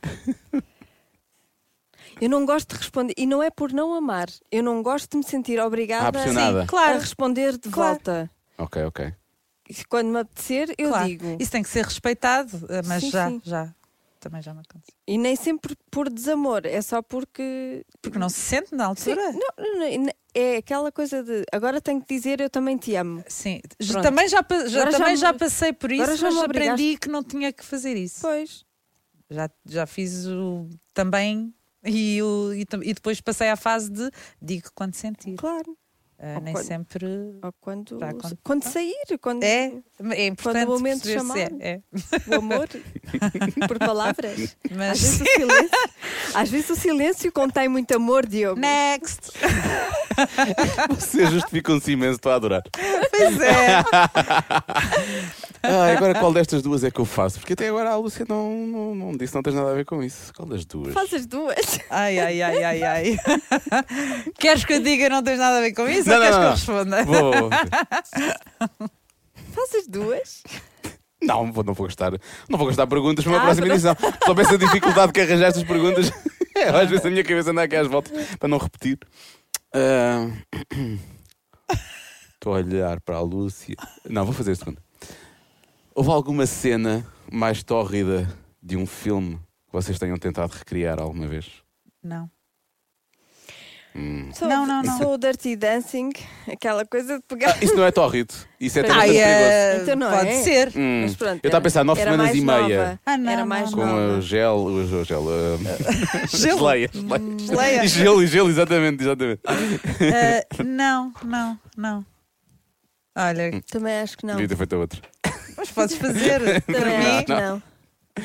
Eu 2.21 2.29
não 2.29 2.45
gosto 2.45 2.69
de 2.69 2.77
responder, 2.77 3.13
e 3.17 3.25
não 3.25 3.43
é 3.43 3.49
por 3.49 3.73
não 3.73 3.93
amar, 3.93 4.27
eu 4.51 4.63
não 4.63 4.81
gosto 4.81 5.11
de 5.11 5.17
me 5.17 5.23
sentir 5.23 5.59
Ah, 5.59 5.65
obrigada 5.65 6.11
pressionada. 6.11 6.63
a 6.63 6.67
Claro. 6.67 6.99
responder 6.99 7.57
de 7.57 7.69
Claro. 7.69 7.95
volta. 7.95 8.29
Ok, 8.57 8.83
ok. 8.85 9.13
Quando 9.89 10.09
me 10.09 10.19
apetecer, 10.19 10.73
eu 10.77 10.89
claro. 10.89 11.07
digo. 11.07 11.37
Isso 11.39 11.51
tem 11.51 11.63
que 11.63 11.69
ser 11.69 11.83
respeitado, 11.85 12.65
ah, 12.69 12.81
mas 12.85 13.01
Sim, 13.03 13.11
já, 13.11 13.29
sim. 13.29 13.41
já. 13.43 13.73
Também 14.19 14.41
já 14.41 14.53
me 14.53 14.61
aconteceu. 14.61 14.93
E 15.05 15.17
nem 15.17 15.35
sempre 15.35 15.75
por 15.91 16.09
desamor, 16.09 16.61
é 16.65 16.81
só 16.81 17.01
porque. 17.01 17.85
Porque 18.01 18.17
não 18.17 18.29
se 18.29 18.39
sente 18.39 18.73
na 18.73 18.85
Sim, 18.95 19.09
altura. 19.11 19.31
não, 19.33 19.39
não, 19.57 19.97
não, 20.05 20.11
é 20.33 20.57
aquela 20.57 20.91
coisa 20.93 21.21
de 21.21 21.43
agora 21.51 21.81
tenho 21.81 22.01
que 22.01 22.15
dizer 22.15 22.39
eu 22.39 22.49
também 22.49 22.77
te 22.77 22.95
amo. 22.95 23.21
Sim, 23.27 23.59
Pronto. 23.85 24.01
também, 24.01 24.27
já, 24.29 24.37
já, 24.39 24.79
Agora 24.79 24.91
já 24.91 24.97
também 24.97 25.13
me- 25.13 25.17
já 25.17 25.33
passei 25.33 25.73
por 25.73 25.91
isso, 25.91 26.03
agora 26.03 26.17
já 26.17 26.31
mas 26.31 26.43
aprendi 26.45 26.97
que 26.97 27.09
não 27.09 27.21
tinha 27.21 27.51
que 27.51 27.65
fazer 27.65 27.97
isso. 27.97 28.21
Pois. 28.21 28.63
Já, 29.29 29.49
já 29.65 29.85
fiz 29.85 30.25
o 30.25 30.69
também 30.93 31.53
e, 31.83 32.21
o, 32.21 32.53
e, 32.53 32.61
e 32.89 32.93
depois 32.93 33.19
passei 33.19 33.49
à 33.49 33.57
fase 33.57 33.89
de 33.91 34.09
digo 34.41 34.69
quando 34.73 34.93
sentir. 34.95 35.35
Claro. 35.35 35.77
Ah, 36.25 36.39
nem 36.39 36.53
quando- 36.53 36.65
sempre. 36.65 37.05
Quando, 37.59 37.99
quando- 37.99 38.37
quando 38.41 38.63
sair, 38.63 38.95
quando 39.21 39.43
É, 39.43 39.73
é 40.11 40.27
importante 40.27 40.65
momento 40.67 41.01
perceber 41.03 41.19
se 41.19 41.27
chamar. 41.27 41.37
é, 41.37 41.49
é. 41.59 41.81
o 42.27 42.35
amor 42.35 42.69
por 43.67 43.77
palavras. 43.77 44.55
Às 44.71 44.77
Mas 44.77 45.01
vezes, 45.01 45.19
o 45.21 45.25
silêncio, 45.25 45.77
às 46.33 46.49
vezes 46.49 46.69
o 46.69 46.75
silêncio 46.77 47.31
contém 47.31 47.67
muito 47.67 47.93
amor, 47.93 48.25
Diogo. 48.25 48.57
next. 48.57 49.31
Você 50.97 51.25
justificam-se 51.25 51.91
imenso, 51.91 52.15
estou 52.15 52.31
a 52.31 52.35
adorar. 52.35 52.63
Pois 52.71 53.41
é. 53.41 53.83
Ah, 55.65 55.93
agora 55.95 56.13
qual 56.19 56.33
destas 56.33 56.61
duas 56.61 56.83
é 56.83 56.91
que 56.91 56.99
eu 56.99 57.05
faço? 57.05 57.39
Porque 57.39 57.53
até 57.53 57.69
agora 57.69 57.89
a 57.91 57.95
Lúcia 57.95 58.25
não, 58.27 58.51
não, 58.67 58.95
não 58.95 59.11
disse, 59.17 59.33
não 59.33 59.41
tens 59.41 59.55
nada 59.55 59.71
a 59.71 59.73
ver 59.75 59.85
com 59.85 60.03
isso. 60.03 60.33
Qual 60.33 60.45
das 60.47 60.65
duas? 60.65 60.93
Faz 60.93 61.13
as 61.13 61.25
duas. 61.25 61.79
Ai, 61.89 62.19
ai, 62.19 62.41
ai, 62.41 62.63
ai, 62.63 62.83
ai. 62.83 63.17
Queres 64.37 64.65
que 64.65 64.73
eu 64.73 64.81
diga 64.83 65.07
não 65.09 65.23
tens 65.23 65.39
nada 65.39 65.59
a 65.59 65.61
ver 65.61 65.73
com 65.73 65.87
isso 65.87 66.09
Não, 66.09 66.15
ou 66.17 66.21
não, 66.21 66.29
queres 66.31 66.35
não. 66.35 66.41
que 66.41 66.47
eu 66.47 66.51
responda? 66.51 67.03
Vou, 67.05 67.31
vou, 67.31 67.49
vou. 67.49 68.89
Faz 69.53 69.75
as 69.75 69.87
duas. 69.87 70.43
Não, 71.21 71.51
vou- 71.53 71.63
não 71.63 71.73
vou 71.73 71.87
gastar. 71.87 72.11
Não 72.49 72.57
vou 72.57 72.67
gastar 72.67 72.85
perguntas 72.87 73.23
para 73.23 73.31
uma 73.33 73.39
Ah, 73.39 73.43
próxima 73.43 73.67
pronto. 73.67 73.79
edição. 73.79 73.95
Só 74.25 74.35
penso 74.35 74.53
a 74.55 74.57
dificuldade 74.57 75.13
que 75.13 75.21
arranjar 75.21 75.47
estas 75.47 75.63
perguntas. 75.63 76.11
É, 76.55 76.69
às 76.69 76.87
vezes 76.87 77.03
a 77.03 77.09
minha 77.09 77.23
cabeça 77.23 77.49
anda 77.49 77.63
aqui 77.63 77.75
às 77.75 77.87
voltas 77.87 78.13
para 78.37 78.47
não 78.47 78.59
repetir. 78.59 78.99
Ah, 79.73 80.27
Estou 82.35 82.53
a 82.53 82.57
olhar 82.57 83.01
para 83.01 83.15
a 83.15 83.21
Lúcia. 83.21 83.75
Não, 84.07 84.23
vou 84.23 84.33
fazer 84.35 84.51
a 84.51 84.55
segunda. 84.55 84.79
Houve 85.95 86.09
alguma 86.09 86.45
cena 86.45 87.05
mais 87.31 87.63
tórrida 87.63 88.27
de 88.61 88.75
um 88.77 88.85
filme 88.85 89.35
que 89.67 89.73
vocês 89.73 89.99
tenham 89.99 90.17
tentado 90.17 90.51
recriar 90.53 90.99
alguma 90.99 91.27
vez? 91.27 91.47
Não. 92.03 92.29
Sou, 94.33 94.47
Não, 94.47 94.65
não, 94.65 94.81
não. 94.81 94.97
Sou 94.97 95.13
o 95.13 95.17
Dirty 95.19 95.55
Dancing, 95.55 96.09
aquela 96.51 96.83
coisa 96.83 97.17
de 97.19 97.23
pegar. 97.27 97.61
Isso 97.63 97.75
não 97.75 97.85
é 97.85 97.91
tórrido. 97.91 98.33
Isso 98.59 98.79
é 98.79 98.81
Ai, 98.81 98.87
bastante 98.87 99.11
perigoso. 99.13 99.23
é, 99.29 99.77
Então 99.83 99.95
não 99.95 100.09
pode 100.11 100.29
é? 100.29 100.41
ser. 100.43 100.67
Hum, 100.75 101.01
Mas 101.03 101.15
pronto, 101.15 101.39
eu 101.43 101.47
estava 101.47 101.57
a 101.57 101.61
pensar 101.61 101.83
nove 101.83 102.01
era 102.01 102.11
semanas 102.11 102.31
mais 102.31 102.41
e 102.41 102.45
meia. 102.45 102.77
nova. 102.85 102.99
Ah, 103.05 103.17
não, 103.19 103.31
era 103.31 103.45
mais 103.45 103.69
não, 103.71 103.77
Com 103.77 103.85
nova. 103.85 104.17
a 104.17 104.21
gel, 104.21 104.55
o 104.65 104.87
gel, 104.87 105.05
gel 105.05 105.23
ah, 105.29 106.25
Gelo. 106.35 106.57
geleia, 106.57 106.89
Hum, 106.95 107.37
geleia. 107.39 107.85
Gelo, 107.87 108.23
e 108.23 108.27
gelo, 108.27 108.49
exatamente, 108.49 109.03
exatamente. 109.03 109.41
Ah, 109.45 110.63
não, 110.63 111.13
não, 111.23 111.59
não. 111.77 112.05
Olha, 113.15 113.61
Também 113.69 113.99
acho 113.99 114.17
que 114.17 114.25
não. 114.25 114.33
Devia 114.33 114.47
ter 114.47 114.55
feito 114.55 114.73
a 114.75 114.79
outra. 114.79 114.99
Mas 115.63 115.71
podes 115.71 115.95
fazer. 115.97 116.61
Para 116.65 116.97
mim, 116.99 117.23
que 117.25 117.33
não. 117.33 117.63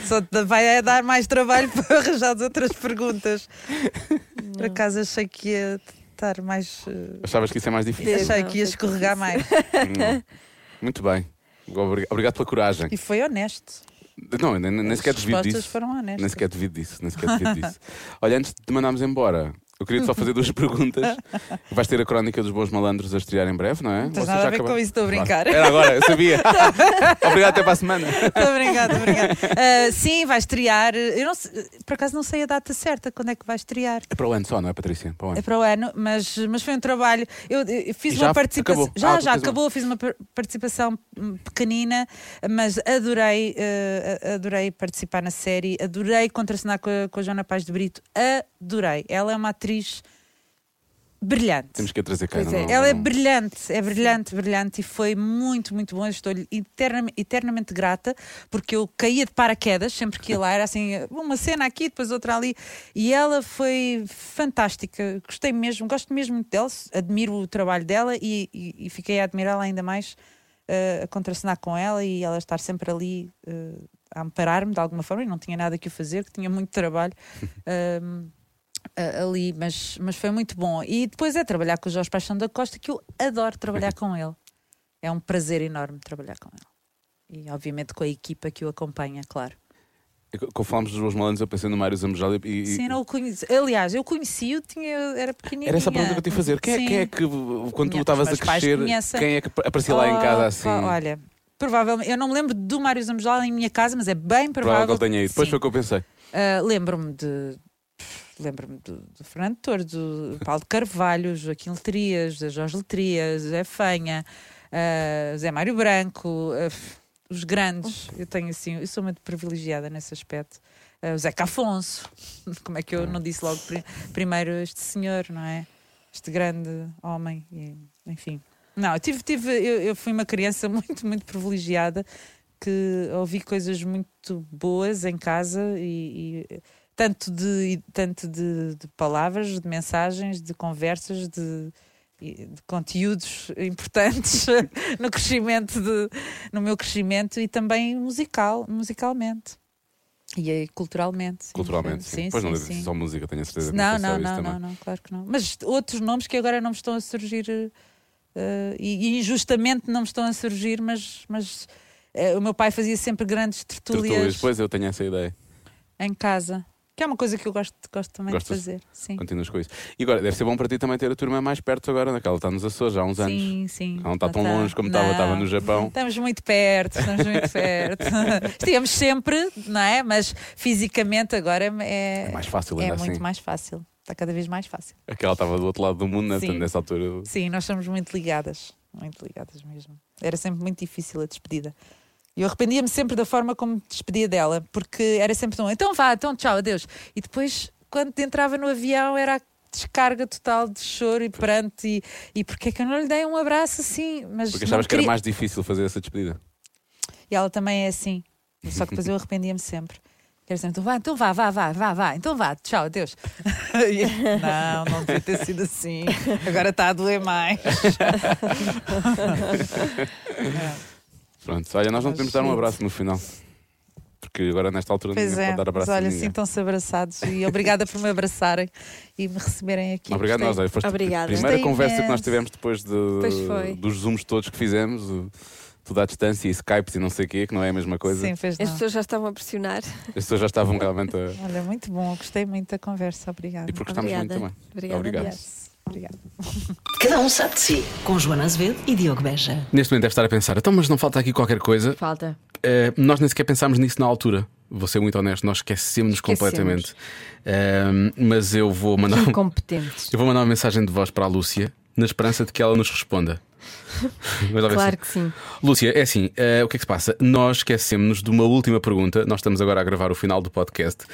só 0.06 0.20
te 0.20 0.44
vai 0.44 0.82
dar 0.82 1.02
mais 1.02 1.26
trabalho 1.26 1.70
para 1.72 1.98
arranjar 1.98 2.34
as 2.36 2.42
outras 2.42 2.72
perguntas. 2.72 3.48
Por 4.56 4.66
acaso 4.66 5.00
achei 5.00 5.26
que 5.28 5.50
ia 5.50 5.80
estar 6.12 6.40
mais. 6.42 6.82
eh, 6.88 7.20
Achavas 7.22 7.50
que 7.52 7.58
isso 7.58 7.68
é 7.68 7.70
mais 7.72 7.86
difícil? 7.86 8.18
Sim. 8.18 8.24
Achei 8.24 8.42
não, 8.42 8.50
que 8.50 8.58
ia 8.58 8.64
escorregar 8.64 9.16
mais. 9.16 9.42
Hum. 9.44 10.22
Muito 10.82 11.02
bem. 11.02 11.26
Obrigado, 12.10 12.34
pela 12.34 12.46
coragem. 12.46 12.88
E 12.90 12.96
foi 12.96 13.22
honesto. 13.22 13.82
Não, 14.40 14.58
nem, 14.58 14.70
nem 14.72 14.96
sequer 14.96 15.10
As 15.10 15.16
devido 15.16 15.36
respostas 15.36 15.54
disso. 15.62 15.68
foram 15.68 15.90
honestas. 15.90 16.20
Nem 16.20 16.28
sequer 16.28 16.48
devido 16.48 16.72
disso. 16.72 16.98
Nem 17.00 17.10
sequer 17.10 17.38
devido 17.38 17.54
disso. 17.54 17.78
Olha, 18.20 18.36
antes 18.38 18.52
de 18.52 18.62
te 18.66 18.72
mandarmos 18.72 19.00
embora, 19.00 19.52
eu 19.80 19.86
queria 19.86 20.04
só 20.04 20.12
fazer 20.12 20.32
duas 20.32 20.50
perguntas. 20.52 21.16
Vais 21.70 21.86
ter 21.86 22.00
a 22.00 22.04
crónica 22.04 22.42
dos 22.42 22.50
bons 22.50 22.68
malandros 22.70 23.14
a 23.14 23.18
estrear 23.18 23.46
em 23.48 23.56
breve, 23.56 23.82
não 23.82 23.92
é? 23.92 24.02
Não 24.04 24.10
tens 24.10 24.26
nada 24.26 24.40
a 24.40 24.50
ver 24.50 24.56
acabaram? 24.56 24.74
com 24.74 24.78
isso, 24.80 24.90
estou 24.90 25.04
a 25.04 25.06
brincar. 25.06 25.44
Claro. 25.44 25.48
Era 25.50 25.68
agora, 25.68 25.94
eu 25.94 26.02
sabia. 26.02 26.40
Obrigado, 27.24 27.50
até 27.50 27.62
para 27.62 27.72
a 27.72 27.76
semana. 27.76 28.08
Estou 28.08 28.42
a 28.42 28.54
brincar, 28.54 28.90
estou 28.90 28.96
a 28.96 29.00
brincar. 29.04 29.36
Ah, 29.56 29.92
sim, 29.92 30.26
vai 30.26 30.38
estrear. 30.38 30.94
Eu 30.96 31.24
não 31.26 31.34
sei- 31.34 31.64
por 31.86 31.94
acaso 31.94 32.14
não 32.14 32.22
sei 32.24 32.42
a 32.42 32.46
data 32.46 32.74
certa, 32.74 33.12
quando 33.12 33.28
é 33.30 33.34
que 33.36 33.46
vai 33.46 33.54
estrear. 33.56 34.02
É 34.10 34.14
para 34.16 34.26
o 34.26 34.32
ano 34.32 34.46
só, 34.46 34.60
não 34.60 34.68
é, 34.68 34.72
Patrícia? 34.72 35.14
Para 35.16 35.26
o 35.28 35.30
É 35.30 35.32
ano. 35.34 35.42
para 35.44 35.58
o 35.58 35.62
ano, 35.62 35.92
mas, 35.94 36.36
mas 36.48 36.62
foi 36.62 36.74
um 36.74 36.80
trabalho. 36.80 37.24
Eu, 37.48 37.60
eu 37.62 37.94
fiz 37.94 38.14
já 38.14 38.26
uma 38.28 38.34
participação. 38.34 38.90
Já, 38.96 39.14
Ah, 39.16 39.20
já 39.20 39.30
uma- 39.32 39.36
acabou, 39.36 39.70
fiz 39.70 39.84
uma 39.84 39.96
par- 39.96 40.14
participação 40.34 40.98
pequenina, 41.44 42.06
mas 42.50 42.78
adorei, 42.78 43.54
a- 44.22 44.34
adorei 44.34 44.70
participar 44.70 45.22
na 45.22 45.30
série, 45.30 45.76
adorei 45.82 46.28
contracenar 46.28 46.78
com 46.78 46.90
a, 46.90 47.08
com 47.08 47.20
a 47.20 47.22
Joana 47.22 47.44
Paz 47.44 47.64
de 47.64 47.72
Brito, 47.72 48.02
adorei. 48.60 49.04
Ela 49.08 49.32
é 49.32 49.36
uma 49.36 49.50
atriz 49.50 50.02
brilhante. 51.20 51.70
Temos 51.72 51.90
que 51.90 51.98
a 51.98 52.02
trazer 52.04 52.28
cá. 52.28 52.38
É. 52.38 52.70
Ela 52.70 52.86
é 52.88 52.94
brilhante, 52.94 53.72
é 53.72 53.82
brilhante, 53.82 54.36
brilhante 54.36 54.80
e 54.82 54.84
foi 54.84 55.16
muito, 55.16 55.74
muito 55.74 55.96
bom. 55.96 56.06
Estou-lhe 56.06 56.46
eternamente, 56.50 57.14
eternamente 57.20 57.74
grata 57.74 58.14
porque 58.48 58.76
eu 58.76 58.88
caía 58.96 59.26
de 59.26 59.32
paraquedas 59.32 59.92
sempre 59.92 60.20
que 60.20 60.30
ia 60.30 60.38
lá, 60.38 60.52
era 60.52 60.62
assim, 60.62 60.92
uma 61.10 61.36
cena 61.36 61.66
aqui, 61.66 61.84
depois 61.88 62.12
outra 62.12 62.36
ali. 62.36 62.54
E 62.94 63.12
ela 63.12 63.42
foi 63.42 64.04
fantástica, 64.06 65.20
gostei 65.26 65.52
mesmo, 65.52 65.88
gosto 65.88 66.14
mesmo 66.14 66.34
muito 66.34 66.50
dela, 66.50 66.68
admiro 66.94 67.32
o 67.34 67.48
trabalho 67.48 67.84
dela 67.84 68.14
e, 68.14 68.48
e- 68.54 68.86
e 68.86 68.88
fiquei 68.90 69.18
a 69.18 69.24
admirá-la 69.24 69.64
ainda 69.64 69.82
mais 69.82 70.16
eh, 70.68 71.00
a 71.04 71.08
contracenar 71.08 71.58
com 71.58 71.76
ela 71.76 72.04
e 72.04 72.22
ela 72.22 72.38
estar 72.38 72.60
sempre 72.60 72.90
ali 72.90 73.32
eh, 73.46 73.78
a 74.14 74.20
amparar-me 74.22 74.72
de 74.72 74.80
alguma 74.80 75.02
forma 75.02 75.22
e 75.22 75.26
não 75.26 75.38
tinha 75.38 75.56
nada 75.56 75.76
que 75.78 75.88
o 75.88 75.90
fazer, 75.90 76.24
que 76.24 76.32
tinha 76.32 76.48
muito 76.50 76.70
trabalho. 76.70 77.12
Ahm, 77.66 78.28
a- 78.96 79.22
ali, 79.24 79.52
mas, 79.52 79.98
mas 79.98 80.16
foi 80.16 80.30
muito 80.30 80.56
bom. 80.56 80.82
E 80.84 81.06
depois 81.06 81.34
é 81.36 81.44
trabalhar 81.44 81.78
com 81.78 81.88
o 81.88 81.92
Jorge 81.92 82.08
Paixão 82.10 82.36
da 82.36 82.48
Costa, 82.48 82.78
que 82.78 82.90
eu 82.90 83.02
adoro 83.18 83.58
trabalhar 83.58 83.92
com 83.92 84.16
ele. 84.16 84.34
É 85.02 85.10
um 85.10 85.20
prazer 85.20 85.60
enorme 85.62 85.98
trabalhar 86.00 86.36
com 86.38 86.48
ele. 86.52 87.42
E 87.44 87.50
obviamente 87.50 87.92
com 87.94 88.04
a 88.04 88.08
equipa 88.08 88.50
que 88.50 88.64
o 88.64 88.68
acompanha, 88.68 89.20
claro. 89.28 89.56
Quando 90.52 90.66
falámos 90.66 90.92
dos 90.92 91.00
bons 91.00 91.14
malandros, 91.14 91.40
eu 91.40 91.46
pensei 91.48 91.70
no 91.70 91.76
Mário 91.76 91.96
Zambujalho 91.96 92.38
e. 92.44 92.62
e- 92.62 92.66
Sim, 92.66 92.88
não 92.88 93.00
o 93.00 93.04
conheci. 93.04 93.46
Aliás, 93.50 93.94
eu 93.94 94.04
conheci-o, 94.04 94.60
tinha, 94.60 94.94
era 95.16 95.32
pequenininha. 95.32 95.70
Era 95.70 95.78
essa 95.78 95.88
a 95.88 95.92
pergunta 95.92 96.12
que 96.14 96.18
eu 96.18 96.22
te 96.22 96.30
ia 96.30 96.36
fazer. 96.36 96.60
Quem 96.60 96.74
é, 96.74 96.78
quem 96.86 96.96
é 96.98 97.06
que, 97.06 97.22
quando 97.72 97.90
tu 97.92 97.98
estavas 97.98 98.28
a 98.28 98.36
crescer, 98.36 98.78
quem 99.18 99.36
é 99.36 99.40
que 99.40 99.48
aparecia 99.64 99.94
lá 99.94 100.06
em 100.08 100.18
casa 100.20 100.42
Oh, 100.42 100.46
assim? 100.46 100.64
pá, 100.64 100.80
olha, 100.82 101.18
provavelmente, 101.58 102.10
eu 102.10 102.16
não 102.18 102.28
me 102.28 102.34
lembro 102.34 102.52
do 102.54 102.78
Mário 102.78 103.02
Zambujalho 103.02 103.44
em 103.44 103.52
minha 103.52 103.70
casa, 103.70 103.96
mas 103.96 104.06
é 104.06 104.14
bem 104.14 104.52
Provável 104.52 104.86
provável. 104.86 104.86
que 104.98 105.04
ele 105.04 105.10
tenha 105.12 105.24
ido. 105.24 105.30
Depois 105.30 105.48
foi 105.48 105.56
o 105.56 105.60
que 105.60 105.66
eu 105.66 105.72
pensei. 105.72 105.98
Uh, 105.98 106.64
lembro-me 106.66 107.12
de 107.14 107.56
lembro-me 108.38 108.78
do, 108.84 108.96
do 109.18 109.24
Fernando 109.24 109.56
Torres, 109.56 109.86
do 109.86 110.38
Paulo 110.44 110.60
de 110.60 110.66
Carvalho, 110.66 111.34
Joaquim 111.34 111.70
Letrias, 111.70 112.38
da 112.38 112.48
Jorge 112.48 112.76
Letrias, 112.76 113.42
Zé 113.42 113.64
Fanha, 113.64 114.24
uh, 114.70 115.38
Zé 115.38 115.50
Mário 115.50 115.74
Branco, 115.74 116.28
uh, 116.52 116.70
os 117.28 117.44
grandes. 117.44 118.08
Eu 118.16 118.26
tenho 118.26 118.48
assim, 118.48 118.76
eu 118.76 118.86
sou 118.86 119.02
muito 119.02 119.20
privilegiada 119.22 119.90
nesse 119.90 120.14
aspecto. 120.14 120.60
Uh, 121.02 121.14
o 121.14 121.18
Zeca 121.18 121.44
Afonso, 121.44 122.08
como 122.64 122.78
é 122.78 122.82
que 122.82 122.94
eu 122.94 123.06
não 123.06 123.20
disse 123.20 123.44
logo 123.44 123.60
pri- 123.60 123.84
primeiro 124.12 124.50
este 124.52 124.80
senhor, 124.80 125.26
não 125.30 125.42
é? 125.42 125.66
Este 126.12 126.30
grande 126.30 126.88
homem, 127.02 127.46
e, 127.52 127.76
enfim. 128.06 128.40
Não, 128.74 128.94
eu 128.94 129.00
tive, 129.00 129.22
tive 129.22 129.50
eu, 129.50 129.82
eu 129.82 129.96
fui 129.96 130.12
uma 130.12 130.24
criança 130.24 130.68
muito, 130.70 131.06
muito 131.06 131.24
privilegiada 131.24 132.04
porque 132.58 133.08
ouvi 133.14 133.40
coisas 133.40 133.82
muito 133.84 134.44
boas 134.50 135.04
em 135.04 135.16
casa 135.16 135.62
e, 135.78 136.44
e 136.50 136.62
tanto 136.96 137.30
de 137.30 137.80
tanto 137.92 138.26
de, 138.26 138.74
de 138.74 138.88
palavras, 138.96 139.60
de 139.60 139.68
mensagens, 139.68 140.42
de 140.42 140.52
conversas, 140.52 141.28
de, 141.28 141.72
de 142.20 142.62
conteúdos 142.66 143.50
importantes 143.56 144.46
no 144.98 145.10
crescimento 145.10 145.80
de, 145.80 146.08
no 146.52 146.60
meu 146.60 146.76
crescimento 146.76 147.38
e 147.40 147.46
também 147.46 147.96
musical, 147.96 148.66
musicalmente. 148.68 149.56
E 150.36 150.50
aí, 150.50 150.68
culturalmente. 150.68 151.46
sim. 151.46 151.52
Culturalmente, 151.52 152.04
sim. 152.04 152.24
Sim, 152.24 152.28
Pois 152.30 152.44
não 152.44 152.54
sim, 152.54 152.64
ser 152.66 152.72
sim. 152.74 152.82
só 152.82 152.92
música, 152.92 153.26
tenho 153.26 153.42
a 153.42 153.44
certeza. 153.44 153.72
Não, 153.72 153.98
não, 153.98 154.18
não, 154.18 154.42
não, 154.42 154.58
não, 154.58 154.74
claro 154.76 155.00
que 155.02 155.12
não. 155.12 155.24
Mas 155.26 155.56
outros 155.64 156.00
nomes 156.00 156.26
que 156.26 156.36
agora 156.36 156.60
não 156.60 156.70
me 156.70 156.76
estão 156.76 156.94
a 156.94 157.00
surgir 157.00 157.72
eh, 158.34 158.76
e, 158.78 159.14
e 159.16 159.18
injustamente 159.20 159.90
não 159.90 160.00
me 160.02 160.06
estão 160.06 160.24
a 160.24 160.32
surgir, 160.32 160.80
mas, 160.82 161.24
mas 161.28 161.66
eh, 162.12 162.36
o 162.36 162.40
meu 162.42 162.52
pai 162.52 162.70
fazia 162.70 162.96
sempre 162.96 163.24
grandes 163.24 163.64
tertúlias, 163.64 164.02
Tertúlias, 164.08 164.36
pois 164.36 164.58
eu 164.58 164.68
tenho 164.68 164.84
essa 164.84 165.02
ideia. 165.02 165.34
em 165.98 166.12
casa, 166.12 166.64
que 166.98 167.04
é 167.04 167.06
uma 167.06 167.16
coisa 167.16 167.38
que 167.38 167.46
eu 167.46 167.52
gosto, 167.52 167.74
gosto 167.92 168.12
também 168.12 168.34
Gostas? 168.34 168.58
de 168.58 168.64
fazer. 168.64 168.80
Sim, 168.92 169.16
Continuas 169.16 169.48
com 169.48 169.60
isso. 169.60 169.70
E 169.96 170.02
agora, 170.02 170.20
deve 170.20 170.36
ser 170.36 170.42
bom 170.42 170.56
para 170.56 170.66
ti 170.66 170.78
também 170.78 170.98
ter 170.98 171.08
a 171.08 171.14
turma 171.14 171.40
mais 171.40 171.60
perto 171.60 171.92
agora, 171.92 172.10
naquela 172.10 172.34
está 172.34 172.50
nos 172.50 172.64
Açores 172.64 172.96
há 172.96 173.04
uns 173.04 173.20
anos. 173.20 173.40
sim, 173.40 173.66
sim. 173.68 173.94
Ela 174.00 174.08
não 174.08 174.14
está 174.14 174.28
tão 174.28 174.42
tá. 174.42 174.50
longe 174.52 174.74
como 174.74 174.88
estava, 174.88 175.12
estava 175.12 175.36
no 175.36 175.46
Japão. 175.46 175.86
Estamos 175.94 176.18
muito 176.18 176.42
perto, 176.42 176.98
estamos 176.98 177.24
muito 177.24 177.48
perto. 177.50 178.02
Estivemos 178.50 178.90
sempre, 178.90 179.48
não 179.68 179.80
é? 179.80 180.02
Mas 180.02 180.34
fisicamente 180.56 181.36
agora 181.36 181.72
é, 181.80 182.26
É 182.28 182.32
mais 182.32 182.46
fácil 182.46 182.80
é 182.80 182.84
ainda 182.84 182.96
muito 182.96 183.12
assim. 183.12 183.20
mais 183.20 183.38
fácil. 183.38 183.86
Está 184.02 184.14
cada 184.16 184.32
vez 184.32 184.48
mais 184.48 184.66
fácil. 184.66 184.96
Aquela 185.06 185.34
estava 185.34 185.56
do 185.56 185.66
outro 185.66 185.82
lado 185.82 185.98
do 185.98 186.08
mundo, 186.08 186.28
né? 186.28 186.40
Sim. 186.40 186.58
Nessa 186.58 186.78
altura. 186.78 187.22
Sim, 187.24 187.48
nós 187.48 187.64
somos 187.64 187.86
muito 187.86 188.12
ligadas. 188.12 188.72
Muito 188.92 189.24
ligadas 189.24 189.62
mesmo. 189.62 189.96
Era 190.20 190.36
sempre 190.36 190.60
muito 190.60 190.80
difícil 190.80 191.20
a 191.20 191.26
despedida. 191.26 191.72
E 192.38 192.42
eu 192.42 192.46
arrependia-me 192.46 192.88
sempre 192.88 193.16
da 193.16 193.24
forma 193.24 193.52
como 193.56 193.74
me 193.74 193.82
despedia 193.88 194.28
dela, 194.28 194.64
porque 194.70 195.18
era 195.20 195.34
sempre 195.34 195.56
tão, 195.56 195.68
então 195.68 195.92
vá, 195.92 196.12
então 196.12 196.36
tchau, 196.36 196.58
adeus. 196.58 196.86
E 197.16 197.20
depois, 197.20 197.68
quando 197.90 198.16
entrava 198.20 198.56
no 198.56 198.68
avião, 198.68 199.18
era 199.18 199.38
a 199.38 199.40
descarga 199.72 200.24
total 200.24 200.68
de 200.68 200.78
choro 200.78 201.24
e 201.24 201.28
pranto. 201.28 201.84
E, 201.84 202.00
e 202.32 202.44
porque 202.44 202.68
é 202.68 202.72
que 202.72 202.80
eu 202.80 202.86
não 202.86 202.96
lhe 203.00 203.08
dei 203.08 203.26
um 203.26 203.36
abraço 203.36 203.80
assim? 203.80 204.24
Mas 204.32 204.52
Porque 204.52 204.66
achavas 204.66 204.86
que 204.86 204.94
era 204.94 205.00
queria- 205.00 205.08
mais 205.08 205.20
difícil 205.20 205.64
fazer 205.64 205.84
essa 205.84 206.00
despedida. 206.00 206.40
E 207.28 207.34
ela 207.34 207.50
também 207.50 207.86
é 207.86 207.88
assim. 207.88 208.22
Só 208.70 208.84
que 208.84 208.90
depois 208.90 209.08
eu 209.08 209.16
arrependia-me 209.16 209.58
sempre. 209.58 209.98
Que 210.46 210.52
era 210.52 210.58
sempre, 210.58 210.70
então 210.80 210.84
vá, 210.84 210.94
então 210.94 211.16
vá, 211.16 211.32
vá, 211.32 211.50
vá, 211.50 211.72
vá, 211.72 211.92
vá, 211.92 212.14
então 212.14 212.36
vá, 212.36 212.54
tchau, 212.54 212.84
adeus. 212.84 213.16
Eu, 213.74 214.08
não, 214.38 214.84
não 214.92 215.00
devia 215.04 215.20
ter 215.20 215.44
sido 215.44 215.64
assim. 215.64 216.04
Agora 216.46 216.68
está 216.68 216.90
a 216.90 216.92
doer 216.92 217.20
mais. 217.20 217.58
Pronto, 221.48 221.78
olha, 221.78 221.90
nós 221.90 222.04
não 222.04 222.10
podemos 222.12 222.30
dar 222.30 222.42
um 222.42 222.52
abraço 222.52 222.82
no 222.82 222.90
final. 222.90 223.18
Porque 224.20 224.42
agora, 224.42 224.70
nesta 224.70 224.92
altura, 224.92 225.14
Pois 225.14 225.30
ninguém 225.30 225.44
é, 225.44 225.46
pode 225.46 225.56
dar 225.56 225.68
abraço 225.70 225.90
olha, 225.92 226.10
sintam-se 226.10 226.60
abraçados 226.60 227.22
e 227.22 227.46
obrigada 227.46 227.86
por 227.86 228.00
me 228.00 228.10
abraçarem 228.10 228.68
e 229.16 229.28
me 229.28 229.34
receberem 229.34 229.94
aqui. 229.94 230.12
Obrigado, 230.12 230.40
nós. 230.40 230.58
Olha, 230.58 230.68
foste 230.68 230.86
a 230.86 230.90
primeira 230.90 231.26
Gostei 231.26 231.60
conversa 231.60 231.94
que 231.94 232.00
nós 232.02 232.08
imenso. 232.08 232.22
tivemos 232.24 232.50
depois 232.50 232.84
de, 232.84 233.46
foi. 233.46 233.74
dos 233.74 233.98
zooms 234.00 234.24
todos 234.24 234.50
que 234.50 234.56
fizemos, 234.58 235.04
tudo 235.84 236.00
à 236.00 236.04
distância 236.04 236.48
e 236.48 236.50
Skypes 236.50 236.96
e 236.96 236.98
não 236.98 237.08
sei 237.08 237.24
o 237.24 237.28
quê, 237.28 237.46
que 237.46 237.54
não 237.54 237.64
é 237.64 237.70
a 237.70 237.72
mesma 237.72 237.96
coisa. 237.98 238.20
Sim, 238.20 238.36
fez 238.36 238.60
As 238.60 238.70
pessoas 238.72 238.92
já 238.92 239.00
estavam 239.00 239.28
a 239.28 239.32
pressionar. 239.32 239.82
As 240.08 240.14
pessoas 240.14 240.40
já 240.40 240.46
estavam 240.46 240.76
realmente 240.76 241.16
a. 241.16 241.44
Olha, 241.44 241.62
muito 241.62 241.90
bom, 241.90 242.14
gostei 242.16 242.44
muito 242.44 242.70
da 242.70 242.78
conversa, 242.78 243.30
obrigada. 243.30 243.70
E 243.70 243.72
porque 243.72 243.92
gostámos 243.92 244.12
muito 244.12 244.32
Obrigada. 244.32 244.52
também. 244.52 244.72
Obrigada. 244.72 244.98
Obrigado. 244.98 245.67
Obrigada. 245.88 246.18
Cada 247.00 247.18
um 247.20 247.28
sabe 247.28 247.54
de 247.54 247.60
si. 247.60 247.84
Com 248.04 248.18
Joana 248.18 248.44
Azevedo 248.44 248.76
e 248.86 248.94
Diogo 248.94 249.22
Beja. 249.22 249.66
Neste 249.72 249.92
momento 249.92 250.02
deve 250.02 250.12
estar 250.12 250.24
a 250.24 250.28
pensar, 250.28 250.56
então, 250.58 250.72
mas 250.72 250.88
não 250.88 250.98
falta 250.98 251.18
aqui 251.20 251.32
qualquer 251.32 251.58
coisa. 251.58 251.94
Falta. 251.94 252.38
Eh, 252.62 252.92
nós 252.96 253.20
nem 253.20 253.28
sequer 253.28 253.44
pensámos 253.44 253.78
nisso 253.78 253.96
na 254.00 254.06
altura. 254.06 254.46
Vou 254.70 254.86
ser 254.88 255.00
muito 255.00 255.18
honesto, 255.18 255.44
nós 255.46 255.58
esquecemos-nos 255.58 256.16
Esquecemos. 256.18 256.38
completamente. 256.40 256.94
Eh, 257.44 257.84
mas 258.16 258.54
eu 258.54 258.70
vou 258.70 258.96
mandar. 258.98 259.18
um- 259.18 259.30
Incompetentes. 259.30 260.08
Eu 260.12 260.18
vou 260.18 260.26
mandar 260.28 260.40
uma 260.40 260.46
mensagem 260.46 260.84
de 260.84 260.92
voz 260.92 261.10
para 261.10 261.24
a 261.24 261.28
Lúcia, 261.28 261.72
na 261.96 262.04
esperança 262.04 262.44
de 262.44 262.52
que 262.52 262.62
ela 262.62 262.76
nos 262.76 262.90
responda. 262.90 263.40
Claro 264.52 264.90
se- 264.92 264.96
que 264.96 265.06
sim. 265.06 265.32
Lúcia, 265.62 265.90
é 265.96 266.02
assim, 266.02 266.30
eh, 266.36 266.62
o 266.64 266.68
que 266.68 266.76
é 266.76 266.78
que 266.78 266.82
se 266.82 266.86
passa? 266.86 267.16
Nós 267.20 267.58
esquecemos 267.58 268.22
de 268.22 268.30
uma 268.30 268.44
última 268.44 268.80
pergunta. 268.80 269.24
Nós 269.26 269.40
estamos 269.40 269.60
agora 269.60 269.80
a 269.80 269.84
gravar 269.84 270.10
o 270.10 270.14
final 270.14 270.40
do 270.42 270.50
podcast 270.50 271.04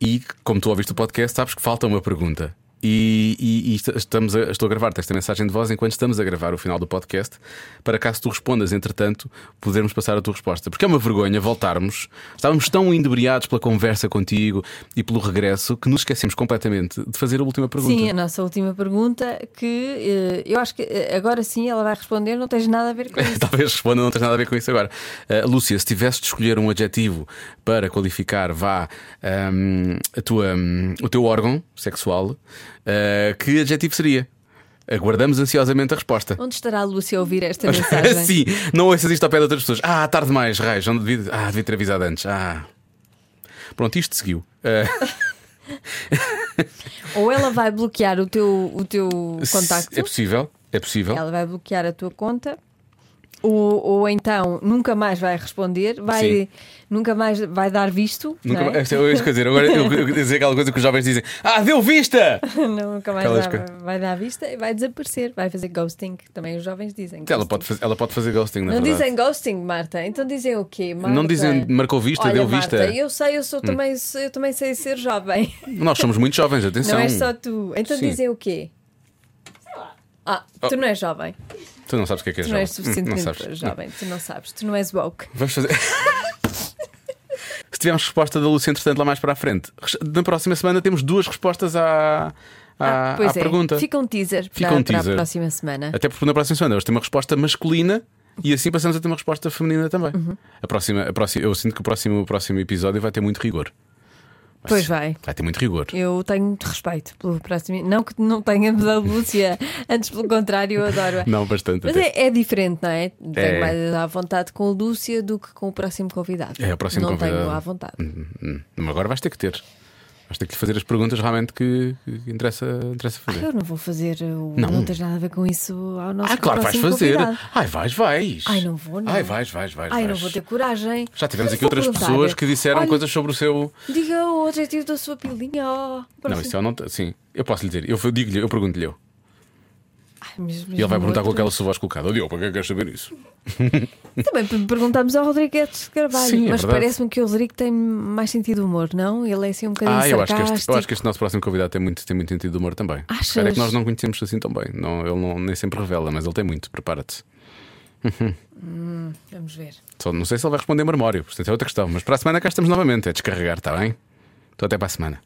e, 0.00 0.22
como 0.44 0.60
tu 0.60 0.70
ouviste 0.70 0.92
o 0.92 0.94
podcast, 0.94 1.36
sabes 1.36 1.54
que 1.54 1.60
falta 1.62 1.86
uma 1.86 2.00
pergunta. 2.00 2.54
E, 2.82 3.36
e- 3.38 3.72
e 3.72 3.74
est- 3.76 3.96
estamos 3.96 4.34
a, 4.34 4.50
estou 4.50 4.66
a 4.66 4.70
gravar-te 4.70 4.98
esta 4.98 5.14
mensagem 5.14 5.46
de 5.46 5.52
voz 5.52 5.70
enquanto 5.70 5.92
estamos 5.92 6.18
a 6.18 6.24
gravar 6.24 6.52
o 6.52 6.58
final 6.58 6.78
do 6.78 6.86
podcast, 6.86 7.36
para 7.84 7.98
caso 7.98 8.22
tu 8.22 8.28
respondas, 8.28 8.72
entretanto, 8.72 9.30
podermos 9.60 9.92
passar 9.92 10.16
a 10.16 10.20
tua 10.22 10.32
resposta. 10.34 10.68
Porque 10.70 10.84
é 10.84 10.88
uma 10.88 10.98
vergonha 10.98 11.40
voltarmos. 11.40 12.08
Estávamos 12.36 12.68
tão 12.68 12.92
inebriados 12.92 13.46
pela 13.46 13.60
conversa 13.60 14.08
contigo 14.08 14.64
e 14.96 15.02
pelo 15.02 15.20
regresso 15.20 15.76
que 15.76 15.88
nos 15.88 16.00
esquecemos 16.00 16.34
completamente 16.34 17.00
de 17.08 17.16
fazer 17.18 17.40
a 17.40 17.44
última 17.44 17.68
pergunta. 17.68 17.94
Sim, 17.94 18.10
a 18.10 18.14
nossa 18.14 18.42
última 18.42 18.74
pergunta, 18.74 19.38
que 19.56 19.66
eh, 19.66 20.42
eu 20.44 20.58
acho 20.58 20.74
que 20.74 20.82
eh, 20.82 21.14
agora 21.16 21.42
sim 21.44 21.68
ela 21.68 21.82
vai 21.84 21.94
responder, 21.94 22.36
não 22.36 22.48
tens 22.48 22.66
nada 22.66 22.90
a 22.90 22.92
ver 22.92 23.12
com 23.12 23.20
isso. 23.22 23.38
Talvez 23.38 23.72
responda, 23.72 24.02
não 24.02 24.10
tens 24.10 24.22
nada 24.22 24.34
a 24.34 24.36
ver 24.36 24.48
com 24.48 24.56
isso 24.56 24.70
agora. 24.70 24.90
Uh, 25.30 25.48
Lúcia, 25.48 25.78
se 25.78 25.84
tivesses 25.84 26.20
de 26.20 26.26
escolher 26.26 26.58
um 26.58 26.68
adjetivo 26.68 27.28
para 27.64 27.88
qualificar, 27.88 28.52
vá, 28.52 28.88
um, 29.52 29.96
a 30.16 30.20
tua, 30.20 30.54
um, 30.54 30.94
o 31.02 31.08
teu 31.08 31.24
órgão 31.24 31.62
sexual, 31.76 32.36
uh, 32.86 33.36
que 33.38 33.60
adjetivo 33.60 33.94
seria? 33.94 34.28
Aguardamos 34.90 35.38
ansiosamente 35.38 35.94
a 35.94 35.96
resposta. 35.96 36.36
Onde 36.38 36.54
estará 36.54 36.80
a 36.80 36.84
Lúcia 36.84 37.16
a 37.18 37.20
ouvir 37.20 37.42
esta 37.44 37.70
mensagem? 37.72 38.24
Sim, 38.24 38.44
não 38.74 38.86
ouças 38.86 39.10
isto 39.10 39.22
ao 39.22 39.30
pé 39.30 39.36
de 39.38 39.42
outras 39.44 39.62
pessoas. 39.62 39.80
Ah, 39.82 40.06
tarde 40.08 40.26
demais, 40.28 40.58
raios. 40.58 40.86
não 40.86 40.98
Devia, 40.98 41.32
ah, 41.32 41.46
devia 41.46 41.64
ter 41.64 41.74
avisado 41.74 42.04
antes. 42.04 42.26
Ah. 42.26 42.66
Pronto, 43.76 43.98
isto 43.98 44.16
seguiu. 44.16 44.44
Uh, 44.64 45.22
Ou 47.14 47.30
ela 47.30 47.50
vai 47.50 47.70
bloquear 47.70 48.18
o 48.18 48.26
teu, 48.26 48.72
o 48.74 48.84
teu 48.84 49.08
contacto, 49.50 49.98
É 49.98 50.02
possível, 50.02 50.50
é 50.72 50.80
possível. 50.80 51.16
ela 51.16 51.30
vai 51.30 51.46
bloquear 51.46 51.86
a 51.86 51.92
tua 51.92 52.10
conta. 52.10 52.58
Ou, 53.42 53.84
ou 53.84 54.08
então 54.08 54.60
nunca 54.62 54.94
mais 54.94 55.18
vai 55.18 55.36
responder, 55.36 56.00
vai, 56.00 56.20
Sim. 56.20 56.48
nunca 56.88 57.12
mais 57.14 57.40
vai 57.40 57.70
dar 57.70 57.90
visto. 57.90 58.38
Nunca, 58.44 58.60
não, 58.60 58.68
é? 58.68 58.72
mais- 58.74 58.92
é 58.92 58.96
eu 58.96 59.08
ia 59.08 59.14
dizer, 59.14 59.48
agora 59.48 59.66
eu, 59.66 59.88
dizer 60.14 60.36
aquela 60.36 60.54
coisa 60.54 60.70
que 60.70 60.76
os 60.78 60.82
jovens 60.82 61.04
dizem: 61.04 61.22
Ah, 61.42 61.60
deu 61.60 61.82
vista! 61.82 62.40
Não, 62.56 62.94
nunca 62.94 63.12
mais 63.12 63.28
dá- 63.28 63.64
vai 63.82 63.98
dar 63.98 64.16
vista 64.16 64.46
e 64.46 64.56
vai 64.56 64.72
desaparecer, 64.72 65.32
vai 65.34 65.50
fazer 65.50 65.68
ghosting, 65.68 66.14
que 66.16 66.30
também 66.30 66.56
os 66.56 66.62
jovens 66.62 66.94
dizem. 66.94 67.24
Ela 67.28 67.44
pode, 67.44 67.64
fazer, 67.64 67.82
ela 67.84 67.96
pode 67.96 68.12
fazer 68.12 68.32
ghosting, 68.32 68.60
na 68.60 68.66
Não 68.66 68.72
verdade. 68.82 68.92
dizem 68.96 69.16
ghosting, 69.16 69.56
Marta. 69.56 70.06
Então 70.06 70.24
dizem 70.24 70.56
o 70.56 70.64
quê? 70.64 70.94
Marta? 70.94 71.10
Não 71.10 71.26
dizem 71.26 71.66
marcou 71.68 72.00
vista, 72.00 72.24
Olha, 72.26 72.34
deu 72.34 72.48
Marta, 72.48 72.76
vista. 72.76 72.92
Hum. 72.92 72.94
eu 72.94 73.10
sei, 73.10 73.36
eu 73.38 73.42
sou 73.42 73.60
também, 73.60 73.94
eu 74.22 74.30
também 74.30 74.52
sei 74.52 74.74
ser 74.76 74.96
jovem. 74.96 75.52
Nós 75.66 75.98
somos 75.98 76.16
muito 76.16 76.36
jovens, 76.36 76.64
atenção. 76.64 76.94
Não 76.94 77.02
és 77.02 77.12
só 77.12 77.32
tu. 77.32 77.72
Então 77.76 77.96
Sim. 77.96 78.08
dizem 78.08 78.28
o 78.28 78.36
quê? 78.36 78.70
Ah, 80.24 80.44
tu 80.68 80.76
não 80.76 80.86
és 80.86 80.98
jovem. 80.98 81.34
Tu 81.88 81.96
não 81.96 82.06
sabes 82.06 82.20
o 82.20 82.24
que 82.24 82.30
é 82.30 82.32
que 82.32 82.40
é 82.40 82.44
Tu 82.44 82.50
não 82.50 82.56
és 82.56 82.68
jovem. 82.70 82.80
Hum, 82.80 82.84
suficientemente 82.84 83.24
não 83.24 83.34
sabes. 83.34 83.58
jovem. 83.58 83.90
Tu 83.98 84.04
não 84.06 84.20
sabes. 84.20 84.52
Tu 84.52 84.66
não 84.66 84.74
és 84.74 84.92
woke. 84.94 85.26
Vamos 85.34 85.52
fazer. 85.54 85.70
Se 87.72 87.78
tivermos 87.78 88.04
resposta 88.04 88.40
da 88.40 88.46
Lúcia, 88.46 88.70
entretanto, 88.70 88.98
lá 88.98 89.04
mais 89.04 89.18
para 89.18 89.32
a 89.32 89.36
frente. 89.36 89.72
Na 90.14 90.22
próxima 90.22 90.54
semana 90.54 90.80
temos 90.80 91.02
duas 91.02 91.26
respostas 91.26 91.74
à, 91.74 92.28
à, 92.78 93.12
Ah, 93.12 93.14
pois 93.16 93.36
à 93.36 93.40
é. 93.40 93.42
pergunta. 93.42 93.78
Fica 93.78 93.98
um 93.98 94.06
teaser, 94.06 94.44
Fica 94.52 94.68
para, 94.68 94.78
um 94.78 94.82
para 94.82 94.94
teaser. 94.94 95.12
a 95.12 95.16
próxima 95.16 95.50
semana. 95.50 95.90
Até 95.92 96.08
porque 96.08 96.24
na 96.24 96.34
próxima 96.34 96.56
semana 96.56 96.74
eles 96.76 96.84
têm 96.84 96.94
uma 96.94 97.00
resposta 97.00 97.34
masculina 97.36 98.02
e 98.44 98.52
assim 98.52 98.70
passamos 98.70 98.96
a 98.96 99.00
ter 99.00 99.08
uma 99.08 99.16
resposta 99.16 99.50
feminina 99.50 99.88
também. 99.88 100.12
Uhum. 100.14 100.36
A 100.62 100.66
próxima, 100.66 101.02
a 101.02 101.12
próxima, 101.12 101.44
eu 101.44 101.54
sinto 101.54 101.74
que 101.74 101.80
o 101.80 101.84
próximo, 101.84 102.20
o 102.20 102.26
próximo 102.26 102.58
episódio 102.60 103.00
vai 103.00 103.10
ter 103.10 103.20
muito 103.20 103.38
rigor. 103.38 103.72
Pois 104.68 104.86
vai. 104.86 105.16
Vai 105.24 105.34
ter 105.34 105.42
muito 105.42 105.58
rigor. 105.58 105.86
Eu 105.92 106.22
tenho 106.24 106.44
muito 106.44 106.64
respeito 106.66 107.16
pelo 107.18 107.40
próximo. 107.40 107.82
Não 107.88 108.02
que 108.04 108.14
não 108.20 108.40
tenha 108.40 108.72
da 108.72 108.98
Lúcia, 108.98 109.58
antes 109.88 110.08
pelo 110.10 110.28
contrário, 110.28 110.78
eu 110.80 110.86
adoro-a. 110.86 111.24
Não, 111.26 111.44
bastante. 111.46 111.84
Mas 111.84 111.96
é, 111.96 112.26
é 112.26 112.30
diferente, 112.30 112.78
não 112.82 112.90
é? 112.90 113.08
Tenho 113.10 113.34
É. 113.36 113.60
mais 113.60 113.94
à 113.94 114.06
vontade 114.06 114.52
com 114.52 114.68
a 114.68 114.72
Lúcia 114.72 115.22
do 115.22 115.38
que 115.38 115.52
com 115.52 115.68
o 115.68 115.72
próximo 115.72 116.08
convidado. 116.12 116.62
É, 116.64 116.72
o 116.72 116.76
próximo 116.76 117.02
não 117.02 117.10
convidado. 117.16 117.38
tenho 117.38 117.50
à 117.50 117.58
vontade. 117.60 117.94
Hum, 118.00 118.24
hum. 118.42 118.60
Mas 118.76 118.88
agora 118.88 119.08
vais 119.08 119.20
ter 119.20 119.30
que 119.30 119.38
ter. 119.38 119.62
Vais 120.32 120.38
ter 120.38 120.46
que 120.46 120.54
lhe 120.54 120.58
fazer 120.58 120.74
as 120.78 120.82
perguntas 120.82 121.20
realmente 121.20 121.52
que, 121.52 121.94
que 122.06 122.30
interessa, 122.30 122.64
interessa 122.94 123.20
fazer. 123.20 123.44
Eu 123.44 123.52
não 123.52 123.60
vou 123.60 123.76
fazer. 123.76 124.16
o- 124.22 124.54
Não. 124.56 124.70
Não. 124.70 124.82
tens 124.82 124.98
nada 124.98 125.16
a 125.16 125.18
ver 125.18 125.28
com 125.28 125.46
isso 125.46 125.74
ao 126.00 126.14
nosso 126.14 126.32
Ah, 126.32 126.36
claro, 126.38 126.62
vais 126.62 126.76
fazer. 126.76 127.16
convidado. 127.16 127.38
Ai, 127.54 127.66
vais, 127.66 127.92
vais. 127.92 128.44
Ai, 128.46 128.60
não 128.62 128.74
vou, 128.76 129.02
não. 129.02 129.12
Ai, 129.12 129.22
vais, 129.22 129.50
vais, 129.50 129.74
vais. 129.74 129.92
Ai, 129.92 130.04
vais. 130.06 130.08
não 130.08 130.16
vou 130.16 130.30
ter 130.30 130.40
coragem. 130.40 131.06
Já 131.14 131.28
tivemos 131.28 131.52
aqui 131.52 131.64
outras 131.64 131.84
perguntar. 131.84 132.06
pessoas 132.06 132.32
que 132.32 132.46
disseram 132.46 132.78
Olha, 132.80 132.88
coisas 132.88 133.10
sobre 133.10 133.30
o 133.30 133.34
seu. 133.34 133.70
Diga 133.86 134.24
o 134.26 134.48
objetivo 134.48 134.86
da 134.86 134.96
sua 134.96 135.16
pilinha. 135.18 135.66
ó. 135.66 136.02
Não, 136.26 136.40
isso 136.40 136.56
eu 136.56 136.62
não. 136.62 136.74
Sim, 136.88 137.12
eu 137.34 137.44
posso 137.44 137.62
lhe 137.64 137.68
dizer. 137.68 137.90
Eu, 137.90 137.98
digo-lhe, 138.10 138.38
eu 138.38 138.48
pergunto-lhe 138.48 138.86
E 140.38 140.74
ele 140.74 140.86
vai 140.86 140.98
perguntar 140.98 141.20
com 141.20 141.28
outro- 141.28 141.30
aquela 141.32 141.50
sua 141.50 141.64
voz 141.64 141.78
colocada. 141.78 142.12
Diogo, 142.12 142.28
para 142.28 142.38
que 142.38 142.44
é 142.44 142.46
que 142.48 142.52
queres 142.54 142.66
saber 142.68 142.88
isso? 142.88 143.14
Também 144.24 144.46
per- 144.46 144.66
perguntamos 144.66 145.14
ao 145.16 145.32
de 145.32 145.48
Carvalho, 145.94 146.28
Sim, 146.30 146.46
é 146.46 146.50
mas 146.50 146.64
parece-me 146.64 147.08
que 147.08 147.20
o 147.20 147.26
Rodrigo 147.26 147.54
tem 147.54 147.70
mais 147.72 148.30
sentido 148.30 148.56
de 148.56 148.60
humor, 148.62 148.90
não? 148.94 149.26
Ele 149.26 149.46
é 149.46 149.50
assim 149.50 149.66
um 149.68 149.72
bocadinho 149.72 149.98
Ah, 149.98 150.08
eu 150.08 150.20
acho, 150.20 150.34
que 150.34 150.42
este, 150.42 150.68
eu 150.68 150.74
acho 150.76 150.86
que 150.88 150.94
este 150.94 151.04
nosso 151.04 151.18
próximo 151.18 151.40
convidado 151.42 151.70
tem 151.70 151.80
muito, 151.80 152.04
tem 152.06 152.14
muito 152.16 152.28
sentido 152.28 152.52
de 152.52 152.58
humor 152.58 152.74
também. 152.74 153.02
Achas? 153.08 153.36
É 153.36 153.52
que 153.52 153.58
nós 153.58 153.72
não 153.72 153.84
conhecemos 153.84 154.22
assim 154.22 154.38
tão 154.38 154.52
bem. 154.52 154.66
Não, 154.74 155.00
ele 155.06 155.14
não, 155.16 155.38
nem 155.38 155.54
sempre 155.54 155.78
revela, 155.80 156.10
mas 156.10 156.24
ele 156.24 156.34
tem 156.34 156.44
muito. 156.44 156.70
Prepara-te. 156.70 157.24
Hum, 158.62 159.12
vamos 159.30 159.54
ver. 159.54 159.74
Só 159.98 160.12
não 160.12 160.24
sei 160.24 160.38
se 160.38 160.44
ele 160.46 160.50
vai 160.50 160.58
responder 160.58 160.84
marmório, 160.84 161.24
portanto 161.24 161.48
é 161.48 161.50
outra 161.52 161.66
questão. 161.66 161.88
Mas 161.88 162.02
para 162.02 162.14
a 162.14 162.18
semana 162.18 162.40
cá 162.40 162.48
estamos 162.48 162.68
novamente, 162.68 163.08
é 163.08 163.12
descarregar, 163.12 163.58
está 163.58 163.76
bem? 163.76 163.94
Então 164.54 164.66
até 164.66 164.76
para 164.78 164.86
a 164.86 164.88
semana. 164.88 165.20